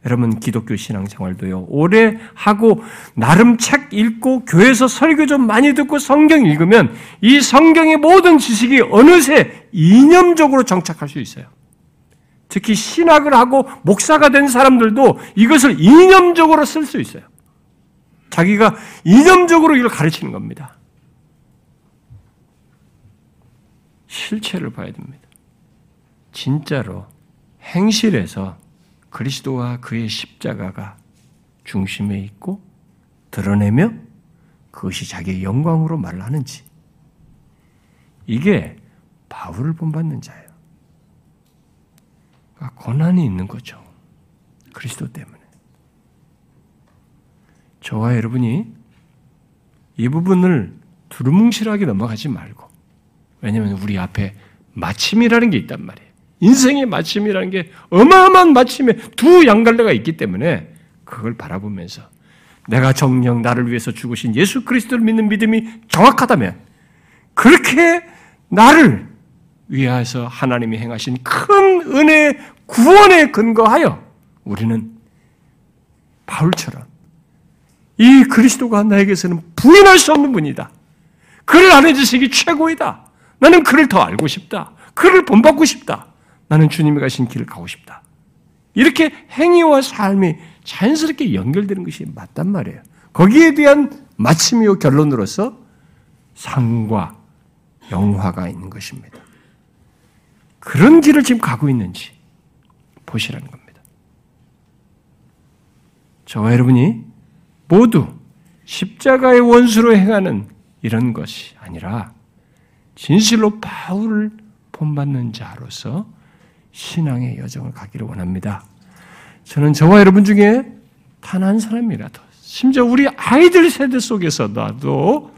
여러분 0.04 0.40
기독교 0.40 0.76
신앙생활도요. 0.76 1.68
오래 1.70 2.18
하고 2.34 2.84
나름 3.14 3.58
책 3.58 3.94
읽고 3.94 4.46
교회에서 4.46 4.88
설교 4.88 5.28
좀 5.28 5.46
많이 5.46 5.76
듣고 5.76 6.00
성경 6.00 6.44
읽으면 6.48 6.96
이 7.22 7.40
성경의 7.40 7.98
모든 7.98 8.40
지식이 8.40 8.82
어느새 8.90 9.68
이념적으로 9.72 10.64
정착할 10.64 11.08
수 11.08 11.20
있어요. 11.20 11.46
특히 12.48 12.74
신학을 12.74 13.36
하고 13.36 13.70
목사가 13.84 14.30
된 14.30 14.48
사람들도 14.48 15.20
이것을 15.36 15.80
이념적으로 15.80 16.66
쓸 16.66 16.88
수 16.88 17.00
있어요. 17.00 17.22
자기가 18.30 18.76
이념적으로 19.04 19.76
이걸 19.76 19.90
가르치는 19.90 20.32
겁니다. 20.32 20.76
실체를 24.08 24.72
봐야 24.72 24.92
됩니다. 24.92 25.28
진짜로 26.32 27.06
행실에서 27.62 28.58
그리스도와 29.10 29.80
그의 29.80 30.08
십자가가 30.08 30.98
중심에 31.64 32.20
있고 32.20 32.62
드러내며 33.32 33.94
그것이 34.72 35.08
자기의 35.08 35.44
영광으로 35.44 35.98
말하는지 35.98 36.64
이게 38.26 38.78
바울을 39.28 39.74
본받는 39.74 40.22
자예요. 40.22 40.50
그러니까 42.56 42.82
고난이 42.82 43.24
있는 43.26 43.48
거죠. 43.48 43.84
그리스도 44.74 45.12
때문에. 45.12 45.40
저와 47.90 48.16
여러분이 48.18 48.68
이 49.98 50.10
부분을 50.10 50.72
두루뭉실하게 51.10 51.88
넘어가지 51.88 52.30
말고 52.30 52.70
왜냐하면 53.42 53.80
우리 53.82 53.98
앞에 53.98 54.36
마침이라는 54.74 55.50
게 55.50 55.58
있단 55.58 55.84
말이에요. 55.84 56.08
인생의 56.40 56.86
마침이라는 56.86 57.50
게 57.50 57.72
어마어마한 57.90 58.54
마침에 58.54 58.94
두 59.16 59.48
양갈래가 59.48 59.92
있기 59.94 60.18
때문에 60.18 60.72
그걸 61.04 61.36
바라보면서 61.36 62.04
내가 62.68 62.94
정령 62.94 63.42
나를 63.42 63.68
위해서 63.70 63.92
죽으신 63.92 64.36
예수 64.36 64.66
그리스도를 64.66 65.04
믿는 65.04 65.28
믿음이 65.28 65.68
정확하다면 65.88 66.60
그렇게 67.34 68.06
나를 68.50 69.10
위하여서 69.68 70.28
하나님이 70.28 70.78
행하신 70.78 71.18
큰 71.24 71.82
은혜 71.98 72.38
구원에 72.68 73.32
근거하여 73.32 74.00
우리는 74.44 74.92
바울처럼 76.28 76.84
이 78.00 78.24
그리스도가 78.24 78.84
나에게서는 78.84 79.42
부인할 79.58 80.00
수 80.00 80.14
없는 80.14 80.32
분이다. 80.32 80.72
그를 81.44 81.72
아는 81.74 81.94
지식이 81.94 82.32
최고이다. 82.32 83.06
나는 83.40 83.64
그를 83.64 83.90
더 83.90 84.00
알고 84.00 84.28
싶다. 84.28 84.72
그를 84.94 85.26
본받고 85.26 85.66
싶다. 85.66 86.08
나는 86.48 86.70
주님이 86.70 87.00
가신 87.02 87.28
길을 87.28 87.46
가고 87.46 87.68
싶다. 87.68 88.02
이렇게 88.74 89.12
행위와 89.32 89.82
삶이 89.82 90.38
자연스럽게 90.64 91.34
연결되는 91.34 91.84
것이 91.84 92.06
맞단 92.16 92.50
말이에요. 92.50 92.82
거기에 93.12 93.54
대한 93.54 94.08
마침이요 94.16 94.80
결론으로서 94.80 95.58
상과 96.36 97.18
영화가 97.92 98.48
있는 98.48 98.70
것입니다. 98.70 99.20
그런 100.60 101.02
길을 101.02 101.24
지금 101.24 101.42
가고 101.42 101.70
있는지 101.70 102.12
보시라는 103.06 103.46
겁니다. 103.46 103.82
저와 106.26 106.54
여러분이 106.54 107.09
모두 107.70 108.08
십자가의 108.66 109.40
원수로 109.40 109.96
행하는 109.96 110.48
이런 110.82 111.14
것이 111.14 111.56
아니라 111.60 112.12
진실로 112.96 113.60
바울을 113.62 114.32
본받는 114.74 115.32
자로서 115.34 116.08
신앙의 116.72 117.38
여정을 117.38 117.72
가기를 117.72 118.06
원합니다. 118.08 118.64
저는 119.44 119.74
저와 119.74 120.00
여러분 120.00 120.24
중에 120.26 120.66
단 121.22 121.44
한 121.44 121.60
사람이라도, 121.60 122.22
심지어 122.42 122.84
우리 122.86 123.08
아이들 123.08 123.70
세대 123.70 124.00
속에서 124.00 124.48
나도 124.48 125.34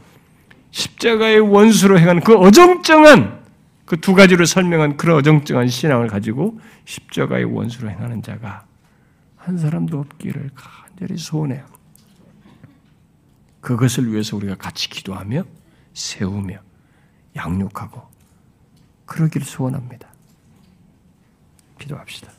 십자가의 0.70 1.40
원수로 1.40 1.98
행하는 1.98 2.22
그 2.22 2.34
어정쩡한 2.34 3.42
그 3.84 3.96
두 4.00 4.14
가지로 4.14 4.46
설명한 4.46 4.96
그런 4.96 5.18
어정쩡한 5.18 5.68
신앙을 5.68 6.06
가지고 6.08 6.58
십자가의 6.86 7.44
원수로 7.44 7.90
행하는 7.90 8.22
자가 8.22 8.64
한 9.36 9.58
사람도 9.58 9.98
없기를 9.98 10.50
간절히 10.54 11.18
소원해요. 11.18 11.64
그것을 13.62 14.12
위해서 14.12 14.36
우리가 14.36 14.56
같이 14.56 14.90
기도하며 14.90 15.44
세우며 15.94 16.60
양육하고 17.36 18.02
그러기를 19.06 19.46
소원합니다. 19.46 20.12
기도합시다. 21.78 22.31